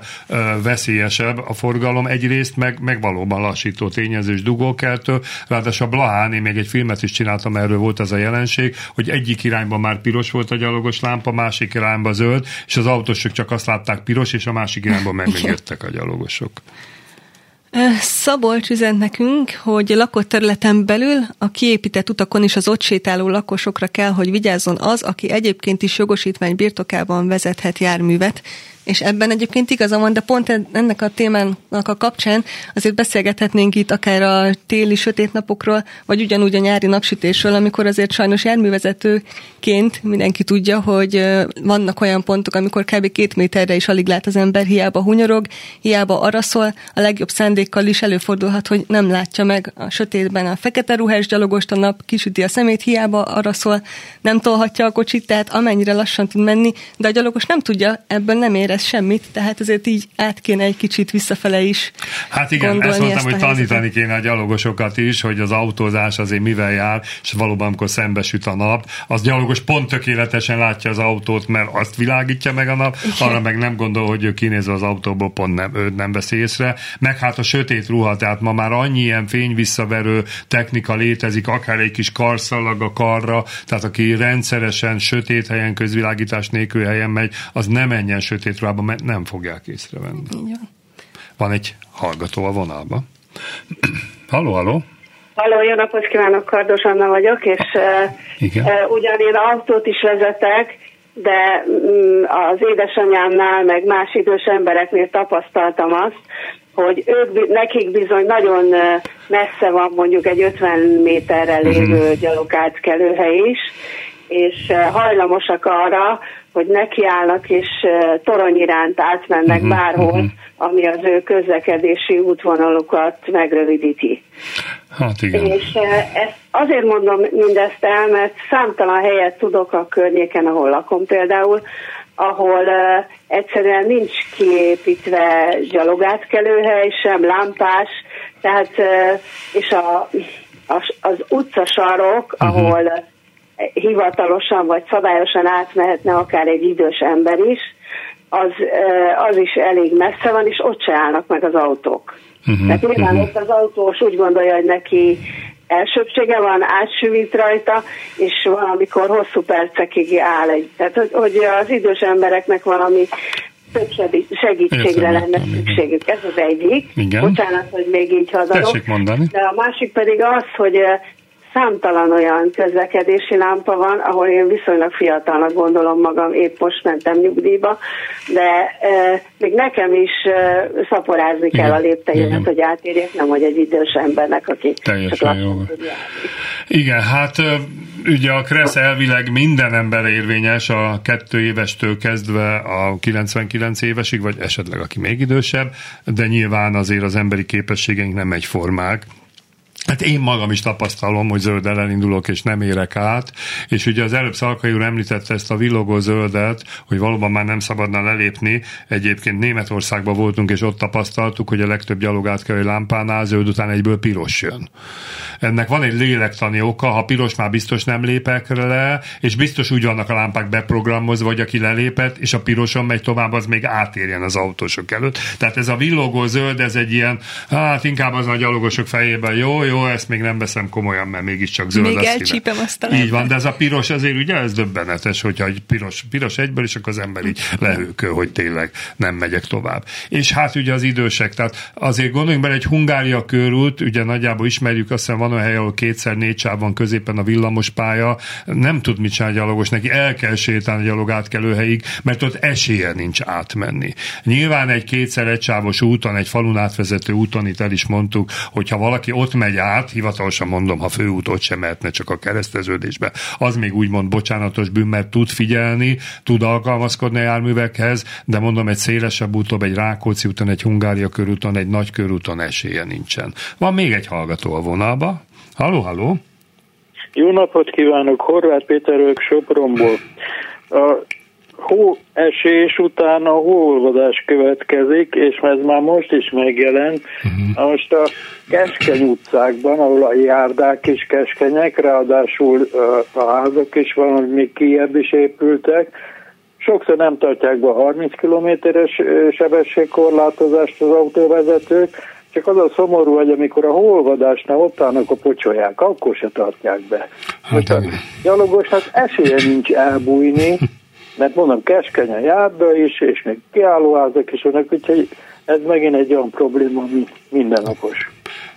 veszélyesebb 0.63 1.37
a 1.47 1.53
forgalom. 1.53 2.07
Egyrészt, 2.07 2.55
meg, 2.55 2.79
meg 2.81 3.01
valóban 3.01 3.41
lassító 3.41 3.89
tényezős 3.89 4.41
dugókeltő, 4.41 5.19
ráadásul 5.47 5.73
a 5.81 5.87
Blahán, 5.87 6.33
én 6.33 6.41
még 6.41 6.57
egy 6.57 6.67
filmet 6.67 7.03
is 7.03 7.11
csináltam, 7.11 7.57
erről 7.57 7.77
volt 7.77 7.99
ez 7.99 8.11
a 8.11 8.17
jelenség, 8.17 8.75
hogy 8.95 9.09
egyik 9.09 9.43
irányban 9.43 9.79
már 9.79 10.01
piros 10.01 10.31
volt 10.31 10.51
a 10.51 10.55
gyalogos 10.55 10.99
lámpa, 10.99 11.31
másik 11.31 11.73
irányban 11.73 12.13
zöld, 12.13 12.45
és 12.67 12.77
az 12.77 12.85
autósok 12.85 13.31
csak 13.31 13.51
azt 13.51 13.65
látták 13.65 13.99
piros, 13.99 14.33
és 14.33 14.45
a 14.45 14.51
másik 14.51 14.85
irányban 14.85 15.15
meg 15.15 15.27
még 15.33 15.43
jöttek 15.43 15.83
a 15.83 15.89
gyalogosok. 15.89 16.51
Szabolcs 17.99 18.69
üzent 18.69 18.99
nekünk, 18.99 19.51
hogy 19.51 19.89
lakott 19.89 20.29
területen 20.29 20.85
belül 20.85 21.17
a 21.37 21.51
kiépített 21.51 22.09
utakon 22.09 22.43
is 22.43 22.55
az 22.55 22.67
ott 22.67 22.81
sétáló 22.81 23.29
lakosokra 23.29 23.87
kell, 23.87 24.11
hogy 24.11 24.31
vigyázzon 24.31 24.77
az, 24.79 25.01
aki 25.01 25.31
egyébként 25.31 25.81
is 25.83 25.97
jogosítvány 25.97 26.55
birtokában 26.55 27.27
vezethet 27.27 27.79
járművet, 27.79 28.41
és 28.85 29.01
ebben 29.01 29.31
egyébként 29.31 29.69
igaza 29.69 29.99
van, 29.99 30.13
de 30.13 30.19
pont 30.19 30.61
ennek 30.71 31.01
a 31.01 31.07
témának 31.07 31.87
a 31.87 31.95
kapcsán 31.95 32.43
azért 32.73 32.95
beszélgethetnénk 32.95 33.75
itt 33.75 33.91
akár 33.91 34.21
a 34.21 34.53
téli 34.65 34.95
sötét 34.95 35.33
napokról, 35.33 35.83
vagy 36.05 36.21
ugyanúgy 36.21 36.55
a 36.55 36.59
nyári 36.59 36.87
napsütésről, 36.87 37.53
amikor 37.53 37.85
azért 37.85 38.11
sajnos 38.11 38.43
járművezetőként 38.43 40.03
mindenki 40.03 40.43
tudja, 40.43 40.79
hogy 40.81 41.25
vannak 41.61 42.01
olyan 42.01 42.23
pontok, 42.23 42.55
amikor 42.55 42.85
kb. 42.85 43.11
két 43.11 43.35
méterre 43.35 43.75
is 43.75 43.87
alig 43.87 44.07
lát 44.07 44.27
az 44.27 44.35
ember, 44.35 44.65
hiába 44.65 45.01
hunyorog, 45.01 45.45
hiába 45.81 46.19
araszol, 46.19 46.73
a 46.93 46.99
legjobb 46.99 47.29
szándékkal 47.29 47.85
is 47.85 48.01
előfordulhat, 48.01 48.67
hogy 48.67 48.85
nem 48.87 49.09
látja 49.09 49.43
meg 49.43 49.71
a 49.75 49.89
sötétben 49.89 50.45
a 50.45 50.55
fekete 50.55 50.95
ruhás 50.95 51.27
gyalogost 51.27 51.71
a 51.71 51.75
nap, 51.75 52.05
kisüti 52.05 52.43
a 52.43 52.47
szemét, 52.47 52.81
hiába 52.81 53.21
araszol, 53.21 53.81
nem 54.21 54.39
tolhatja 54.39 54.85
a 54.85 54.91
kocsit, 54.91 55.27
tehát 55.27 55.53
amennyire 55.53 55.93
lassan 55.93 56.27
tud 56.27 56.43
menni, 56.43 56.73
de 56.97 57.07
a 57.07 57.11
gyalogos 57.11 57.45
nem 57.45 57.59
tudja, 57.59 58.03
ebből 58.07 58.35
nem 58.35 58.55
ér 58.55 58.73
érez 58.75 58.87
semmit, 58.87 59.23
tehát 59.31 59.59
azért 59.59 59.87
így 59.87 60.07
át 60.15 60.39
kéne 60.39 60.63
egy 60.63 60.77
kicsit 60.77 61.11
visszafele 61.11 61.61
is 61.61 61.91
Hát 62.29 62.51
igen, 62.51 62.81
ezt 62.81 62.99
mondtam, 62.99 63.17
ezt 63.17 63.29
hogy 63.29 63.37
tanítani 63.37 63.89
kéne 63.89 64.13
a 64.13 64.19
gyalogosokat 64.19 64.97
is, 64.97 65.21
hogy 65.21 65.39
az 65.39 65.51
autózás 65.51 66.19
azért 66.19 66.41
mivel 66.41 66.71
jár, 66.71 67.01
és 67.23 67.31
valóban 67.31 67.67
amikor 67.67 67.89
szembesüt 67.89 68.45
a 68.45 68.55
nap, 68.55 68.89
az 69.07 69.21
gyalogos 69.21 69.61
pont 69.61 69.89
tökéletesen 69.89 70.57
látja 70.57 70.89
az 70.89 70.97
autót, 70.97 71.47
mert 71.47 71.69
azt 71.71 71.95
világítja 71.95 72.53
meg 72.53 72.69
a 72.69 72.75
nap, 72.75 72.97
igen. 73.03 73.27
arra 73.27 73.39
meg 73.39 73.57
nem 73.57 73.75
gondol, 73.75 74.07
hogy 74.07 74.23
ő 74.23 74.33
kinézve 74.33 74.73
az 74.73 74.81
autóból 74.81 75.31
pont 75.31 75.53
nem, 75.53 75.75
őt 75.75 75.95
nem 75.95 76.11
veszi 76.11 76.35
észre. 76.35 76.75
Meg 76.99 77.17
hát 77.17 77.37
a 77.37 77.43
sötét 77.43 77.87
ruha, 77.87 78.15
tehát 78.15 78.41
ma 78.41 78.53
már 78.53 78.71
annyi 78.71 79.01
ilyen 79.01 79.27
fényvisszaverő 79.27 80.23
technika 80.47 80.95
létezik, 80.95 81.47
akár 81.47 81.79
egy 81.79 81.91
kis 81.91 82.11
karszalag 82.11 82.81
a 82.81 82.93
karra, 82.93 83.43
tehát 83.65 83.83
aki 83.83 84.15
rendszeresen 84.15 84.99
sötét 84.99 85.47
helyen, 85.47 85.73
közvilágítás 85.73 86.49
nélkül 86.49 86.85
helyen 86.85 87.09
megy, 87.09 87.33
az 87.53 87.67
nem 87.67 87.87
menjen 87.87 88.19
sötét 88.19 88.59
ruhában, 88.65 88.85
mert 88.85 89.03
nem 89.03 89.25
fogják 89.25 89.67
észrevenni. 89.67 90.21
Igen. 90.45 90.69
Van 91.37 91.51
egy 91.51 91.75
hallgató 91.93 92.45
a 92.45 92.51
vonalban. 92.51 93.07
halló, 94.33 94.53
halló! 94.53 94.81
Halló, 95.35 95.61
jó 95.61 95.75
napot 95.75 96.07
kívánok, 96.07 96.45
Kardos 96.45 96.83
Anna 96.83 97.07
vagyok, 97.07 97.45
és 97.45 97.65
Igen. 98.37 98.65
Uh, 98.65 98.91
ugyan 98.91 99.19
én 99.19 99.35
autót 99.35 99.85
is 99.85 100.01
vezetek, 100.01 100.77
de 101.13 101.63
um, 101.67 102.23
az 102.27 102.57
édesanyámnál, 102.71 103.63
meg 103.63 103.85
más 103.85 104.13
idős 104.13 104.43
embereknél 104.43 105.09
tapasztaltam 105.09 105.93
azt, 105.93 106.19
hogy 106.73 107.03
ők, 107.05 107.47
nekik 107.47 107.91
bizony 107.91 108.25
nagyon 108.25 108.65
messze 109.27 109.69
van 109.69 109.91
mondjuk 109.95 110.25
egy 110.25 110.41
50 110.41 110.79
méterre 110.79 111.57
lévő 111.57 112.01
uh-huh. 112.01 112.19
gyalogátkelőhely 112.19 113.37
is, 113.37 113.59
és 114.27 114.71
hajlamosak 114.91 115.65
arra, 115.65 116.19
hogy 116.55 116.67
nekiállnak 116.67 117.49
és 117.49 117.67
torony 118.23 118.55
iránt 118.55 118.99
átmennek 118.99 119.61
uh-huh, 119.61 119.77
bárhol, 119.77 120.05
uh-huh. 120.05 120.25
ami 120.57 120.87
az 120.87 120.99
ő 121.03 121.21
közlekedési 121.23 122.19
útvonalukat 122.19 123.17
megrövidíti. 123.31 124.23
Hát 124.99 125.21
igen. 125.21 125.45
És 125.45 125.73
ezt 126.13 126.37
azért 126.51 126.85
mondom 126.85 127.19
mindezt 127.31 127.83
el, 127.83 128.07
mert 128.07 128.33
számtalan 128.49 129.01
helyet 129.01 129.37
tudok 129.37 129.73
a 129.73 129.87
környéken, 129.87 130.45
ahol 130.45 130.69
lakom 130.69 131.05
például, 131.05 131.61
ahol 132.15 132.63
uh, 132.63 133.05
egyszerűen 133.27 133.85
nincs 133.85 134.11
kiépítve 134.35 135.57
gyalogátkelőhely, 135.69 136.89
sem 137.03 137.25
lámpás, 137.25 137.89
tehát 138.41 138.71
uh, 138.77 139.21
és 139.53 139.69
a, 139.69 140.09
a, 140.67 140.93
az 141.01 141.17
utcasarok, 141.29 142.35
uh-huh. 142.39 143.13
Hivatalosan 143.73 144.65
vagy 144.65 144.83
szabályosan 144.89 145.47
átmehetne 145.47 146.15
akár 146.15 146.47
egy 146.47 146.63
idős 146.63 146.99
ember 146.99 147.39
is, 147.39 147.59
az, 148.29 148.51
az 149.29 149.37
is 149.37 149.53
elég 149.53 149.93
messze 149.97 150.31
van, 150.31 150.47
és 150.47 150.59
ott 150.63 150.81
se 150.81 150.93
állnak 150.93 151.27
meg 151.27 151.43
az 151.43 151.53
autók. 151.53 152.17
Uh-huh, 152.47 152.65
Tehát 152.65 152.81
nyilván 152.81 153.15
uh-huh. 153.15 153.21
ott 153.21 153.41
az 153.41 153.49
autós 153.49 154.01
úgy 154.01 154.15
gondolja, 154.15 154.55
hogy 154.55 154.65
neki 154.65 155.17
elsőbsége 155.67 156.39
van, 156.39 156.63
átsüvít 156.63 157.33
rajta, 157.33 157.83
és 158.17 158.33
valamikor 158.43 159.07
hosszú 159.07 159.41
percekig 159.41 160.17
áll 160.17 160.49
egy. 160.49 160.69
Tehát, 160.77 160.93
hogy, 160.93 161.09
hogy 161.11 161.35
az 161.61 161.69
idős 161.69 161.99
embereknek 161.99 162.63
valami 162.63 163.07
több 163.73 163.89
segítségre 164.31 165.11
lenne 165.11 165.39
szükségük. 165.53 166.09
Ez 166.09 166.19
az 166.23 166.37
egyik. 166.37 166.89
Igen. 166.95 167.21
Bocsánat, 167.21 167.67
hogy 167.71 167.87
még 167.91 168.11
így 168.11 168.31
hazadok. 168.31 168.77
De 169.31 169.39
a 169.39 169.53
másik 169.55 169.93
pedig 169.93 170.21
az, 170.21 170.45
hogy 170.55 170.75
számtalan 171.55 172.11
olyan 172.11 172.49
közlekedési 172.55 173.37
lámpa 173.37 173.75
van, 173.75 173.99
ahol 173.99 174.27
én 174.27 174.47
viszonylag 174.47 174.91
fiatalnak 174.91 175.53
gondolom 175.53 175.99
magam, 176.01 176.33
épp 176.33 176.59
most 176.59 176.83
mentem 176.83 177.17
nyugdíjba, 177.17 177.77
de 178.33 178.49
e, 178.79 179.21
még 179.39 179.53
nekem 179.53 179.93
is 179.93 180.11
e, 180.23 180.69
szaporázni 180.89 181.47
Igen. 181.47 181.65
kell 181.65 181.73
a 181.73 181.79
lépteimet, 181.79 182.45
hogy 182.45 182.61
átérjek, 182.61 183.13
nem 183.13 183.27
hogy 183.27 183.43
egy 183.43 183.57
idős 183.57 183.93
embernek, 183.93 184.47
aki 184.47 184.73
Teljesen 184.83 185.37
jó. 185.37 185.61
Igen, 186.67 187.01
hát 187.01 187.35
ugye 188.05 188.31
a 188.31 188.41
KRESZ 188.41 188.75
elvileg 188.75 189.31
minden 189.31 189.73
ember 189.73 190.05
érvényes 190.05 190.69
a 190.69 190.99
kettő 191.03 191.39
évestől 191.39 191.97
kezdve 191.97 192.55
a 192.55 192.97
99 192.99 193.81
évesig, 193.81 194.21
vagy 194.21 194.35
esetleg 194.39 194.79
aki 194.79 194.99
még 194.99 195.19
idősebb, 195.19 195.71
de 196.15 196.27
nyilván 196.27 196.75
azért 196.75 197.03
az 197.03 197.15
emberi 197.15 197.45
képességeink 197.45 198.13
nem 198.13 198.31
egyformák, 198.31 199.03
Hát 199.85 200.01
én 200.01 200.19
magam 200.19 200.51
is 200.51 200.61
tapasztalom, 200.61 201.29
hogy 201.29 201.39
zöld 201.39 201.65
elindulok, 201.65 202.27
és 202.27 202.41
nem 202.41 202.61
érek 202.61 202.95
át, 202.95 203.31
és 203.67 203.85
ugye 203.85 204.03
az 204.03 204.13
előbb 204.13 204.35
Szalkai 204.35 204.71
úr 204.71 204.81
említette 204.81 205.33
ezt 205.33 205.51
a 205.51 205.57
villogó 205.57 205.99
zöldet, 205.99 206.63
hogy 206.87 206.97
valóban 206.97 207.31
már 207.31 207.45
nem 207.45 207.59
szabadna 207.59 208.01
lelépni. 208.01 208.61
Egyébként 208.87 209.39
Németországban 209.39 210.13
voltunk, 210.13 210.51
és 210.51 210.61
ott 210.61 210.77
tapasztaltuk, 210.77 211.49
hogy 211.49 211.61
a 211.61 211.67
legtöbb 211.67 211.99
gyalogátkelő 211.99 212.63
lámpánál 212.63 213.25
zöld 213.25 213.47
után 213.47 213.69
egyből 213.69 213.99
piros 213.99 214.41
jön. 214.41 214.69
Ennek 215.39 215.67
van 215.67 215.83
egy 215.83 215.93
lélektani 215.93 216.61
oka, 216.61 216.87
ha 216.87 217.05
piros 217.05 217.35
már 217.35 217.49
biztos 217.49 217.83
nem 217.83 218.03
lépek 218.03 218.47
le, 218.55 219.01
és 219.19 219.35
biztos 219.35 219.71
úgy 219.71 219.85
vannak 219.85 220.09
a 220.09 220.13
lámpák 220.13 220.49
beprogramozva, 220.49 221.27
hogy 221.27 221.39
aki 221.39 221.59
lelépett, 221.59 222.17
és 222.17 222.33
a 222.33 222.41
piroson 222.41 222.85
megy 222.85 223.01
tovább, 223.01 223.33
az 223.33 223.45
még 223.45 223.65
átérjen 223.65 224.21
az 224.21 224.35
autósok 224.35 224.91
előtt. 224.91 225.19
Tehát 225.37 225.57
ez 225.57 225.67
a 225.67 225.75
villogó 225.75 226.25
zöld, 226.25 226.59
ez 226.59 226.75
egy 226.75 226.93
ilyen, 226.93 227.19
hát 227.49 227.83
inkább 227.83 228.13
az 228.13 228.27
a 228.27 228.35
gyalogosok 228.35 228.87
fejében, 228.87 229.35
jó, 229.35 229.63
jó, 229.63 229.74
jó, 229.75 229.85
ezt 229.85 230.09
még 230.09 230.21
nem 230.21 230.37
veszem 230.37 230.69
komolyan, 230.69 231.07
mert 231.07 231.23
mégiscsak 231.23 231.71
zöld 231.71 231.85
Még 231.85 232.03
elcsípem 232.03 232.57
azt 232.63 232.83
a 232.83 232.95
Így 232.95 233.09
van, 233.09 233.27
de 233.27 233.35
ez 233.35 233.45
a 233.45 233.51
piros 233.53 233.89
azért 233.89 234.15
ugye 234.15 234.35
ez 234.35 234.53
döbbenetes, 234.53 235.21
hogyha 235.21 235.45
egy 235.45 235.61
piros, 235.67 236.05
piros 236.09 236.37
egyből, 236.37 236.63
és 236.63 236.75
akkor 236.75 236.93
az 236.93 236.99
ember 236.99 237.25
így 237.25 237.39
lehőköl, 237.59 238.13
hogy 238.13 238.31
tényleg 238.31 238.71
nem 238.95 239.15
megyek 239.15 239.45
tovább. 239.45 239.85
És 240.09 240.31
hát 240.31 240.55
ugye 240.55 240.73
az 240.73 240.83
idősek, 240.83 241.33
tehát 241.33 241.71
azért 241.73 242.11
gondoljunk 242.11 242.43
bele, 242.43 242.55
egy 242.55 242.63
Hungária 242.63 243.25
körút, 243.25 243.81
ugye 243.81 244.03
nagyjából 244.03 244.45
ismerjük, 244.45 244.91
azt 244.91 245.05
hiszem 245.05 245.19
van 245.19 245.31
olyan 245.31 245.43
hely, 245.43 245.55
ahol 245.55 245.73
kétszer 245.73 246.15
négy 246.15 246.39
sáv 246.39 246.59
van 246.59 246.73
középen 246.73 247.17
a 247.17 247.23
villamos 247.23 247.69
pálya, 247.69 248.17
nem 248.45 248.81
tud 248.81 248.99
mit 248.99 249.13
csinálni 249.13 249.37
gyalogos, 249.37 249.69
neki 249.69 249.89
el 249.89 250.13
kell 250.13 250.35
sétálni 250.35 250.83
a 250.83 250.85
gyalog 250.85 251.11
átkelőhelyig, 251.11 251.83
mert 252.03 252.23
ott 252.23 252.35
esélye 252.35 252.93
nincs 252.93 253.21
átmenni. 253.21 253.93
Nyilván 254.23 254.69
egy 254.69 254.83
kétszer 254.83 255.27
egy 255.27 255.41
sávos 255.41 255.81
úton, 255.81 256.15
egy 256.15 256.27
falun 256.27 256.57
átvezető 256.57 257.13
úton, 257.13 257.47
itt 257.47 257.59
el 257.59 257.71
is 257.71 257.87
mondtuk, 257.87 258.31
hogyha 258.51 258.77
valaki 258.77 259.11
ott 259.11 259.33
megy 259.33 259.57
át, 259.65 259.89
hivatalosan 259.89 260.47
mondom, 260.47 260.79
ha 260.79 260.89
főútot 260.89 261.41
sem 261.41 261.59
mehetne 261.59 261.89
csak 261.89 262.09
a 262.09 262.17
kereszteződésbe, 262.17 263.11
az 263.37 263.55
még 263.55 263.73
úgymond 263.73 264.09
bocsánatos 264.09 264.69
bűn, 264.69 264.87
mert 264.87 265.07
tud 265.07 265.27
figyelni, 265.27 265.97
tud 266.23 266.41
alkalmazkodni 266.41 267.19
a 267.19 267.21
járművekhez, 267.21 268.23
de 268.25 268.39
mondom, 268.39 268.67
egy 268.67 268.75
szélesebb 268.75 269.35
úton, 269.35 269.63
egy 269.63 269.75
Rákóczi 269.75 270.27
úton, 270.27 270.49
egy 270.49 270.61
Hungária 270.61 271.07
körúton, 271.07 271.57
egy 271.57 271.67
nagy 271.67 271.91
körúton 271.91 272.39
esélye 272.39 272.83
nincsen. 272.83 273.33
Van 273.57 273.73
még 273.73 273.91
egy 273.91 274.07
hallgató 274.07 274.53
a 274.53 274.61
vonalba. 274.61 275.21
Halló, 275.55 275.79
halló! 275.79 276.17
Jó 277.13 277.31
napot 277.31 277.69
kívánok, 277.69 278.21
Horváth 278.21 278.65
Péter 278.65 278.99
ők 278.99 279.19
Sopronból. 279.19 279.95
A 280.69 281.05
hóesés 281.57 282.77
után 282.77 283.25
a 283.25 283.33
hóolvadás 283.33 284.23
következik, 284.25 285.13
és 285.15 285.35
ez 285.35 285.65
már 285.65 285.81
most 285.81 286.11
is 286.11 286.29
megjelent. 286.31 287.01
Uh-huh. 287.23 287.69
Most 287.69 287.93
a 287.93 288.07
keskeny 288.49 289.09
utcákban, 289.09 289.79
ahol 289.79 290.03
a 290.03 290.13
járdák 290.13 290.87
is 290.87 291.05
keskenyek, 291.09 291.79
ráadásul 291.79 292.67
a 293.13 293.23
házak 293.23 293.75
is 293.75 293.93
van, 293.93 294.13
hogy 294.13 294.33
még 294.33 294.53
kiebb 294.53 294.95
is 294.95 295.11
épültek, 295.11 295.91
sokszor 296.57 296.95
nem 296.97 297.17
tartják 297.17 297.57
be 297.57 297.67
a 297.67 297.73
30 297.73 298.15
kilométeres 298.15 299.01
sebességkorlátozást 299.31 300.81
az 300.81 300.89
autóvezetők, 300.89 301.89
csak 302.29 302.47
az 302.47 302.57
a 302.57 302.71
szomorú, 302.75 303.15
hogy 303.15 303.29
amikor 303.29 303.65
a 303.65 303.71
holvadásnál 303.71 304.57
ott 304.57 304.81
állnak 304.81 305.11
a 305.11 305.15
pocsolyák, 305.15 305.81
akkor 305.81 306.15
se 306.15 306.29
tartják 306.33 306.81
be. 306.81 307.07
Hát, 307.41 307.69
a 307.69 307.79
gyalogosnak 308.23 308.81
esélye 308.91 309.35
nincs 309.45 309.71
elbújni, 309.71 310.57
mert 311.17 311.35
mondom, 311.35 311.63
keskeny 311.63 312.11
a 312.11 312.19
járda 312.19 312.75
is, 312.75 313.01
és 313.01 313.23
még 313.23 313.39
kiállóházak 313.51 314.31
is 314.31 314.41
vannak, 314.41 314.73
úgyhogy 314.73 315.09
ez 315.45 315.59
megint 315.67 315.95
egy 315.95 316.13
olyan 316.13 316.29
probléma, 316.29 316.81
ami 316.81 317.03
mindennapos. 317.29 318.13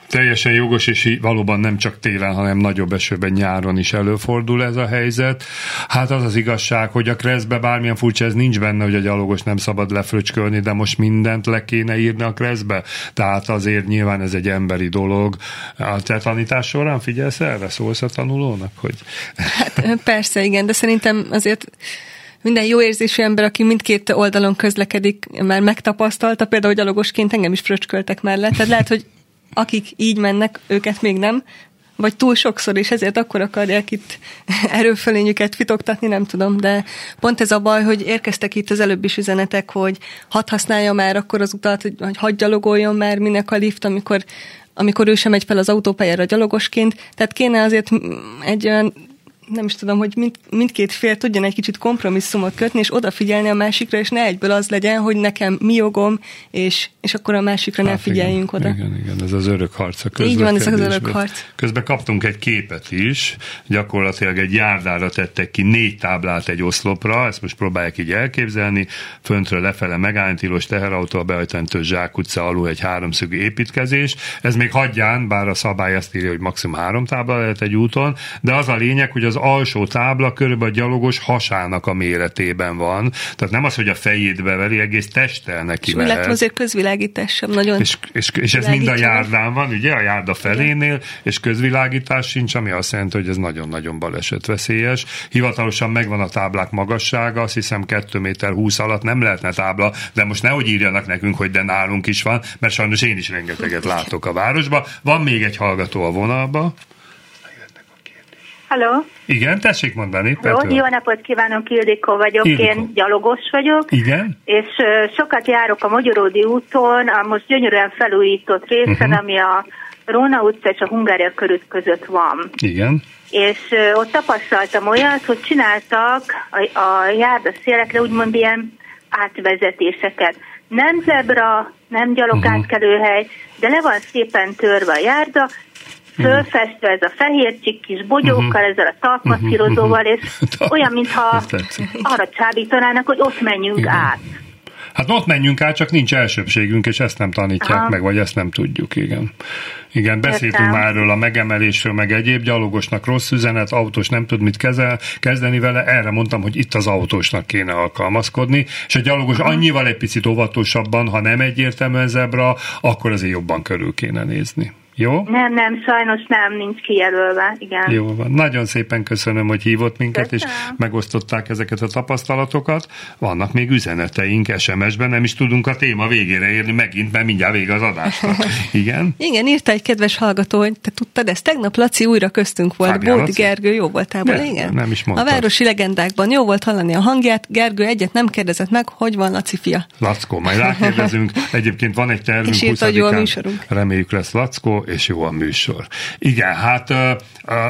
Teljesen 0.08 0.52
jogos, 0.52 0.86
és 0.86 1.18
valóban 1.20 1.60
nem 1.60 1.76
csak 1.76 1.98
télen, 1.98 2.34
hanem 2.34 2.58
nagyobb 2.58 2.92
esőben 2.92 3.32
nyáron 3.32 3.78
is 3.78 3.92
előfordul 3.92 4.64
ez 4.64 4.76
a 4.76 4.86
helyzet. 4.86 5.44
Hát 5.88 6.10
az 6.10 6.24
az 6.24 6.36
igazság, 6.36 6.90
hogy 6.90 7.08
a 7.08 7.16
kreszbe 7.16 7.58
bármilyen 7.58 7.96
furcsa, 7.96 8.24
ez 8.24 8.34
nincs 8.34 8.60
benne, 8.60 8.84
hogy 8.84 8.94
a 8.94 8.98
gyalogos 8.98 9.42
nem 9.42 9.56
szabad 9.56 9.90
lefröcskölni, 9.90 10.60
de 10.60 10.72
most 10.72 10.98
mindent 10.98 11.46
le 11.46 11.64
kéne 11.64 11.98
írni 11.98 12.22
a 12.22 12.32
kreszbe. 12.32 12.82
Tehát 13.14 13.48
azért 13.48 13.86
nyilván 13.86 14.20
ez 14.20 14.34
egy 14.34 14.48
emberi 14.48 14.88
dolog. 14.88 15.36
A 15.78 16.02
te 16.02 16.18
tanítás 16.18 16.68
során 16.68 17.00
figyelsz 17.00 17.40
erre? 17.40 17.68
Szólsz 17.68 18.02
a 18.02 18.08
tanulónak? 18.08 18.72
Hogy... 18.76 18.94
Hát 19.36 20.02
persze, 20.04 20.44
igen, 20.44 20.66
de 20.66 20.72
szerintem 20.72 21.26
azért 21.30 21.64
minden 22.42 22.64
jó 22.64 22.82
érzésű 22.82 23.22
ember, 23.22 23.44
aki 23.44 23.62
mindkét 23.62 24.10
oldalon 24.10 24.56
közlekedik, 24.56 25.26
már 25.42 25.60
megtapasztalta, 25.60 26.46
például 26.46 26.74
gyalogosként 26.74 27.32
engem 27.32 27.52
is 27.52 27.60
fröcsköltek 27.60 28.22
mellett. 28.22 28.52
Tehát 28.52 28.68
lehet, 28.68 28.88
hogy 28.88 29.06
akik 29.52 29.86
így 29.96 30.16
mennek, 30.16 30.60
őket 30.66 31.02
még 31.02 31.18
nem, 31.18 31.42
vagy 31.96 32.16
túl 32.16 32.34
sokszor, 32.34 32.76
és 32.76 32.90
ezért 32.90 33.16
akkor 33.16 33.40
akarják 33.40 33.90
itt 33.90 34.18
erőfölényüket 34.70 35.54
fitoktatni, 35.54 36.06
nem 36.06 36.24
tudom, 36.24 36.56
de 36.56 36.84
pont 37.20 37.40
ez 37.40 37.50
a 37.50 37.60
baj, 37.60 37.82
hogy 37.82 38.06
érkeztek 38.06 38.54
itt 38.54 38.70
az 38.70 38.80
előbb 38.80 39.04
is 39.04 39.16
üzenetek, 39.16 39.70
hogy 39.70 39.98
hat 40.28 40.48
használja 40.48 40.92
már 40.92 41.16
akkor 41.16 41.40
az 41.40 41.54
utat, 41.54 41.82
hogy, 41.82 41.94
hogy 41.98 42.16
hadd 42.16 42.36
gyalogoljon 42.36 42.96
már, 42.96 43.18
minek 43.18 43.50
a 43.50 43.56
lift, 43.56 43.84
amikor 43.84 44.24
amikor 44.74 45.08
ő 45.08 45.14
sem 45.14 45.30
megy 45.30 45.44
fel 45.44 45.58
az 45.58 45.68
autópályára 45.68 46.24
gyalogosként, 46.24 46.94
tehát 47.14 47.32
kéne 47.32 47.62
azért 47.62 47.88
egy 48.44 48.66
olyan 48.66 48.92
nem 49.52 49.64
is 49.64 49.74
tudom, 49.74 49.98
hogy 49.98 50.12
mind, 50.16 50.34
mindkét 50.50 50.92
fél 50.92 51.16
tudjon 51.16 51.44
egy 51.44 51.54
kicsit 51.54 51.78
kompromisszumot 51.78 52.54
kötni, 52.54 52.78
és 52.78 52.94
odafigyelni 52.94 53.48
a 53.48 53.54
másikra, 53.54 53.98
és 53.98 54.08
ne 54.08 54.24
egyből 54.24 54.50
az 54.50 54.68
legyen, 54.68 55.00
hogy 55.00 55.16
nekem 55.16 55.58
mi 55.60 55.74
jogom, 55.74 56.20
és, 56.50 56.88
és 57.00 57.14
akkor 57.14 57.34
a 57.34 57.40
másikra 57.40 57.82
hát 57.82 57.92
ne 57.92 57.98
figyeljünk 57.98 58.52
igen, 58.52 58.60
oda. 58.60 58.68
Igen, 58.68 59.00
igen, 59.02 59.22
ez 59.24 59.32
az 59.32 59.46
örök 59.46 59.72
harc 59.72 60.04
a 60.04 60.22
Így 60.22 60.38
van, 60.38 60.54
ez 60.54 60.66
az 60.66 60.80
örök 60.80 61.06
harc. 61.06 61.44
Közben 61.54 61.84
kaptunk 61.84 62.24
egy 62.24 62.38
képet 62.38 62.90
is, 62.90 63.36
gyakorlatilag 63.66 64.38
egy 64.38 64.52
járdára 64.52 65.10
tettek 65.10 65.50
ki 65.50 65.62
négy 65.62 65.96
táblát 65.98 66.48
egy 66.48 66.62
oszlopra, 66.62 67.26
ezt 67.26 67.42
most 67.42 67.56
próbálják 67.56 67.98
így 67.98 68.12
elképzelni, 68.12 68.86
föntről 69.22 69.60
lefele 69.60 69.96
megállítilos 69.96 70.66
teherautó, 70.66 71.18
a 71.18 71.24
beajtentő 71.24 71.82
Zsák 71.82 72.18
utca 72.18 72.46
alul 72.46 72.68
egy 72.68 72.80
háromszögű 72.80 73.36
építkezés. 73.36 74.16
Ez 74.42 74.56
még 74.56 74.70
hagyján, 74.70 75.28
bár 75.28 75.48
a 75.48 75.54
szabály 75.54 75.96
azt 75.96 76.14
írja, 76.14 76.28
hogy 76.28 76.40
maximum 76.40 76.76
három 76.76 77.04
tábla 77.04 77.38
lehet 77.38 77.62
egy 77.62 77.74
úton, 77.74 78.16
de 78.40 78.54
az 78.54 78.68
a 78.68 78.76
lényeg, 78.76 79.12
hogy 79.12 79.24
az 79.24 79.36
alsó 79.38 79.86
tábla 79.86 80.32
körülbelül 80.32 80.74
a 80.74 80.76
gyalogos 80.76 81.18
hasának 81.18 81.86
a 81.86 81.92
méretében 81.92 82.76
van. 82.76 83.12
Tehát 83.36 83.54
nem 83.54 83.64
az, 83.64 83.74
hogy 83.74 83.88
a 83.88 83.94
fejétbe 83.94 84.56
veri, 84.56 84.78
egész 84.78 85.08
testtel 85.08 85.64
neki 85.64 85.90
és 85.90 85.96
lehet. 85.96 86.26
azért 86.26 86.52
közvilágítás 86.52 87.34
sem 87.34 87.50
nagyon 87.50 87.80
És, 87.80 87.98
és, 88.12 88.30
és 88.40 88.54
ez 88.54 88.66
mind 88.66 88.88
a 88.88 88.96
járdán 88.96 89.54
van, 89.54 89.70
ugye, 89.70 89.92
a 89.92 90.00
járda 90.00 90.34
felénél, 90.34 90.94
Igen. 90.94 91.00
és 91.22 91.40
közvilágítás 91.40 92.28
sincs, 92.28 92.54
ami 92.54 92.70
azt 92.70 92.92
jelenti, 92.92 93.16
hogy 93.16 93.28
ez 93.28 93.36
nagyon-nagyon 93.36 93.98
balesetveszélyes. 93.98 95.04
Hivatalosan 95.30 95.90
megvan 95.90 96.20
a 96.20 96.28
táblák 96.28 96.70
magassága, 96.70 97.42
azt 97.42 97.54
hiszem 97.54 97.84
2 97.84 98.18
méter 98.18 98.52
20 98.52 98.78
alatt 98.78 99.02
nem 99.02 99.22
lehetne 99.22 99.52
tábla, 99.52 99.92
de 100.12 100.24
most 100.24 100.42
nehogy 100.42 100.68
írjanak 100.68 101.06
nekünk, 101.06 101.36
hogy 101.36 101.50
de 101.50 101.62
nálunk 101.62 102.06
is 102.06 102.22
van, 102.22 102.40
mert 102.58 102.72
sajnos 102.72 103.02
én 103.02 103.16
is 103.16 103.28
rengeteget 103.28 103.84
látok 103.84 104.26
a 104.26 104.32
városba. 104.32 104.86
Van 105.02 105.22
még 105.22 105.42
egy 105.42 105.56
hallgató 105.56 106.02
a 106.04 106.10
vonalba. 106.10 106.74
Halló? 108.68 109.04
Igen, 109.26 109.60
tessék 109.60 109.94
mondani. 109.94 110.38
Jó, 110.42 110.56
jó 110.68 110.86
napot 110.86 111.20
kívánok, 111.20 111.70
Ildikó 111.70 112.16
vagyok, 112.16 112.46
Ildikó. 112.46 112.70
én 112.70 112.90
gyalogos 112.94 113.40
vagyok. 113.50 113.92
Igen. 113.92 114.38
És 114.44 114.66
uh, 114.78 115.14
sokat 115.16 115.46
járok 115.46 115.84
a 115.84 115.88
Magyaródi 115.88 116.44
úton, 116.44 117.08
a 117.08 117.26
most 117.26 117.46
gyönyörűen 117.46 117.90
felújított 117.90 118.68
részen, 118.68 118.92
uh-huh. 118.92 119.18
ami 119.18 119.38
a 119.38 119.66
Róna 120.04 120.42
utca 120.42 120.68
és 120.68 120.80
a 120.80 120.88
Hungária 120.88 121.32
körút 121.34 121.62
között 121.68 122.04
van. 122.04 122.50
Igen. 122.62 123.02
És 123.30 123.58
uh, 123.70 123.98
ott 123.98 124.10
tapasztaltam 124.10 124.86
olyat, 124.86 125.24
hogy 125.24 125.40
csináltak 125.40 126.22
a, 126.50 126.78
a 126.78 127.10
járda 127.10 127.52
szélekre 127.64 128.00
úgymond 128.00 128.34
ilyen 128.34 128.72
átvezetéseket. 129.08 130.36
Nem 130.68 131.00
zebra, 131.04 131.72
nem 131.88 132.14
gyalogátkelőhely, 132.14 133.20
uh-huh. 133.20 133.60
de 133.60 133.68
le 133.68 133.80
van 133.80 133.98
szépen 133.98 134.54
törve 134.54 134.92
a 134.92 134.98
járda, 134.98 135.48
fölfestve 136.20 136.88
ez 136.88 137.02
a 137.02 137.12
fehér 137.16 137.58
csik 137.62 137.80
kis 137.80 138.06
bogyókkal, 138.06 138.46
uh-huh. 138.46 138.68
ezzel 138.68 138.86
a 138.86 138.94
talpmasszírozóval, 139.00 140.04
és 140.04 140.20
olyan, 140.74 140.92
mintha 140.92 141.42
arra 142.02 142.28
csábítanának, 142.28 143.06
hogy 143.06 143.20
ott 143.20 143.40
menjünk 143.40 143.78
Igen. 143.78 143.92
át. 143.92 144.18
Hát 144.98 145.10
ott 145.10 145.26
menjünk 145.26 145.60
át, 145.60 145.76
csak 145.76 145.90
nincs 145.90 146.14
elsőbségünk, 146.14 146.86
és 146.86 147.00
ezt 147.00 147.18
nem 147.18 147.30
tanítják 147.30 147.78
Aha. 147.78 147.88
meg, 147.88 148.02
vagy 148.02 148.18
ezt 148.18 148.34
nem 148.34 148.50
tudjuk, 148.50 148.96
igen. 148.96 149.30
Igen, 149.92 150.20
beszéltünk 150.20 150.52
Értem. 150.52 150.70
már 150.70 150.86
erről 150.86 151.10
a 151.10 151.16
megemelésről, 151.16 151.92
meg 151.92 152.12
egyéb 152.12 152.42
gyalogosnak 152.42 153.06
rossz 153.06 153.30
üzenet, 153.30 153.72
autós 153.72 154.08
nem 154.08 154.26
tud 154.26 154.40
mit 154.40 154.56
kezel, 154.56 154.98
kezdeni 155.20 155.58
vele, 155.58 155.84
erre 155.84 156.10
mondtam, 156.10 156.42
hogy 156.42 156.56
itt 156.56 156.74
az 156.74 156.86
autósnak 156.86 157.46
kéne 157.46 157.72
alkalmazkodni, 157.72 158.66
és 158.86 158.94
a 158.94 159.00
gyalogos 159.00 159.38
Aha. 159.38 159.50
annyival 159.50 159.86
egy 159.86 159.96
picit 159.96 160.26
óvatosabban, 160.26 161.08
ha 161.08 161.20
nem 161.20 161.40
egyértelműen 161.40 162.08
zebra, 162.08 162.56
akkor 162.80 163.12
azért 163.12 163.32
jobban 163.32 163.62
körül 163.62 163.94
kéne 163.94 164.24
nézni 164.24 164.72
Jó? 165.00 165.22
Nem, 165.28 165.54
nem, 165.54 165.82
sajnos 165.86 166.20
nem, 166.28 166.56
nincs 166.56 166.80
kijelölve, 166.80 167.56
igen. 167.58 167.90
Jó 167.90 168.14
van. 168.14 168.30
Nagyon 168.30 168.66
szépen 168.66 169.02
köszönöm, 169.02 169.46
hogy 169.48 169.62
hívott 169.62 169.98
minket, 169.98 170.28
Köszönöm. 170.28 170.54
és 170.56 170.62
megosztották 170.76 171.48
ezeket 171.48 171.80
a 171.80 171.86
tapasztalatokat. 171.86 172.86
Vannak 173.18 173.52
még 173.52 173.70
üzeneteink 173.70 174.54
SMS-ben, 174.58 175.08
nem 175.08 175.24
is 175.24 175.34
tudunk 175.34 175.66
a 175.66 175.76
téma 175.76 176.06
végére 176.06 176.50
érni 176.50 176.72
megint, 176.72 177.12
mert 177.12 177.24
mindjárt 177.24 177.52
vége 177.52 177.74
az 177.74 177.82
adásnak. 177.82 178.36
Igen? 178.72 179.14
Igen, 179.18 179.46
írta 179.46 179.72
egy 179.72 179.82
kedves 179.82 180.16
hallgató, 180.16 180.58
hogy 180.58 180.80
te 180.80 180.90
tudtad 180.94 181.28
ezt? 181.28 181.44
Tegnap 181.44 181.76
Laci 181.76 182.04
újra 182.04 182.28
köztünk 182.28 182.76
volt. 182.76 182.92
Bódi 182.92 183.06
Laci? 183.20 183.32
Gergő 183.32 183.74
jó 183.74 183.88
voltából, 183.88 184.34
Nem, 184.34 184.44
igen? 184.44 184.74
nem 184.74 184.90
is 184.90 185.00
A 185.00 185.10
mondtad. 185.10 185.28
városi 185.30 185.64
legendákban 185.64 186.30
jó 186.30 186.44
volt 186.44 186.64
hallani 186.64 186.94
a 186.94 187.00
hangját, 187.00 187.46
Gergő 187.48 187.84
egyet 187.84 188.12
nem 188.12 188.26
kérdezett 188.26 188.70
meg, 188.70 188.88
hogy 188.88 189.14
van 189.16 189.30
Laci 189.30 189.56
fia. 189.56 189.86
Lackó, 189.98 190.38
majd 190.38 190.58
rákérdezünk. 190.58 191.30
Egyébként 191.52 191.94
van 191.94 192.10
egy 192.10 192.22
tervünk 192.22 192.54
És 192.54 192.62
írta, 192.62 192.84
hogy 192.84 192.94
jó 192.96 193.06
a 193.06 193.10
20-án. 193.10 193.18
műsorunk. 193.18 193.64
Reméljük 193.68 194.12
lesz 194.12 194.32
Lackó, 194.32 194.84
és 194.88 195.08
jó 195.08 195.22
a 195.22 195.30
műsor. 195.30 195.86
Igen, 196.18 196.54
hát 196.54 196.94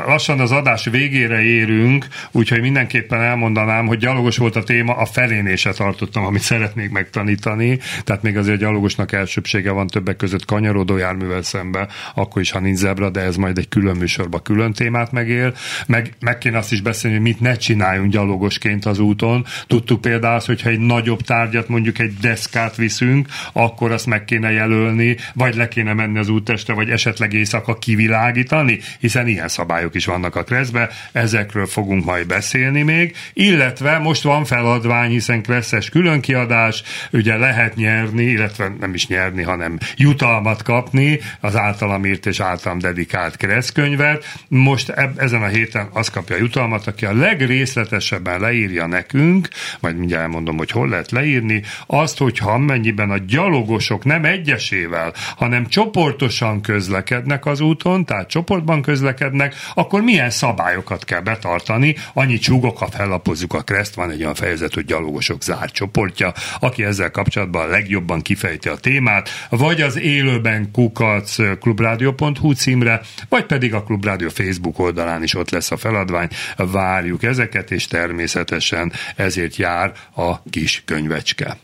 lassan 0.06 0.40
az 0.40 0.52
adás 0.52 0.84
végére 0.84 1.40
érünk, 1.40 2.06
úgyhogy 2.30 2.60
mindenképpen 2.60 3.20
elmondanám, 3.20 3.86
hogy 3.86 3.98
gyalogos 3.98 4.36
volt 4.36 4.56
a 4.56 4.62
téma, 4.62 4.96
a 4.96 5.04
felénél 5.04 5.56
se 5.56 5.72
tartottam, 5.72 6.24
amit 6.24 6.40
szeretnék 6.40 6.90
megtanítani, 6.90 7.78
tehát 8.04 8.22
még 8.22 8.36
azért 8.36 8.58
gyalogosnak 8.58 9.12
elsőbsége 9.12 9.70
van 9.70 9.86
többek 9.86 10.16
között 10.16 10.44
kanyarodó 10.44 10.96
járművel 10.96 11.42
szembe, 11.42 11.88
akkor 12.14 12.42
is, 12.42 12.50
ha 12.50 12.60
nincs 12.60 12.76
zebra, 12.76 13.10
de 13.10 13.20
ez 13.20 13.36
majd 13.36 13.58
egy 13.58 13.68
külön 13.68 13.96
műsorban 13.96 14.42
külön 14.42 14.72
témát 14.72 15.12
megél. 15.12 15.54
Meg, 15.86 16.12
meg 16.20 16.38
kéne 16.38 16.58
azt 16.58 16.72
is 16.72 16.80
beszélni, 16.80 17.16
hogy 17.16 17.26
mit 17.26 17.40
ne 17.40 17.56
csináljunk 17.56 18.12
gyalogosként 18.12 18.84
az 18.84 18.98
úton. 18.98 19.44
Tudtuk 19.66 20.00
például 20.00 20.34
azt, 20.34 20.46
hogyha 20.46 20.68
egy 20.68 20.78
nagyobb 20.78 21.20
tárgyat, 21.20 21.68
mondjuk 21.68 21.98
egy 21.98 22.14
deszkát 22.20 22.76
viszünk, 22.76 23.28
akkor 23.52 23.92
azt 23.92 24.06
meg 24.06 24.24
kéne 24.24 24.50
jelölni, 24.50 25.16
vagy 25.34 25.54
le 25.54 25.68
kéne 25.68 25.92
menni 25.92 26.18
az 26.18 26.28
úttestre, 26.28 26.74
vagy 26.74 26.90
esetleg 26.90 27.07
éjszaka 27.30 27.78
kivilágítani, 27.78 28.78
hiszen 29.00 29.28
ilyen 29.28 29.48
szabályok 29.48 29.94
is 29.94 30.04
vannak 30.04 30.36
a 30.36 30.42
kreszbe, 30.42 30.90
ezekről 31.12 31.66
fogunk 31.66 32.04
majd 32.04 32.26
beszélni 32.26 32.82
még, 32.82 33.16
illetve 33.32 33.98
most 33.98 34.22
van 34.22 34.44
feladvány, 34.44 35.10
hiszen 35.10 35.42
kresszes 35.42 35.88
különkiadás, 35.88 36.82
ugye 37.12 37.36
lehet 37.36 37.74
nyerni, 37.74 38.22
illetve 38.22 38.72
nem 38.80 38.94
is 38.94 39.06
nyerni, 39.06 39.42
hanem 39.42 39.78
jutalmat 39.96 40.62
kapni 40.62 41.20
az 41.40 41.56
általam 41.56 42.04
írt 42.04 42.26
és 42.26 42.40
általam 42.40 42.78
dedikált 42.78 43.36
kresszkönyvet. 43.36 44.24
Most 44.48 44.88
eb- 44.88 45.18
ezen 45.18 45.42
a 45.42 45.46
héten 45.46 45.88
az 45.92 46.08
kapja 46.08 46.36
a 46.36 46.38
jutalmat, 46.38 46.86
aki 46.86 47.04
a 47.04 47.14
legrészletesebben 47.14 48.40
leírja 48.40 48.86
nekünk, 48.86 49.48
majd 49.80 49.98
mindjárt 49.98 50.22
elmondom, 50.22 50.56
hogy 50.56 50.70
hol 50.70 50.88
lehet 50.88 51.10
leírni, 51.10 51.62
azt, 51.86 52.18
hogy 52.18 52.38
ha 52.38 52.50
amennyiben 52.50 53.10
a 53.10 53.18
gyalogosok 53.18 54.04
nem 54.04 54.24
egyesével, 54.24 55.12
hanem 55.36 55.66
csoportosan 55.66 56.60
közlekednek 56.60 56.97
az 57.40 57.60
úton, 57.60 58.04
tehát 58.04 58.28
csoportban 58.28 58.82
közlekednek, 58.82 59.54
akkor 59.74 60.02
milyen 60.02 60.30
szabályokat 60.30 61.04
kell 61.04 61.20
betartani? 61.20 61.96
Annyit 62.12 62.42
csúgok, 62.42 62.78
ha 62.78 62.86
fellapozzuk 62.86 63.54
a 63.54 63.62
kreszt, 63.62 63.94
van 63.94 64.10
egy 64.10 64.20
olyan 64.20 64.34
fejezet, 64.34 64.74
hogy 64.74 64.84
gyalogosok 64.84 65.42
zárt 65.42 65.72
csoportja, 65.72 66.32
aki 66.60 66.84
ezzel 66.84 67.10
kapcsolatban 67.10 67.62
a 67.62 67.70
legjobban 67.70 68.20
kifejti 68.20 68.68
a 68.68 68.76
témát, 68.76 69.28
vagy 69.50 69.80
az 69.80 69.98
élőben 69.98 70.70
kukac 70.72 71.58
klubrádió.hu 71.60 72.52
címre, 72.52 73.00
vagy 73.28 73.44
pedig 73.44 73.74
a 73.74 73.82
Klubrádió 73.82 74.28
Facebook 74.28 74.78
oldalán 74.78 75.22
is 75.22 75.34
ott 75.34 75.50
lesz 75.50 75.70
a 75.70 75.76
feladvány. 75.76 76.28
Várjuk 76.56 77.22
ezeket, 77.22 77.70
és 77.70 77.86
természetesen 77.86 78.92
ezért 79.16 79.56
jár 79.56 79.92
a 80.14 80.42
kis 80.50 80.82
könyvecske. 80.84 81.56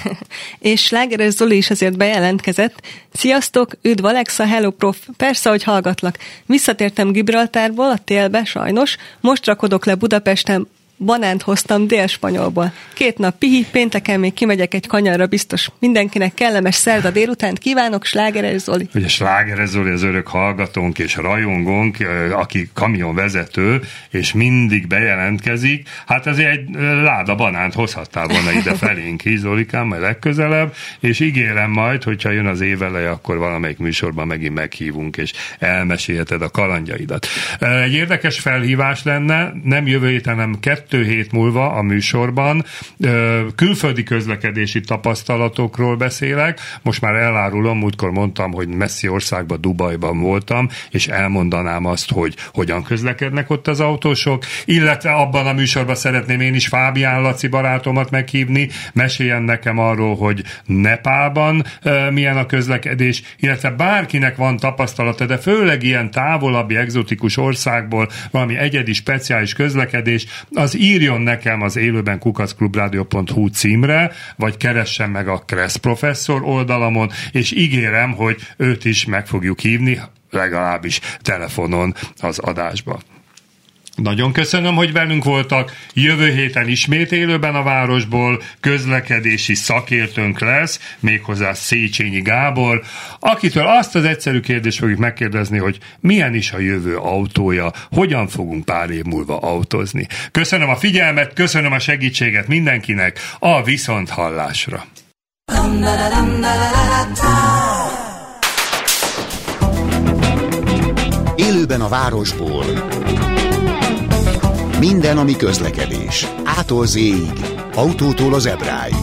És 0.58 0.82
Slágeres 0.82 1.32
Zoli 1.32 1.56
is 1.56 1.70
azért 1.70 1.96
bejelentkezett. 1.96 2.80
Sziasztok, 3.12 3.72
üdv 3.82 4.04
Alexa, 4.04 4.46
hello 4.46 4.70
prof. 4.70 4.98
Persze, 5.16 5.50
hogy 5.50 5.62
hallgatlak. 5.62 6.18
Visszatértem 6.46 7.12
Gibraltárból 7.12 7.90
a 7.90 7.98
télbe, 7.98 8.44
sajnos. 8.44 8.96
Most 9.20 9.46
rakodok 9.46 9.84
le 9.84 9.94
Budapesten, 9.94 10.68
banánt 10.96 11.42
hoztam 11.42 11.86
dél-spanyolból. 11.86 12.72
Két 12.94 13.18
nap 13.18 13.38
pihi, 13.38 13.66
pénteken 13.72 14.20
még 14.20 14.32
kimegyek 14.32 14.74
egy 14.74 14.86
kanyarra 14.86 15.26
biztos. 15.26 15.68
Mindenkinek 15.78 16.34
kellemes 16.34 16.74
szerda 16.74 17.10
délutánt 17.10 17.58
kívánok, 17.58 18.04
Slágeres 18.04 18.60
Zoli. 18.60 18.88
Ugye 18.94 19.08
Sláger 19.08 19.66
Zoli 19.66 19.90
az 19.90 20.02
örök 20.02 20.26
hallgatónk 20.26 20.98
és 20.98 21.16
rajongónk, 21.16 21.96
aki 22.32 22.70
kamionvezető, 22.74 23.80
és 24.10 24.32
mindig 24.32 24.86
bejelentkezik. 24.86 25.88
Hát 26.06 26.26
ezért 26.26 26.50
egy 26.50 26.68
láda 27.02 27.34
banánt 27.34 27.74
hozhattál 27.74 28.26
volna 28.26 28.52
ide 28.52 28.74
felénk 28.86 29.24
is, 29.24 29.38
Zolikám, 29.38 29.86
majd 29.86 30.00
legközelebb, 30.00 30.74
és 31.00 31.20
ígérem 31.20 31.70
majd, 31.70 32.02
hogyha 32.02 32.30
jön 32.30 32.46
az 32.46 32.60
éveleje, 32.60 33.10
akkor 33.10 33.36
valamelyik 33.36 33.78
műsorban 33.78 34.26
megint 34.26 34.54
meghívunk, 34.54 35.16
és 35.16 35.32
elmesélheted 35.58 36.42
a 36.42 36.50
kalandjaidat. 36.50 37.26
Egy 37.58 37.92
érdekes 37.92 38.40
felhívás 38.40 39.02
lenne, 39.02 39.52
nem 39.64 39.86
jövő 39.86 40.08
héten, 40.08 40.34
hanem 40.34 40.60
kettő 40.60 40.91
hét 41.00 41.32
múlva 41.32 41.72
a 41.72 41.82
műsorban. 41.82 42.64
Külföldi 43.54 44.02
közlekedési 44.02 44.80
tapasztalatokról 44.80 45.96
beszélek. 45.96 46.60
Most 46.82 47.00
már 47.00 47.14
elárulom, 47.14 47.78
múltkor 47.78 48.10
mondtam, 48.10 48.52
hogy 48.52 48.68
messzi 48.68 49.08
országban, 49.08 49.60
Dubajban 49.60 50.20
voltam, 50.20 50.68
és 50.90 51.06
elmondanám 51.06 51.84
azt, 51.84 52.10
hogy 52.10 52.34
hogyan 52.52 52.82
közlekednek 52.82 53.50
ott 53.50 53.68
az 53.68 53.80
autósok, 53.80 54.44
illetve 54.64 55.12
abban 55.12 55.46
a 55.46 55.52
műsorban 55.52 55.94
szeretném 55.94 56.40
én 56.40 56.54
is 56.54 56.66
Fábián 56.66 57.22
Laci 57.22 57.46
barátomat 57.46 58.10
meghívni, 58.10 58.68
meséljen 58.92 59.42
nekem 59.42 59.78
arról, 59.78 60.16
hogy 60.16 60.42
Nepálban 60.64 61.64
milyen 62.10 62.36
a 62.36 62.46
közlekedés, 62.46 63.22
illetve 63.38 63.70
bárkinek 63.70 64.36
van 64.36 64.56
tapasztalata, 64.56 65.26
de 65.26 65.38
főleg 65.38 65.82
ilyen 65.82 66.10
távolabbi, 66.10 66.76
egzotikus 66.76 67.36
országból 67.36 68.08
valami 68.30 68.56
egyedi, 68.56 68.92
speciális 68.92 69.52
közlekedés, 69.52 70.26
az 70.52 70.71
írjon 70.74 71.20
nekem 71.20 71.62
az 71.62 71.76
élőben 71.76 72.18
kukacklubrádió.hu 72.18 73.46
címre, 73.46 74.12
vagy 74.36 74.56
keressen 74.56 75.10
meg 75.10 75.28
a 75.28 75.38
Kressz 75.38 75.76
professzor 75.76 76.42
oldalamon, 76.44 77.10
és 77.32 77.52
ígérem, 77.52 78.12
hogy 78.12 78.36
őt 78.56 78.84
is 78.84 79.04
meg 79.04 79.26
fogjuk 79.26 79.60
hívni, 79.60 80.00
legalábbis 80.30 81.00
telefonon 81.22 81.94
az 82.20 82.38
adásba. 82.38 83.00
Nagyon 83.96 84.32
köszönöm, 84.32 84.74
hogy 84.74 84.92
velünk 84.92 85.24
voltak. 85.24 85.76
Jövő 85.94 86.32
héten 86.32 86.68
ismét 86.68 87.12
élőben 87.12 87.54
a 87.54 87.62
városból 87.62 88.42
közlekedési 88.60 89.54
szakértőnk 89.54 90.40
lesz, 90.40 90.94
méghozzá 91.00 91.52
Széchenyi 91.52 92.20
Gábor, 92.20 92.82
akitől 93.18 93.66
azt 93.66 93.94
az 93.94 94.04
egyszerű 94.04 94.40
kérdést 94.40 94.78
fogjuk 94.78 94.98
megkérdezni, 94.98 95.58
hogy 95.58 95.78
milyen 96.00 96.34
is 96.34 96.52
a 96.52 96.58
jövő 96.58 96.96
autója, 96.96 97.72
hogyan 97.90 98.28
fogunk 98.28 98.64
pár 98.64 98.90
év 98.90 99.04
múlva 99.04 99.38
autózni. 99.38 100.06
Köszönöm 100.30 100.68
a 100.68 100.76
figyelmet, 100.76 101.32
köszönöm 101.32 101.72
a 101.72 101.78
segítséget 101.78 102.48
mindenkinek, 102.48 103.20
a 103.38 103.62
viszont 103.62 104.10
hallásra. 104.10 104.84
Élőben 111.36 111.80
a 111.80 111.88
városból. 111.88 112.91
Minden, 114.82 115.18
ami 115.18 115.36
közlekedés. 115.36 116.26
Ától 116.44 116.86
Z-ig. 116.86 117.40
Autótól 117.74 118.34
az 118.34 118.46
Ebráig. 118.46 118.94